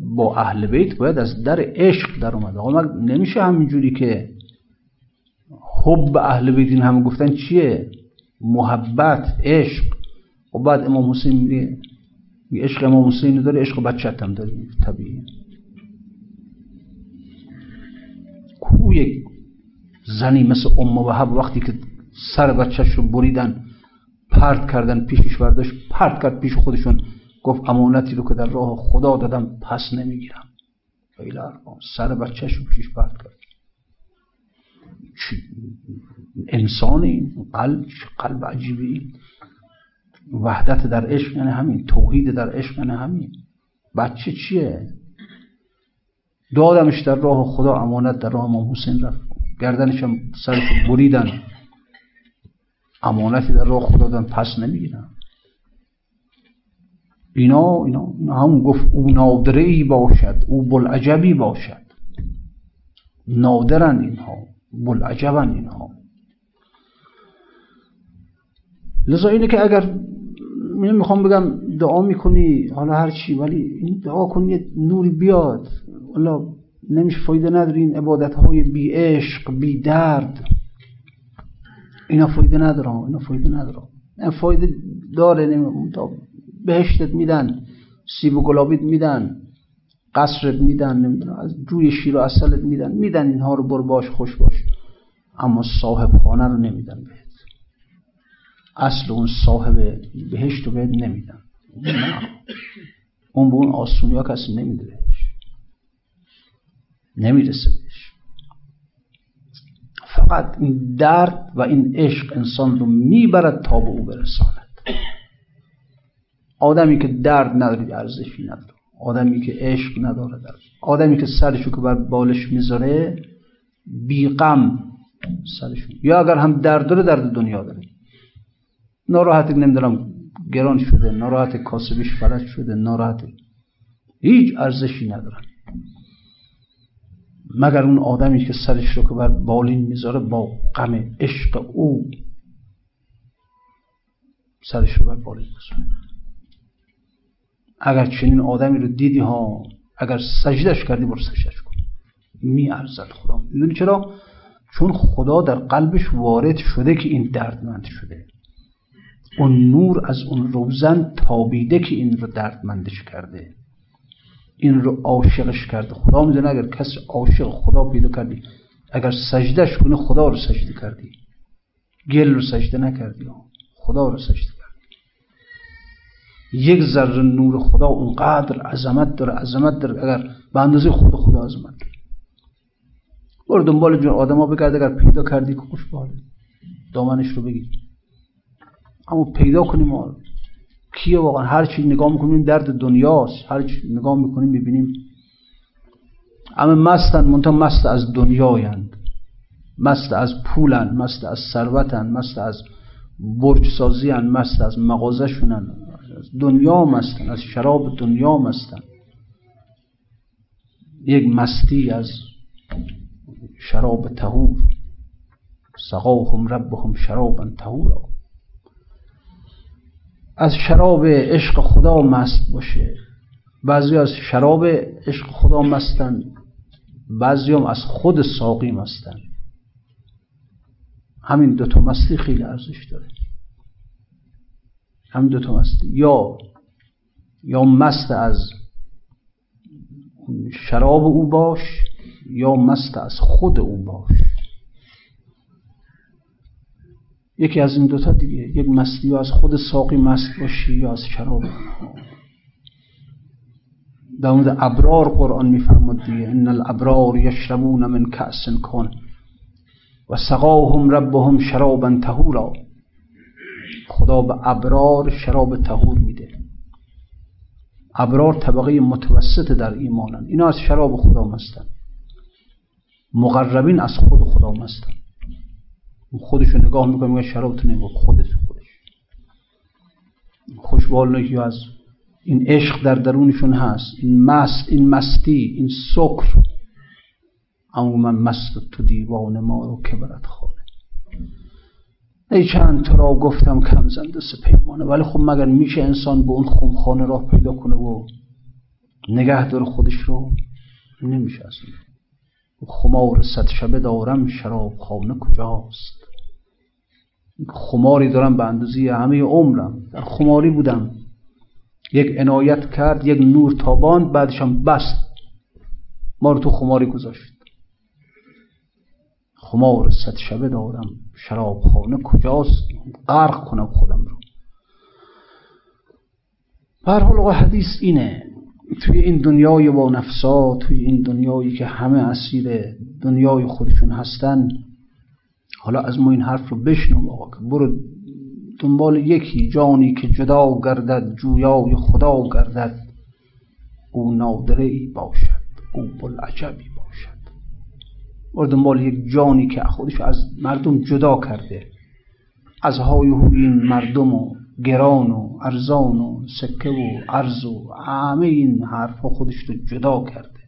با 0.00 0.36
اهل 0.36 0.66
بیت 0.66 0.96
باید 0.96 1.18
از 1.18 1.42
در 1.42 1.60
عشق 1.60 2.20
در 2.20 2.34
اومده 2.34 2.58
آقا 2.58 2.80
نمیشه 2.82 3.42
همینجوری 3.42 3.90
که 3.90 4.28
حب 5.84 6.16
اهل 6.16 6.50
بیت 6.50 6.68
این 6.68 6.82
همه 6.82 7.02
گفتن 7.02 7.34
چیه؟ 7.34 7.90
محبت 8.40 9.36
عشق. 9.44 9.84
و 10.54 10.58
بعد 10.58 10.80
امام 10.80 11.10
حسین 11.10 11.36
میگه 11.36 11.78
عشق 12.52 12.84
امام 12.84 13.08
حسین 13.08 13.42
داره 13.42 13.60
عشق 13.60 13.82
بچت 13.82 14.22
هم 14.22 14.34
داره. 14.34 14.52
طبیعی 14.84 15.22
کو 18.60 18.92
یک 18.92 19.24
زنی 20.20 20.42
مثل 20.42 20.68
ام 20.78 20.98
وهب 20.98 21.32
وقتی 21.32 21.60
که 21.60 21.74
سر 22.36 22.52
بچهش 22.52 22.94
رو 22.94 23.02
بریدن 23.02 23.64
پرت 24.30 24.70
کردن 24.72 25.06
پیشش 25.06 25.36
برداشت 25.36 25.72
پرت 25.90 26.22
کرد 26.22 26.40
پیش 26.40 26.54
خودشون 26.54 27.00
گفت 27.42 27.68
امانتی 27.68 28.14
رو 28.14 28.28
که 28.28 28.34
در 28.34 28.46
راه 28.46 28.76
خدا 28.76 29.16
دادم 29.16 29.58
پس 29.62 29.90
نمی‌گیرم. 29.92 30.44
سر 31.96 32.14
بچهش 32.14 32.54
رو 32.54 32.64
پیشش 32.64 32.88
پرت 32.94 33.12
کرد. 33.12 33.41
انسان 36.48 37.02
این 37.02 37.32
قلب 37.52 37.86
قلب 38.18 38.44
عجیبی. 38.44 39.12
وحدت 40.32 40.86
در 40.86 41.06
عشق 41.06 41.36
یعنی 41.36 41.50
همین 41.50 41.86
توحید 41.86 42.30
در 42.30 42.50
عشق 42.50 42.78
یعنی 42.78 42.90
همین. 42.90 43.32
بچه 43.96 44.32
چیه؟ 44.32 44.88
دادمش 46.54 47.00
در 47.00 47.14
راه 47.14 47.44
خدا 47.44 47.74
امانت 47.74 48.18
در 48.18 48.30
راه 48.30 48.44
امام 48.44 48.70
حسین 48.70 49.00
رفت. 49.00 49.20
گردنش 49.60 50.02
هم 50.02 50.18
سرش 50.46 50.86
بریدن. 50.88 51.42
امانتی 53.02 53.52
در 53.52 53.64
راه 53.64 53.82
خدا 53.82 54.08
دادن 54.08 54.24
پس 54.24 54.58
نمی‌گیرن. 54.58 55.08
اینا 57.34 57.84
اینا, 57.84 58.12
اینا 58.18 58.42
هم 58.42 58.62
گفت 58.62 58.88
او 58.92 59.10
نادره 59.10 59.62
ای 59.62 59.84
باشد 59.84 60.44
او 60.46 60.68
بلعجبی 60.68 61.34
باشد. 61.34 61.82
نادرن 63.28 63.98
اینها. 63.98 64.51
بلعجبن 64.72 65.50
اینها 65.50 65.90
لذا 69.06 69.28
اینه 69.28 69.46
که 69.46 69.64
اگر 69.64 69.94
می‌خوام 70.76 71.22
بگم 71.22 71.76
دعا 71.78 72.02
می‌کنی 72.02 72.68
حالا 72.68 72.92
هر 72.92 73.10
چی 73.10 73.34
ولی 73.34 73.62
این 73.62 74.00
دعا 74.04 74.26
کنی 74.26 74.60
نوری 74.76 75.10
بیاد. 75.10 75.68
حالا 76.14 76.46
نمیشه 76.90 77.18
فایده 77.26 77.50
نداری 77.50 77.80
این 77.80 77.96
عبادت 77.96 78.34
های 78.34 78.62
بی 78.62 78.90
عشق 78.90 79.58
بی 79.60 79.80
درد 79.80 80.44
اینا 82.08 82.26
فایده 82.26 82.58
نداره 82.58 82.90
اینا 82.90 83.18
فایده 83.18 83.48
نداره 83.48 83.78
این 84.18 84.30
فایده 84.30 84.74
داره 85.16 85.46
نمی‌دونم 85.46 86.10
بهشتت 86.64 87.14
میدن 87.14 87.60
سیب 88.20 88.36
و 88.36 88.42
گلابیت 88.42 88.82
میدن. 88.82 89.36
قصرت 90.14 90.54
میدن 90.54 90.96
نمی‌دونم 90.96 91.38
از 91.38 91.54
جوی 91.70 91.90
شیر 91.90 92.16
و 92.16 92.20
اصلت 92.20 92.64
میدن. 92.64 92.92
میدن 92.92 93.28
اینها 93.28 93.54
رو 93.54 93.68
بر 93.68 93.80
باش 93.80 94.08
خوش 94.08 94.36
باش. 94.36 94.54
اما 95.38 95.62
صاحب 95.80 96.18
خانه 96.18 96.44
رو 96.44 96.56
نمیدن 96.56 97.04
بهت. 97.04 97.32
اصل 98.76 99.12
اون 99.12 99.28
صاحب 99.46 100.00
بهشت 100.30 100.66
رو 100.66 100.72
بهت 100.72 100.90
نمیدن. 100.90 101.38
اون 103.32 103.50
به 103.50 103.56
اون 103.56 103.72
آسونی 103.72 104.14
ها 104.14 104.22
کسی 104.22 104.54
نمیده 104.56 104.84
بهش. 104.84 105.26
نمی‌رسه 107.16 107.70
بهش. 107.82 108.12
فقط 110.16 110.56
این 110.60 110.94
درد 110.94 111.52
و 111.54 111.62
این 111.62 111.96
عشق 111.96 112.36
انسان 112.36 112.78
رو 112.78 112.86
می‌برد 112.86 113.62
تا 113.64 113.80
به 113.80 113.88
او 113.88 114.04
برساند. 114.04 114.68
آدمی 116.58 116.98
که 116.98 117.08
درد 117.08 117.62
نداری 117.62 117.92
ارزشی 117.92 118.42
نداره. 118.42 118.71
آدمی 119.02 119.40
که 119.40 119.52
عشق 119.58 119.92
نداره 119.98 120.38
در 120.38 120.54
آدمی 120.82 121.16
که 121.16 121.26
سرشو 121.40 121.70
که 121.70 121.76
بر 121.76 121.94
بالش 121.94 122.52
می‌ذاره 122.52 123.22
بیغم 124.08 124.84
سرشون 125.60 125.96
یا 126.02 126.20
اگر 126.20 126.36
هم 126.36 126.60
درد 126.60 126.86
داره 126.86 127.02
درد 127.02 127.32
دنیا 127.32 127.64
داره. 127.64 127.80
ناراحت 129.08 129.50
نمی‌دونم 129.50 130.12
گران 130.52 130.78
شده 130.78 131.10
ناراحت 131.10 131.56
کاسبیش 131.56 132.06
فلج 132.20 132.46
شده 132.46 132.74
ناراحت. 132.74 133.24
هیچ 134.20 134.54
ارزشی 134.58 135.08
ندارن 135.08 135.42
مگر 137.54 137.82
اون 137.82 137.98
آدمی 137.98 138.44
که 138.44 138.52
سرش 138.66 138.96
رو 138.96 139.02
که 139.02 139.14
بر 139.14 139.28
بالین 139.28 139.86
می‌ذاره 139.86 140.20
با 140.20 140.48
غم 140.74 140.94
عشق 141.20 141.70
او 141.74 142.10
سرش 144.72 144.90
رو 144.92 145.06
بر 145.06 145.16
بالین 145.16 145.46
می‌ذاره؟ 145.46 146.01
اگر 147.82 148.06
چنین 148.06 148.40
آدمی 148.40 148.78
رو 148.78 148.88
دیدی 148.88 149.18
ها 149.18 149.62
اگر 149.98 150.18
سجدش 150.44 150.84
کردی 150.84 151.04
برو 151.04 151.18
سجدش 151.18 151.62
کن. 151.62 151.72
می 152.42 152.70
ارزد 152.70 153.08
خدا. 153.12 153.40
می‌دونی 153.52 153.74
چرا؟ 153.74 154.14
چون 154.74 154.92
خدا 154.92 155.42
در 155.42 155.54
قلبش 155.54 156.14
وارد 156.14 156.56
شده 156.56 156.94
که 156.94 157.08
این 157.08 157.30
دردمند 157.30 157.84
شده. 157.84 158.26
اون 159.38 159.70
نور 159.70 160.10
از 160.10 160.22
اون 160.22 160.52
روزن 160.52 161.14
تابیده 161.16 161.78
که 161.78 161.94
این 161.94 162.16
رو 162.16 162.26
دردمندش 162.26 163.02
کرده. 163.02 163.54
این 164.56 164.80
رو 164.80 165.00
عاشقش 165.04 165.66
کرده. 165.66 165.94
خدا 165.94 166.24
می‌دونه 166.24 166.48
اگر 166.48 166.66
کسی 166.66 167.00
عاشق 167.08 167.48
خدا 167.50 167.84
پیدا 167.84 168.08
کردی 168.08 168.42
اگر 168.92 169.10
سجدش 169.30 169.78
کنه 169.78 169.96
خدا 169.96 170.28
رو 170.28 170.36
سجده 170.36 170.72
کردی. 170.80 171.10
گل 172.12 172.34
رو 172.34 172.42
سجده 172.42 172.78
نکردی. 172.78 173.26
خدا 173.74 174.08
رو 174.08 174.18
سجده 174.18 174.61
یک 176.52 176.82
ذره 176.82 177.22
نور 177.22 177.58
خدا 177.58 177.86
اونقدر 177.86 178.62
عظمت 178.62 179.16
داره 179.16 179.32
عظمت 179.32 179.78
داره. 179.78 180.02
اگر 180.02 180.30
به 180.52 180.60
اندازه 180.60 180.90
خود 180.90 181.14
خدا 181.14 181.42
عظمت 181.42 181.64
داره. 181.80 181.92
برو 183.48 183.62
دنبال 183.62 183.96
جون. 183.96 184.12
آدما 184.12 184.46
بگرد 184.46 184.74
اگر 184.74 184.94
پیدا 184.94 185.22
کردی 185.22 185.54
که 185.54 185.60
خوش 185.60 185.84
باله 185.84 186.12
دامنش 186.94 187.26
رو 187.28 187.42
بگیر. 187.42 187.66
اما 189.08 189.24
پیدا 189.24 189.64
کنیم 189.64 189.86
ما. 189.86 190.16
کیه 190.96 191.18
واقعا؟ 191.18 191.46
هر 191.46 191.66
چی 191.66 191.82
نگاه 191.82 192.12
می‌کنیم 192.12 192.44
درد 192.44 192.78
دنیاست. 192.78 193.44
هر 193.48 193.62
چی 193.62 193.88
نگاه 193.90 194.18
می‌کنیم 194.18 194.48
می‌بینیم. 194.48 194.92
اما 196.56 196.74
مستن 196.74 197.24
منتها 197.24 197.52
مست 197.52 197.86
از 197.86 198.12
دنیایند. 198.12 198.96
مست 199.78 200.12
از 200.12 200.34
پولن 200.44 200.96
مست 200.96 201.24
از 201.24 201.38
ثروتن 201.52 202.10
مست 202.10 202.38
از 202.38 202.62
برج 203.40 203.66
سازی 203.78 204.12
مست 204.12 204.60
از 204.60 204.78
مغازه 204.78 205.26
شونن 205.26 205.66
از 206.18 206.30
دنیا 206.40 206.84
مستن 206.84 207.30
از 207.30 207.40
شراب 207.40 207.96
دنیا 207.96 208.38
مستن. 208.38 208.80
یک 211.04 211.28
مستی 211.28 211.90
از 211.90 212.10
شراب 213.58 214.08
تهور 214.08 214.62
سقاهم 215.90 216.48
ربهم 216.48 216.94
شرابا 216.94 217.50
تهورا 217.58 218.08
از 220.36 220.52
شراب 220.68 221.06
عشق 221.06 221.60
خدا 221.60 222.02
مست 222.02 222.52
باشه. 222.52 222.94
بعضی 223.64 223.96
از 223.96 224.08
شراب 224.30 224.66
عشق 225.06 225.26
خدا 225.26 225.62
مستن 225.62 226.22
بعضی 227.20 227.52
هم 227.52 227.66
از 227.66 227.78
خود 227.86 228.22
ساقی 228.38 228.70
مستن. 228.70 229.16
همین 231.22 231.54
دوتا 231.54 231.80
مستی 231.80 232.16
خیلی 232.16 232.42
ارزش 232.42 232.86
داره. 232.90 233.06
هم 235.12 235.28
دوتا 235.28 235.54
مستی 235.54 235.88
یا 235.88 236.38
یا 237.42 237.64
مست 237.64 238.10
از 238.10 238.36
شراب 240.52 241.04
او 241.04 241.28
باش 241.28 241.58
یا 242.30 242.54
مست 242.54 242.96
از 242.96 243.12
خود 243.20 243.60
او 243.60 243.84
باش. 243.84 244.18
یکی 247.38 247.60
از 247.60 247.76
این 247.76 247.86
دوتا 247.86 248.12
دیگه 248.12 248.48
یک 248.48 248.68
مستی 248.68 249.08
یا 249.08 249.20
از 249.20 249.30
خود 249.30 249.56
ساقی 249.72 249.96
مست 249.96 250.40
باشی 250.40 250.74
یا 250.74 250.92
از 250.92 251.04
شراب. 251.16 251.42
در 254.20 254.32
مورد 254.32 254.56
ابرار 254.60 255.08
قرآن 255.08 255.48
میفرماد 255.48 255.96
دیگه 255.96 256.28
ان 256.28 256.48
الابرار 256.48 257.16
یشربون 257.16 257.86
من 257.86 258.10
کأس 258.10 258.48
کن 258.62 258.90
و 260.10 260.16
سقاهم 260.28 260.90
ربهم 260.90 261.38
شرابا 261.38 261.98
تهورا 262.02 262.52
خدا 264.02 264.22
به 264.22 264.48
ابرار 264.48 265.10
شراب 265.10 265.56
تهور 265.56 265.98
میده. 265.98 266.28
ابرار 267.94 268.34
طبقه 268.34 268.80
متوسط 268.80 269.52
در 269.52 269.74
ایمانن 269.74 270.26
اینا 270.26 270.48
از 270.48 270.58
شراب 270.68 270.96
خدا 270.96 271.24
مستن 271.24 271.64
مقربین 273.14 273.80
از 273.80 273.90
خود 273.90 274.20
خدا 274.20 274.52
مستن 274.52 274.92
خودشو 276.20 276.58
نگاه 276.58 276.86
می‌کنه 276.86 277.08
میگه 277.08 277.28
شراب 277.28 277.56
تو 277.56 277.68
نگاه 277.68 277.90
خودش 277.94 278.26
خودش. 278.46 278.68
خوشبال 280.58 281.38
از 281.40 281.54
این 282.24 282.46
عشق 282.46 282.82
در 282.82 282.94
درونشون 282.94 283.54
هست. 283.54 283.96
این 284.02 284.24
مست 284.24 284.68
این 284.68 284.88
مستی 284.88 285.54
این 285.56 285.68
سکر. 285.94 286.42
اما 287.74 287.96
من 287.96 288.14
مست 288.14 288.70
تو 288.72 288.82
دیوان 288.82 289.40
ما 289.40 289.64
رو 289.64 289.82
که 289.82 289.96
برد 289.96 290.26
ای 292.32 292.44
چند 292.52 292.84
تو 292.84 292.96
را 292.96 293.14
گفتم 293.14 293.60
کم 293.60 293.88
زنده 293.88 294.18
پیمانه 294.44 294.84
ولی 294.84 295.02
خب 295.02 295.20
مگر 295.20 295.44
میشه 295.44 295.82
انسان 295.82 296.22
به 296.22 296.30
اون 296.30 296.44
خونخانه 296.44 297.06
راه 297.06 297.30
پیدا 297.30 297.52
کنه 297.52 297.76
و 297.76 298.06
نگه 299.08 299.50
داره 299.50 299.64
خودش 299.64 299.94
رو؟ 299.94 300.30
نمیشه 301.02 301.38
اصلا. 301.38 301.70
خمار 302.66 303.22
صد 303.22 303.46
شبه 303.60 303.80
دارم 303.80 304.26
شراب 304.26 304.78
خانه 304.78 305.14
کجاست؟ 305.20 306.02
خماری 307.48 308.12
دارم 308.12 308.36
به 308.36 308.44
اندازه 308.44 308.92
همه 308.92 309.22
عمرم. 309.22 309.82
در 309.92 310.00
خماری 310.00 310.50
بودم. 310.50 310.90
یک 311.92 312.16
عنایت 312.18 312.70
کرد 312.70 313.06
یک 313.06 313.20
نور 313.20 313.52
تاباند 313.52 314.12
بعدشم 314.12 314.62
بست 314.62 315.12
ما 316.22 316.32
رو 316.32 316.38
تو 316.38 316.50
خماری 316.50 316.86
گذاشت. 316.86 317.32
خمار 319.52 319.90
صد 319.90 320.16
شبه 320.16 320.48
دارم. 320.48 320.90
شراب 321.14 321.60
خانه 321.60 321.98
کجاست؟ 322.04 322.68
غرق 323.08 323.44
کنم 323.44 323.66
خودم 323.66 324.04
رو. 324.04 324.16
حال 326.84 327.32
حدیث 327.32 327.66
اینه. 327.80 328.22
توی 328.82 328.98
این 328.98 329.18
دنیای 329.18 329.70
با 329.70 329.90
نفسا 329.90 330.56
توی 330.56 330.84
این 330.84 331.02
دنیایی 331.02 331.56
که 331.56 331.66
همه 331.66 331.98
اسیر 331.98 332.64
دنیای 333.02 333.46
خودشون 333.46 333.90
هستن 333.90 334.48
حالا 335.60 335.80
از 335.80 335.98
ما 335.98 336.10
این 336.10 336.22
حرف 336.22 336.48
رو 336.48 336.62
بشنو 336.62 337.10
آقا 337.10 337.38
که 337.38 337.44
برو 337.44 337.72
دنبال 338.60 338.96
یکی 338.96 339.48
جانی 339.48 339.94
که 339.94 340.08
جدا 340.08 340.60
گردد 340.64 341.14
جویای 341.14 341.76
خدا 341.76 342.22
گردد. 342.32 342.78
او 343.92 344.14
نادره 344.14 344.64
ای 344.64 344.86
باشد. 344.86 345.42
او 345.74 345.82
بلعجبی 346.00 346.71
برو 348.34 348.46
دنبال 348.46 348.80
یک 348.80 349.10
جانی 349.14 349.48
که 349.48 349.60
خودش 349.60 350.00
از 350.00 350.16
مردم 350.42 350.82
جدا 350.82 351.20
کرده. 351.20 351.66
از 352.62 352.78
های 352.78 353.08
این 353.08 353.62
مردم 353.62 354.14
و 354.14 354.34
گران 354.64 355.10
و 355.10 355.38
ارزان 355.42 355.96
و 355.96 356.26
سکه 356.40 356.70
و 356.70 357.00
ارز 357.08 357.44
و 357.44 357.72
همه 357.86 358.26
این 358.26 358.66
خودش 359.02 359.34
رو 359.34 359.54
جدا 359.54 360.04
کرده. 360.04 360.40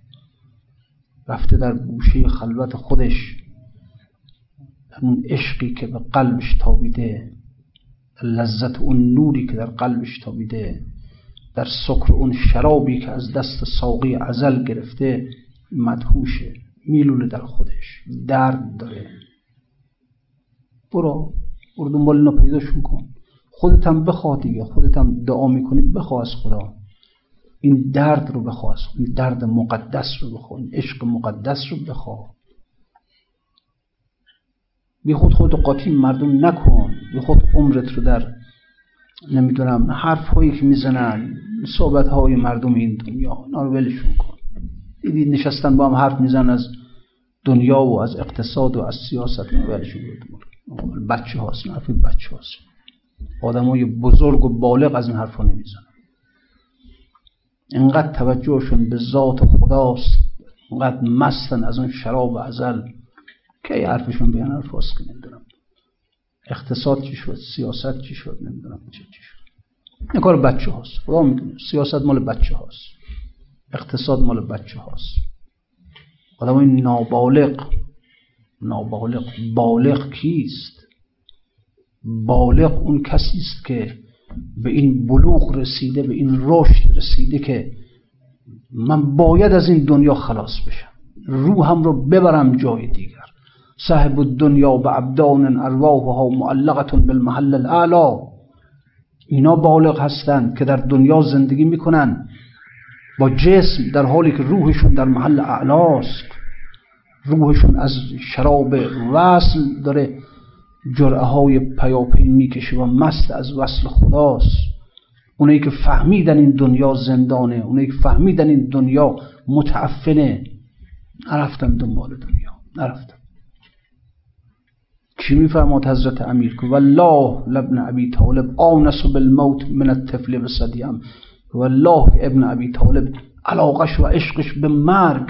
رفته 1.29 1.57
در 1.57 1.75
گوشه 1.75 2.29
خلوت 2.29 2.77
خودش 2.77 3.37
اون 5.03 5.23
عشقی 5.29 5.75
که 5.75 5.87
به 5.87 5.99
قلبش 6.13 6.57
تابیده 6.61 7.31
لذت 8.23 8.79
اون 8.79 9.15
نوری 9.15 9.47
که 9.47 9.53
در 9.53 9.67
قلبش 9.67 10.19
تابیده 10.19 10.81
در 11.55 11.67
سکر 11.87 12.13
اون 12.13 12.33
شرابی 12.33 13.01
که 13.01 13.11
از 13.11 13.33
دست 13.33 13.65
ساقی 13.81 14.15
ازل 14.15 14.65
گرفته 14.65 15.29
مدهوشه. 15.73 16.55
میلوله 16.87 17.29
در 17.29 17.47
خودش. 17.47 18.05
درد 18.27 18.77
داره. 18.77 19.11
برو 20.93 21.33
برو 21.79 21.89
دنبال 21.89 22.17
اینو 22.17 22.43
پیداشون 22.43 22.83
کن. 22.83 23.09
خودت 23.51 23.87
هم 23.87 24.05
بخواه 24.05 24.41
دیگه. 24.41 24.65
خودت 24.65 24.97
هم 24.97 25.25
دعا 25.25 25.49
می‌کنی 25.49 25.83
بخواه 25.83 26.21
از 26.21 26.35
خدا. 26.43 26.75
این 27.61 27.91
درد 27.91 28.31
رو 28.31 28.45
بخواه. 28.45 28.73
از 28.73 28.81
این 28.99 29.13
درد 29.15 29.45
مقدس 29.45 30.07
رو 30.23 30.31
بخواه. 30.31 30.61
این 30.61 30.71
عشق 30.73 31.05
مقدس 31.05 31.59
رو 31.71 31.77
بخواه. 31.89 32.35
بی 35.05 35.15
خود 35.15 35.33
خود 35.35 35.51
قاطی 35.51 35.91
مردم 35.91 36.47
نکن. 36.47 36.95
بی 37.13 37.21
خود 37.21 37.43
عمرت 37.55 37.89
رو 37.89 38.03
در 38.03 38.35
نمی‌دونم 39.33 39.91
حرف 39.91 40.29
هایی 40.29 40.61
که 40.61 40.67
می‌زنن 40.67 41.35
صحبت 41.79 42.07
های 42.07 42.37
مردم 42.37 42.75
این 42.75 42.97
دنیا. 42.97 43.45
اینا 43.47 43.63
رو 43.63 43.73
ولشون 43.73 44.17
کن. 44.17 44.34
دیدی 45.05 45.25
نشستن 45.31 45.77
با 45.77 45.89
هم 45.89 45.95
حرف 45.95 46.21
می‌زنن 46.21 46.51
از 46.51 46.69
دنیا 47.45 47.81
و 47.81 48.01
از 48.01 48.17
اقتصاد 48.17 48.77
و 48.77 48.83
از 48.83 48.95
سیاست 49.11 49.53
ولشون 49.53 50.01
بچه 51.09 51.39
هاست 51.39 51.67
حرف 51.67 51.91
بچه 51.91 52.31
هاست. 52.31 52.51
آدم 53.43 53.65
های 53.65 53.85
بزرگ 53.85 54.45
و 54.45 54.59
بالغ 54.59 54.95
از 54.95 55.09
این 55.09 55.17
حرف 55.17 55.41
نمی‌زنن. 55.41 55.85
انقدر 57.73 58.13
توجهشون 58.13 58.89
به 58.89 58.97
ذات 58.97 59.45
خداست 59.45 60.19
انقدر 60.73 61.01
مستن 61.01 61.65
از 61.65 61.79
اون 61.79 61.91
شراب 61.91 62.37
ازل 62.37 62.83
که 63.65 63.89
حرفشون 63.89 64.31
بیان 64.31 64.53
حرف 64.53 64.71
که 64.71 65.13
نمی‌دونم. 65.13 65.41
اقتصاد 66.51 67.03
چی 67.03 67.17
شد؟ 67.17 67.39
سیاست 67.57 68.01
چی 68.01 68.15
شد؟ 68.15 68.39
نمی‌دونم 68.43 68.81
چی 68.93 69.05
چی 69.05 69.23
شد. 69.23 69.45
این 70.13 70.23
کار 70.23 70.41
بچه 70.41 70.71
هاست. 70.71 70.99
خدا 71.07 71.23
می‌دونه 71.23 71.55
سیاست 71.71 71.95
مال 71.95 72.19
بچه 72.19 72.57
هاست. 72.57 73.04
اقتصاد 73.75 74.21
مال 74.21 74.47
بچه 74.47 74.81
هاست. 74.81 75.15
آدم 76.41 76.57
این 76.57 76.81
نابالغ 76.81 77.67
نابالغ 78.63 79.25
بالغ 79.55 80.13
کیست؟ 80.13 80.81
بالغ 82.27 82.83
اون 82.83 83.03
کسی 83.03 83.39
است 83.39 83.67
که 83.67 83.95
به 84.63 84.71
این 84.71 85.07
بلوغ 85.07 85.57
رسیده 85.57 86.03
به 86.03 86.15
این 86.15 86.39
رشد 86.41 86.97
رسیده 86.97 87.39
که 87.39 87.71
من 88.73 89.17
باید 89.17 89.53
از 89.53 89.69
این 89.69 89.85
دنیا 89.85 90.15
خلاص 90.15 90.51
بشم. 90.67 90.89
روحم 91.27 91.83
رو 91.83 92.09
ببرم 92.09 92.57
جای 92.57 92.87
دیگر. 92.87 93.25
صاحب 93.89 94.19
الدنیا 94.19 94.77
به 94.77 94.99
ابدان 94.99 95.57
ارواحها 95.57 96.29
معلقه 96.29 96.97
بالمحل 96.97 97.55
الاعلا. 97.55 98.19
اینا 99.29 99.57
بالغ 99.57 100.01
هستند 100.01 100.59
که 100.59 100.65
در 100.65 100.77
دنیا 100.77 101.23
زندگی 101.23 101.65
می‌کنن. 101.65 102.29
با 103.19 103.31
جسم 103.31 103.83
در 103.95 104.07
حالی 104.07 104.33
که 104.33 104.43
روحشون 104.43 104.95
در 104.95 105.05
محل 105.05 105.41
اعلاست 105.41 106.25
روحشون 107.25 107.77
از 107.77 107.93
شراب 108.35 108.75
وصل 109.13 109.83
داره 109.85 110.19
جرعه 110.97 111.21
های 111.21 111.59
پیاپی 111.59 112.23
می‌کشه 112.23 112.77
و 112.77 112.87
مست 112.87 113.31
از 113.31 113.59
وصل 113.59 113.89
خداست. 113.89 114.57
اونایی 115.37 115.61
که 115.61 115.71
فهمیدن 115.71 116.39
این 116.39 116.51
دنیا 116.51 116.95
زندانه 117.07 117.55
اونایی 117.55 117.87
که 117.87 117.93
فهمیدن 118.03 118.49
این 118.49 118.69
دنیا 118.69 119.17
متعفنه 119.49 120.45
نرفتن 121.33 121.77
دنبال 121.77 122.11
دنیا 122.11 122.51
نرفتن. 122.77 123.15
چی 125.19 125.35
میفرماد 125.35 125.87
حضرت 125.87 126.23
امیر؟ 126.23 126.57
که 126.61 126.67
والله 126.67 127.43
لابن 127.49 127.79
ابی 127.79 128.11
طالب 128.11 128.61
آنس 128.61 129.07
بالموت 129.13 129.71
من 129.71 129.91
الطفل 129.91 130.39
بصدیم. 130.39 131.01
والله 131.55 132.09
ابن 132.21 132.45
ابی 132.45 132.73
طالب 132.73 133.15
علاقش 133.45 134.01
و 134.01 134.07
عشقش 134.07 134.53
به 134.53 134.69
مرگ 134.69 135.29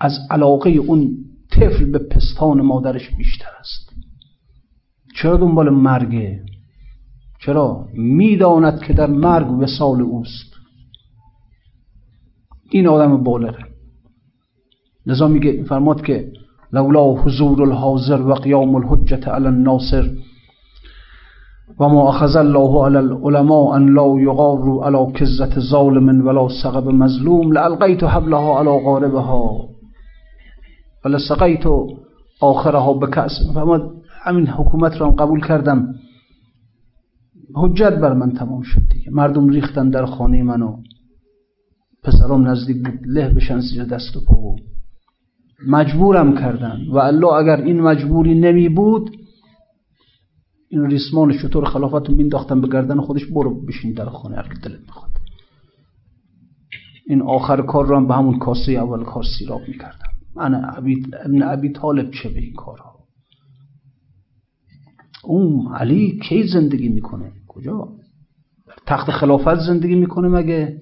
از 0.00 0.12
علاقه 0.30 0.70
اون 0.70 1.16
طفل 1.50 1.90
به 1.90 1.98
پستان 1.98 2.60
مادرش 2.60 3.10
بیشتر 3.16 3.50
است. 3.60 3.92
چرا 5.16 5.36
دنبال 5.36 5.70
مرگه؟ 5.70 6.42
چرا؟ 7.40 7.88
می‌داند 7.94 8.80
که 8.80 8.92
در 8.92 9.06
مرگ 9.06 9.50
وسال 9.50 10.00
اوست. 10.00 10.54
این 12.70 12.86
آدم 12.86 13.22
بالغه. 13.22 13.64
لذا 15.06 15.28
میگه 15.28 15.62
فرماد 15.62 16.02
که 16.02 16.32
لولا 16.72 17.14
حضور 17.14 17.62
الحاضر 17.62 18.22
و 18.22 18.34
قیام 18.34 18.74
الحجت 18.74 19.28
علی 19.28 19.46
الناصر 19.46 20.10
و 21.80 21.88
ما 21.88 22.08
اخذ 22.08 22.36
الله 22.36 22.84
علی 22.86 22.96
العلماء 22.96 23.76
ان 23.76 23.94
لا 23.94 24.20
یغاروا 24.20 24.86
علی 24.86 25.12
کزت 25.12 25.60
ظالم 25.60 26.26
ولا 26.26 26.48
سقب 26.62 26.88
مظلوم 26.88 27.52
لالقیت 27.52 28.04
حبلها 28.04 28.58
علی 28.58 28.84
غاربها. 28.84 29.68
ولسقیت 31.04 31.64
آخرها 32.40 32.92
به 32.92 33.06
کأس 33.06 33.30
همین 34.22 34.46
حکومت 34.46 35.00
را 35.00 35.10
قبول 35.10 35.40
کردم. 35.40 35.94
حجت 37.54 37.92
بر 37.92 38.12
من 38.12 38.32
تمام 38.32 38.62
شد 38.62 38.80
دیگه. 38.92 39.10
مردم 39.10 39.48
ریختن 39.48 39.90
در 39.90 40.06
خانه 40.06 40.42
منو. 40.42 40.76
پسرم 42.04 42.48
نزدیک 42.48 42.76
بود 42.76 43.00
له 43.06 43.28
بشن 43.28 43.60
زیر 43.60 43.84
دست 43.84 44.16
و 44.16 44.20
پا. 44.20 44.56
مجبورم 45.68 46.34
کردن. 46.34 46.80
و 46.92 46.98
الله 46.98 47.32
اگر 47.32 47.56
این 47.56 47.80
مجبوری 47.80 48.40
نمی 48.40 48.68
بود 48.68 49.10
این 50.74 50.86
ریسمان 50.90 51.32
شطور 51.32 51.64
خلافت 51.64 52.08
رو 52.08 52.14
مینداختن 52.14 52.60
به 52.60 52.68
گردن 52.68 53.00
خودش 53.00 53.24
برو 53.24 53.66
بشین 53.66 53.92
در 53.92 54.04
خانه 54.04 54.36
هر 54.36 54.52
دلت 54.62 54.80
می‌خواد. 54.80 55.10
این 57.06 57.22
آخر 57.22 57.62
کار 57.62 57.86
رو 57.86 57.96
هم 57.96 58.08
به 58.08 58.14
همون 58.14 58.38
کاسه 58.38 58.72
اول 58.72 59.04
کار 59.04 59.24
سیراب 59.38 59.60
می‌کردم 59.68 60.08
من 60.36 60.54
ابن 61.24 61.42
ابی 61.42 61.72
طالب 61.72 62.10
چه 62.10 62.28
به 62.28 62.40
این 62.40 62.52
کارها 62.54 62.94
اون 65.24 65.74
علی 65.74 66.20
کی 66.28 66.46
زندگی 66.46 66.88
می‌کنه؟ 66.88 67.32
کجا؟ 67.48 67.88
تخت 68.86 69.10
خلافت 69.10 69.54
زندگی 69.54 69.94
می‌کنه 69.94 70.28
مگه؟ 70.28 70.80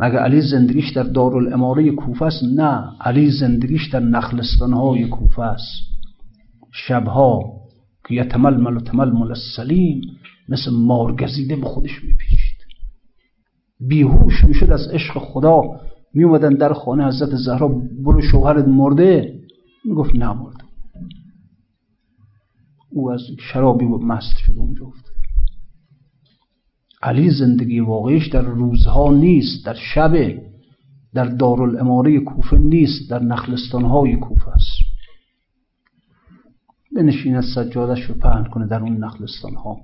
مگه 0.00 0.18
علی 0.18 0.40
زندگیش 0.40 0.92
در 0.92 1.02
دارالاماره 1.02 1.90
کوفه 1.90 2.24
است؟ 2.24 2.44
نه 2.56 2.90
علی 3.00 3.30
زندگیش 3.30 3.88
در 3.88 4.00
نخلستانهای 4.00 5.08
کوفه 5.08 5.42
است. 5.42 5.82
شبها 6.72 7.61
یتململ 8.12 8.76
و 8.76 8.80
تململ 8.80 9.28
السلیم 9.28 10.00
مثل 10.48 10.70
مارگزیده 10.72 11.56
به 11.56 11.66
خودش 11.66 12.04
میپیچید. 12.04 12.56
بیهوش 13.88 14.44
می‌شد 14.44 14.70
از 14.70 14.88
عشق 14.88 15.18
خدا. 15.18 15.62
میومدن 16.14 16.54
در 16.54 16.72
خانه 16.72 17.06
حضرت 17.06 17.36
زهرا 17.36 17.68
برو 18.04 18.22
شوهرت 18.22 18.68
مرده. 18.68 19.34
می‌گفت 19.84 20.14
نمرد 20.14 20.56
او 22.90 23.10
از 23.10 23.20
شرابی 23.38 23.84
و 23.84 23.98
مست 23.98 24.36
شد 24.36 24.52
اونجا 24.56 24.86
افتاد. 24.86 25.12
علی 27.02 27.30
زندگی 27.30 27.80
واقعیش 27.80 28.28
در 28.28 28.42
روزها 28.42 29.12
نیست 29.12 29.66
در 29.66 29.74
شب 29.94 30.42
در 31.14 31.24
دارالاماره 31.24 32.20
کوفه 32.20 32.58
نیست 32.58 33.10
در 33.10 33.22
نخلستانهای 33.22 34.16
کوفه 34.16 34.48
است. 34.48 34.71
بنشین 36.96 37.36
از 37.36 37.44
سجادش 37.54 38.02
رو 38.02 38.14
پهن 38.14 38.44
کنه 38.44 38.66
در 38.66 38.80
اون 38.80 39.04
نخلستانها. 39.04 39.76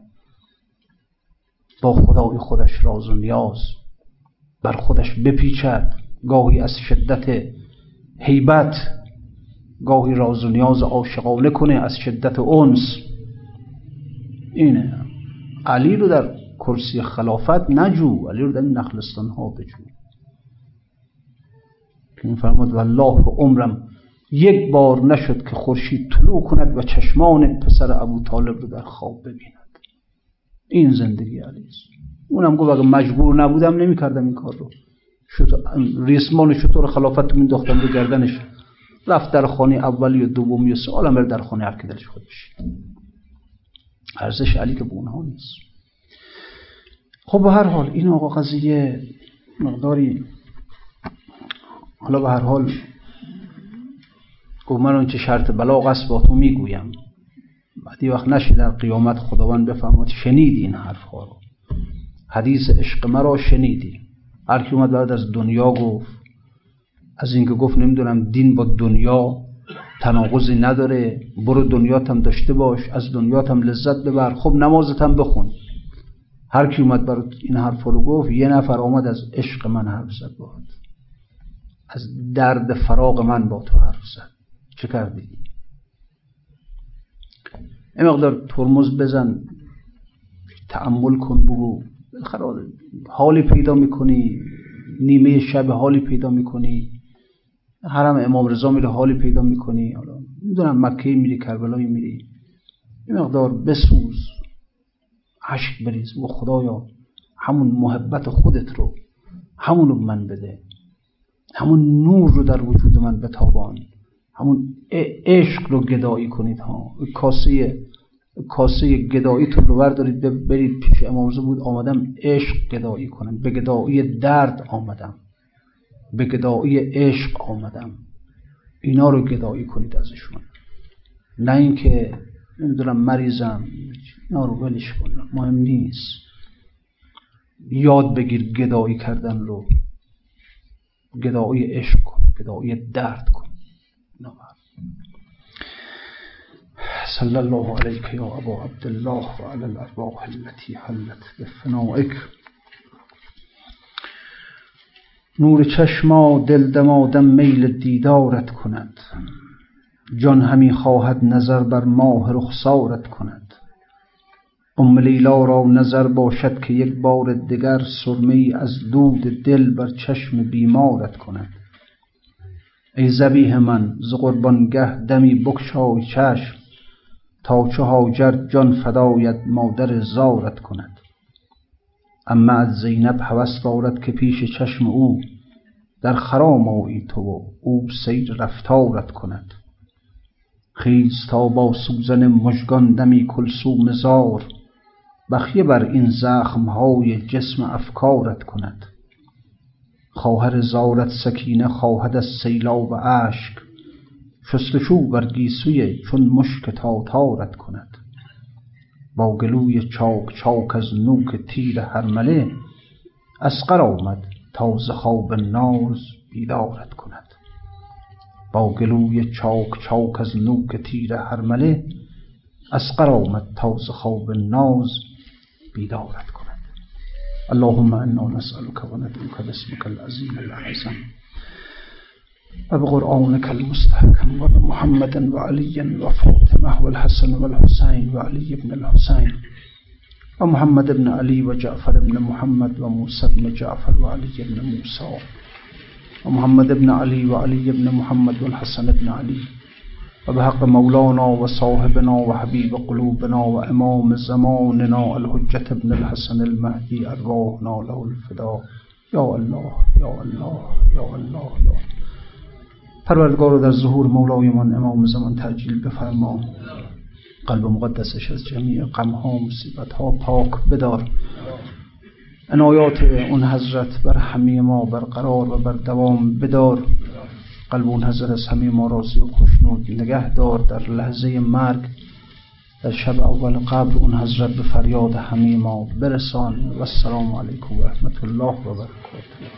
با 1.83 1.93
خدای 1.93 2.39
خودش 2.39 2.85
راز 2.85 3.09
و 3.09 3.15
نیاز 3.15 3.59
بر 4.63 4.73
خودش 4.73 5.15
بپیچد. 5.25 5.93
گاهی 6.27 6.61
از 6.61 6.71
شدت 6.89 7.43
حیبت 8.21 8.75
گاهی 9.87 10.15
راز 10.15 10.45
و 10.45 10.49
نیاز 10.49 10.83
عاشقانه 10.83 11.51
کنه 11.51 11.75
از 11.75 11.97
شدت 11.97 12.39
اونس 12.39 12.97
اینه 14.55 14.95
علی 15.67 15.97
رو 15.97 16.09
در 16.09 16.35
کرسی 16.59 17.03
خلافت 17.03 17.71
نجو 17.71 18.29
علی 18.29 18.43
رو 18.43 18.53
در 18.53 18.61
این 18.61 18.79
نخلستان 18.79 19.29
ها 19.29 19.51
بجو. 19.51 19.85
که 22.17 22.29
این 22.29 22.37
فرمود 22.37 22.73
والله 22.73 23.25
عمرم 23.25 23.89
یک 24.31 24.73
بار 24.73 25.05
نشد 25.05 25.43
که 25.43 25.51
خورشید 25.51 26.11
طلوع 26.11 26.43
کند 26.43 26.77
و 26.77 26.83
چشمان 26.83 27.61
پسر 27.61 28.03
ابو 28.03 28.23
طالب 28.23 28.61
رو 28.61 28.69
در 28.69 28.83
خواب 28.83 29.21
ببیند. 29.21 29.79
این 30.69 30.93
زندگی 30.93 31.39
علی 31.39 31.67
است. 31.67 31.89
اونم 32.29 32.57
گفت 32.57 32.71
اگه 32.71 32.89
مجبور 32.89 33.43
نبودم 33.45 33.77
نمی‌کردم 33.77 34.25
این 34.25 34.35
کار 34.35 34.55
رو. 34.57 34.71
ریسمان 36.07 36.55
شطور 36.55 36.87
خلافت 36.87 37.35
مینداختم 37.35 37.81
رو 37.81 37.89
گردنش. 37.89 38.41
رفت 39.07 39.33
در 39.33 39.47
خانه 39.47 39.75
اولی 39.75 40.23
و 40.23 40.29
دومی 40.29 40.73
و 40.73 40.77
سوالم 40.77 41.15
بر 41.15 41.23
در 41.23 41.39
خانه 41.39 41.65
هر 41.65 41.77
که 41.83 41.87
دلش 41.87 42.07
خود 42.07 42.23
ارزش 44.21 44.57
علی 44.57 44.75
که 44.75 44.85
به 44.85 44.93
اونها 44.93 45.23
نیست. 45.23 45.55
خب 47.27 47.43
به 47.43 47.53
هر 47.53 47.65
حال 47.65 47.91
این 47.91 48.09
آقا 48.09 48.29
قضیه 48.29 49.03
مقداری 49.61 50.25
حالا 51.99 52.21
به 52.21 52.29
هر 52.29 52.41
حال 52.41 52.73
گفت 54.69 54.81
من 54.81 55.07
چه 55.07 55.19
شرط 55.19 55.51
بلاغ 55.51 55.87
است 55.87 56.09
با 56.09 56.23
تو 56.23 56.35
می‌گویم. 56.35 56.93
بعدی 57.87 58.09
وقت 58.09 58.29
نشه 58.29 58.55
در 58.55 58.71
قیامت 58.71 59.19
خداوند 59.19 59.67
بفهمد 59.67 60.09
شنیدی 60.09 60.61
این 60.61 60.75
حرف 60.75 61.03
ها 61.03 61.25
رو. 61.25 61.37
حدیث 62.29 62.71
عشق 62.71 63.07
مرا 63.07 63.37
شنیدی. 63.37 63.99
هر 64.49 64.63
کی 64.63 64.77
اومد 64.77 64.91
بعد 64.91 65.13
از 65.13 65.33
دنیا 65.33 65.71
گفت 65.71 66.07
از 67.19 67.35
اینکه 67.35 67.55
گفت 67.55 67.79
نمی‌دونم 67.79 68.31
دین 68.31 68.55
با 68.55 68.65
دنیا 68.65 69.37
تناقضی 70.01 70.55
نداره 70.55 71.21
برو 71.47 71.65
دنیات 71.65 72.11
هم 72.11 72.23
داشته 72.23 72.53
باش 72.53 72.89
از 72.89 73.13
دنیات 73.13 73.51
هم 73.51 73.63
لذت 73.63 74.05
ببر 74.07 74.35
خب 74.35 74.55
نمازت 74.55 75.03
هم 75.03 75.15
بخون. 75.15 75.51
هر 76.51 76.67
کی 76.67 76.83
اومد 76.83 77.07
برای 77.07 77.23
این 77.43 77.57
حرف 77.57 77.85
رو 77.85 78.03
گفت 78.03 78.31
یه 78.31 78.49
نفر 78.49 78.79
آمد 78.81 79.07
از 79.07 79.19
عشق 79.33 79.67
من 79.67 79.89
حرف 79.89 80.11
زد. 80.21 80.37
باید 80.39 80.69
از 81.89 82.03
درد 82.35 82.75
فراغ 82.75 83.21
من 83.21 83.49
با 83.49 83.63
تو 83.63 83.79
حرف 83.79 84.03
زد. 84.17 84.38
چه 84.81 84.89
کردی 84.89 85.29
این 87.97 88.07
مقدار 88.07 88.47
ترمز 88.49 88.97
بزن 88.97 89.41
تعمل 90.69 91.19
کن 91.19 91.43
بگو 91.43 91.83
حالی 93.09 93.43
پیدا 93.43 93.75
می‌کنی 93.75 94.41
نیمه 95.01 95.41
شب 95.41 95.71
حالی 95.71 96.01
پیدا 96.01 96.31
می‌کنی 96.31 96.91
حرم 97.83 98.17
امام 98.17 98.47
رضا 98.47 98.71
میره 98.71 98.89
حالی 98.89 99.15
پیدا 99.15 99.43
می‌کنی 99.43 99.93
حالا 99.93 100.19
می‌دونم 100.43 100.87
مکه 100.87 101.11
میری 101.15 101.39
کربلایی 101.39 101.87
میری 101.87 102.29
یه 103.09 103.15
مقدار 103.15 103.59
بسوز 103.63 104.17
عشق 105.49 105.87
بریز 105.87 106.17
و 106.17 106.27
خدایا 106.27 106.87
همون 107.39 107.67
محبت 107.67 108.29
خودت 108.29 108.73
رو 108.73 108.95
همون 109.59 109.89
رو 109.89 109.95
من 109.95 110.27
بده 110.27 110.59
همون 111.55 112.03
نور 112.03 112.31
رو 112.31 112.45
در 112.45 112.63
وجود 112.63 112.99
من 112.99 113.21
بتابان. 113.21 113.79
همون 114.39 114.75
عشق 115.27 115.71
رو 115.71 115.81
گدایی 115.81 116.29
کنید 116.29 116.59
ها. 116.59 116.95
کاسه 117.15 117.79
کاسه 118.49 118.97
گداییتون 118.97 119.67
رو 119.67 119.77
بردارید 119.77 120.47
برید 120.49 120.81
پیش 120.81 121.03
امام 121.03 121.31
بود 121.31 121.61
آمدم 121.61 122.15
عشق 122.23 122.57
گدایی 122.73 123.09
کنم. 123.09 123.39
به 123.39 123.51
گدایی 123.51 124.19
درد 124.19 124.65
آمدم. 124.69 125.15
به 126.13 126.25
گدایی 126.25 126.79
عشق 126.79 127.43
آمدم. 127.43 127.91
اینا 128.81 129.11
رو 129.11 129.25
گدایی 129.25 129.65
کنید 129.65 129.97
ازشون. 129.97 130.43
نه 131.39 131.57
اینکه 131.57 132.15
نمی‌دونم 132.61 132.97
مریضم 132.97 133.65
اینا 134.31 134.45
رو 134.45 134.55
ولش 134.55 134.93
کن 134.93 135.11
مهم 135.33 135.55
نیست. 135.55 136.29
یاد 137.71 138.17
بگیر 138.17 138.53
گدایی 138.53 138.99
کردن 138.99 139.39
رو. 139.39 139.65
گدایی 141.23 141.65
عشق 141.65 142.03
کن 142.05 142.23
گدایی 142.41 142.91
درد 142.91 143.29
کن. 143.33 143.38
صلی 147.17 147.37
الله 147.37 147.75
علیک 147.81 148.15
یا 148.15 148.25
ابا 148.25 148.65
عبدالله 148.65 149.25
و 149.41 149.51
علی 149.53 149.65
الارواح 149.65 150.23
التي 150.23 150.75
حلت 150.75 151.25
بفنائک 151.41 152.13
نور 155.39 155.65
چشما 155.65 156.45
دل 156.49 156.71
دمادم 156.71 157.25
میل 157.25 157.79
دیدارت 157.79 158.51
کند. 158.51 159.01
جان 160.17 160.43
همی 160.43 160.73
خواهد 160.73 161.25
نظر 161.25 161.63
بر 161.63 161.85
ماه 161.85 162.33
رخسارت 162.33 163.07
کند. 163.07 163.55
ام 164.79 164.99
لیلا 164.99 165.45
را 165.45 165.65
نظر 165.67 166.09
باشد 166.09 166.61
که 166.61 166.75
یک 166.75 166.95
بار 166.95 167.35
دگر 167.35 167.83
سرمه 168.05 168.53
از 168.55 168.91
دود 168.93 169.21
دل 169.45 169.75
بر 169.75 169.89
چشم 169.89 170.43
بیمارت 170.43 171.17
کند. 171.17 171.49
ای 172.97 173.09
زبیه 173.09 173.59
من 173.59 173.95
ز 174.11 174.15
قربانگه 174.15 175.05
دمی 175.05 175.35
بکشای 175.35 176.03
چشم. 176.15 176.58
تا 177.49 177.69
چه 177.77 177.83
هاجر 177.83 178.47
جان 178.47 178.73
فدایت 178.73 179.41
مادر 179.47 180.01
زارت 180.01 180.61
کند. 180.61 181.01
اما 182.27 182.53
از 182.53 182.75
زینب 182.81 183.21
هوس 183.21 183.63
دارد 183.65 184.01
که 184.05 184.13
پیش 184.13 184.59
چشم 184.59 184.87
او 184.87 185.21
در 186.03 186.13
خرام 186.13 186.69
آیی 186.69 187.07
تو 187.07 187.21
و 187.21 187.41
او 187.63 187.87
سیر 188.05 188.35
رفتارت 188.39 189.11
کند. 189.11 189.55
خیز 190.73 191.13
تا 191.31 191.49
با 191.49 191.73
سوزن 191.87 192.27
مژگان 192.27 192.95
دمی 192.95 193.27
کلثوم 193.27 193.93
زار 193.93 194.45
بخیه 195.33 195.63
بر 195.63 195.85
این 195.85 196.11
های 196.69 197.27
جسم 197.27 197.63
افکارت 197.63 198.43
کند. 198.43 198.87
خواهر 200.11 200.61
زارت 200.61 201.09
سکینه 201.25 201.69
خواهد 201.69 202.17
از 202.17 202.27
سیلاب 202.43 202.93
اشک 202.93 203.68
شستشو 204.53 205.09
بر 205.09 205.25
گیسوی 205.27 205.99
چون 205.99 206.27
مشک 206.27 206.71
تاتارت 206.71 207.57
کند. 207.57 207.89
با 209.17 209.37
گلوی 209.37 209.89
چاک 209.89 210.35
چاک 210.35 210.77
از 210.77 210.95
نوک 210.95 211.37
تیر 211.49 211.81
هرمله 211.81 212.51
اسقر 213.41 213.81
آمد 213.81 214.25
تا 214.53 214.79
ز 214.79 214.91
خواب 214.91 215.35
ناز 215.35 215.99
بیدارت 216.31 216.95
کند. 216.95 217.25
با 218.53 218.75
گلوی 218.75 219.33
چاک 219.33 219.69
چاک 219.81 220.21
از 220.21 220.37
نوک 220.37 220.77
تیر 220.77 221.15
هرمله 221.15 221.85
اسقر 222.73 223.11
آمد 223.11 223.47
تا 223.57 223.77
ز 223.87 223.91
خواب 223.91 224.31
ناز 224.31 224.89
بیدارت 225.75 226.31
کند. 226.31 226.59
اللهم 227.51 227.95
انا 227.95 228.29
نسألك 228.29 228.93
و 228.93 228.97
ندعوك 228.97 229.43
باسمك 229.47 229.87
العظیم 229.87 230.39
العظم 230.39 230.97
القرآنك 232.73 233.51
المستحكم 233.51 234.43
ومحمد 234.43 235.15
وعلي 235.35 235.77
وفاطمة 236.03 236.83
والحسن 236.83 237.35
والحسين 237.35 238.05
وعلي 238.15 238.51
بن 238.63 238.71
الحسين 238.79 239.33
ومحمد 240.41 240.93
بن 240.99 241.09
علي 241.09 241.43
وجعفر 241.43 241.95
بن 242.07 242.19
محمد 242.19 242.81
وموسى 242.81 243.27
بن 243.37 243.55
جعفر 243.55 243.95
وعلي 244.03 244.29
بن 244.39 244.59
موسى 244.71 245.11
ومحمد 246.25 246.69
بن 246.73 246.91
علي 246.91 247.27
وعلي 247.27 247.71
بن 247.73 247.87
محمد 247.95 248.43
والحسن 248.43 248.87
بن 248.93 249.09
علي 249.09 249.41
وبحق 250.29 250.65
مولانا 250.65 251.23
وصاحبنا 251.23 252.13
وحبيب 252.13 252.75
قلوبنا 252.89 253.37
وإمام 253.37 254.17
زماننا 254.17 255.17
الحجة 255.17 255.75
بن 255.75 255.93
الحسن 255.93 256.43
المهدي 256.43 257.09
أرواحنا 257.13 257.75
له 257.89 257.99
الفداء 258.11 258.61
يا 259.15 259.21
الله 259.37 259.73
يا 260.01 260.11
الله 260.23 260.57
يا 260.97 261.05
الله 261.17 261.49
يا 261.67 261.71
الله. 261.71 261.98
پروردگار 263.09 263.59
در 263.59 263.73
ظهور 263.73 264.07
مولایمان 264.07 264.75
امام 264.75 265.07
زمان 265.07 265.35
ترجیل 265.35 265.81
بفرما. 265.83 266.41
قلب 267.47 267.65
مقدسش 267.65 268.31
از 268.31 268.45
جمیع 268.45 268.85
غمها 268.85 269.39
ها 269.99 270.11
پاک 270.11 270.51
بدار. 270.71 271.11
عنایات 272.51 273.03
اون 273.03 273.45
حضرت 273.45 274.03
بر 274.05 274.17
همه 274.17 274.61
ما 274.61 274.85
برقرار 274.85 275.53
و 275.53 275.59
بر 275.59 275.73
دوام 275.73 276.39
بدار. 276.39 276.83
قلب 277.71 277.89
اون 277.89 278.05
حضرت 278.05 278.31
از 278.31 278.47
همه 278.47 278.71
ما 278.71 278.87
راضی 278.87 279.21
و 279.21 279.27
خوشنود 279.27 279.91
نگه 279.91 280.35
دار. 280.35 280.59
در 280.59 280.91
لحظه 280.91 281.41
مرگ 281.41 281.81
در 282.83 282.93
شب 282.93 283.21
اول 283.21 283.59
قبل 283.59 283.99
اون 283.99 284.15
حضرت 284.15 284.51
به 284.51 284.63
فریاد 284.63 285.15
همه 285.15 285.57
ما 285.57 285.89
برسان. 286.01 286.69
و 286.69 286.81
السلام 286.81 287.35
علیکم 287.35 287.79
و 287.79 287.83
رحمت 287.83 288.25
الله 288.25 288.55
و 288.67 288.75
برکاته. 288.75 289.49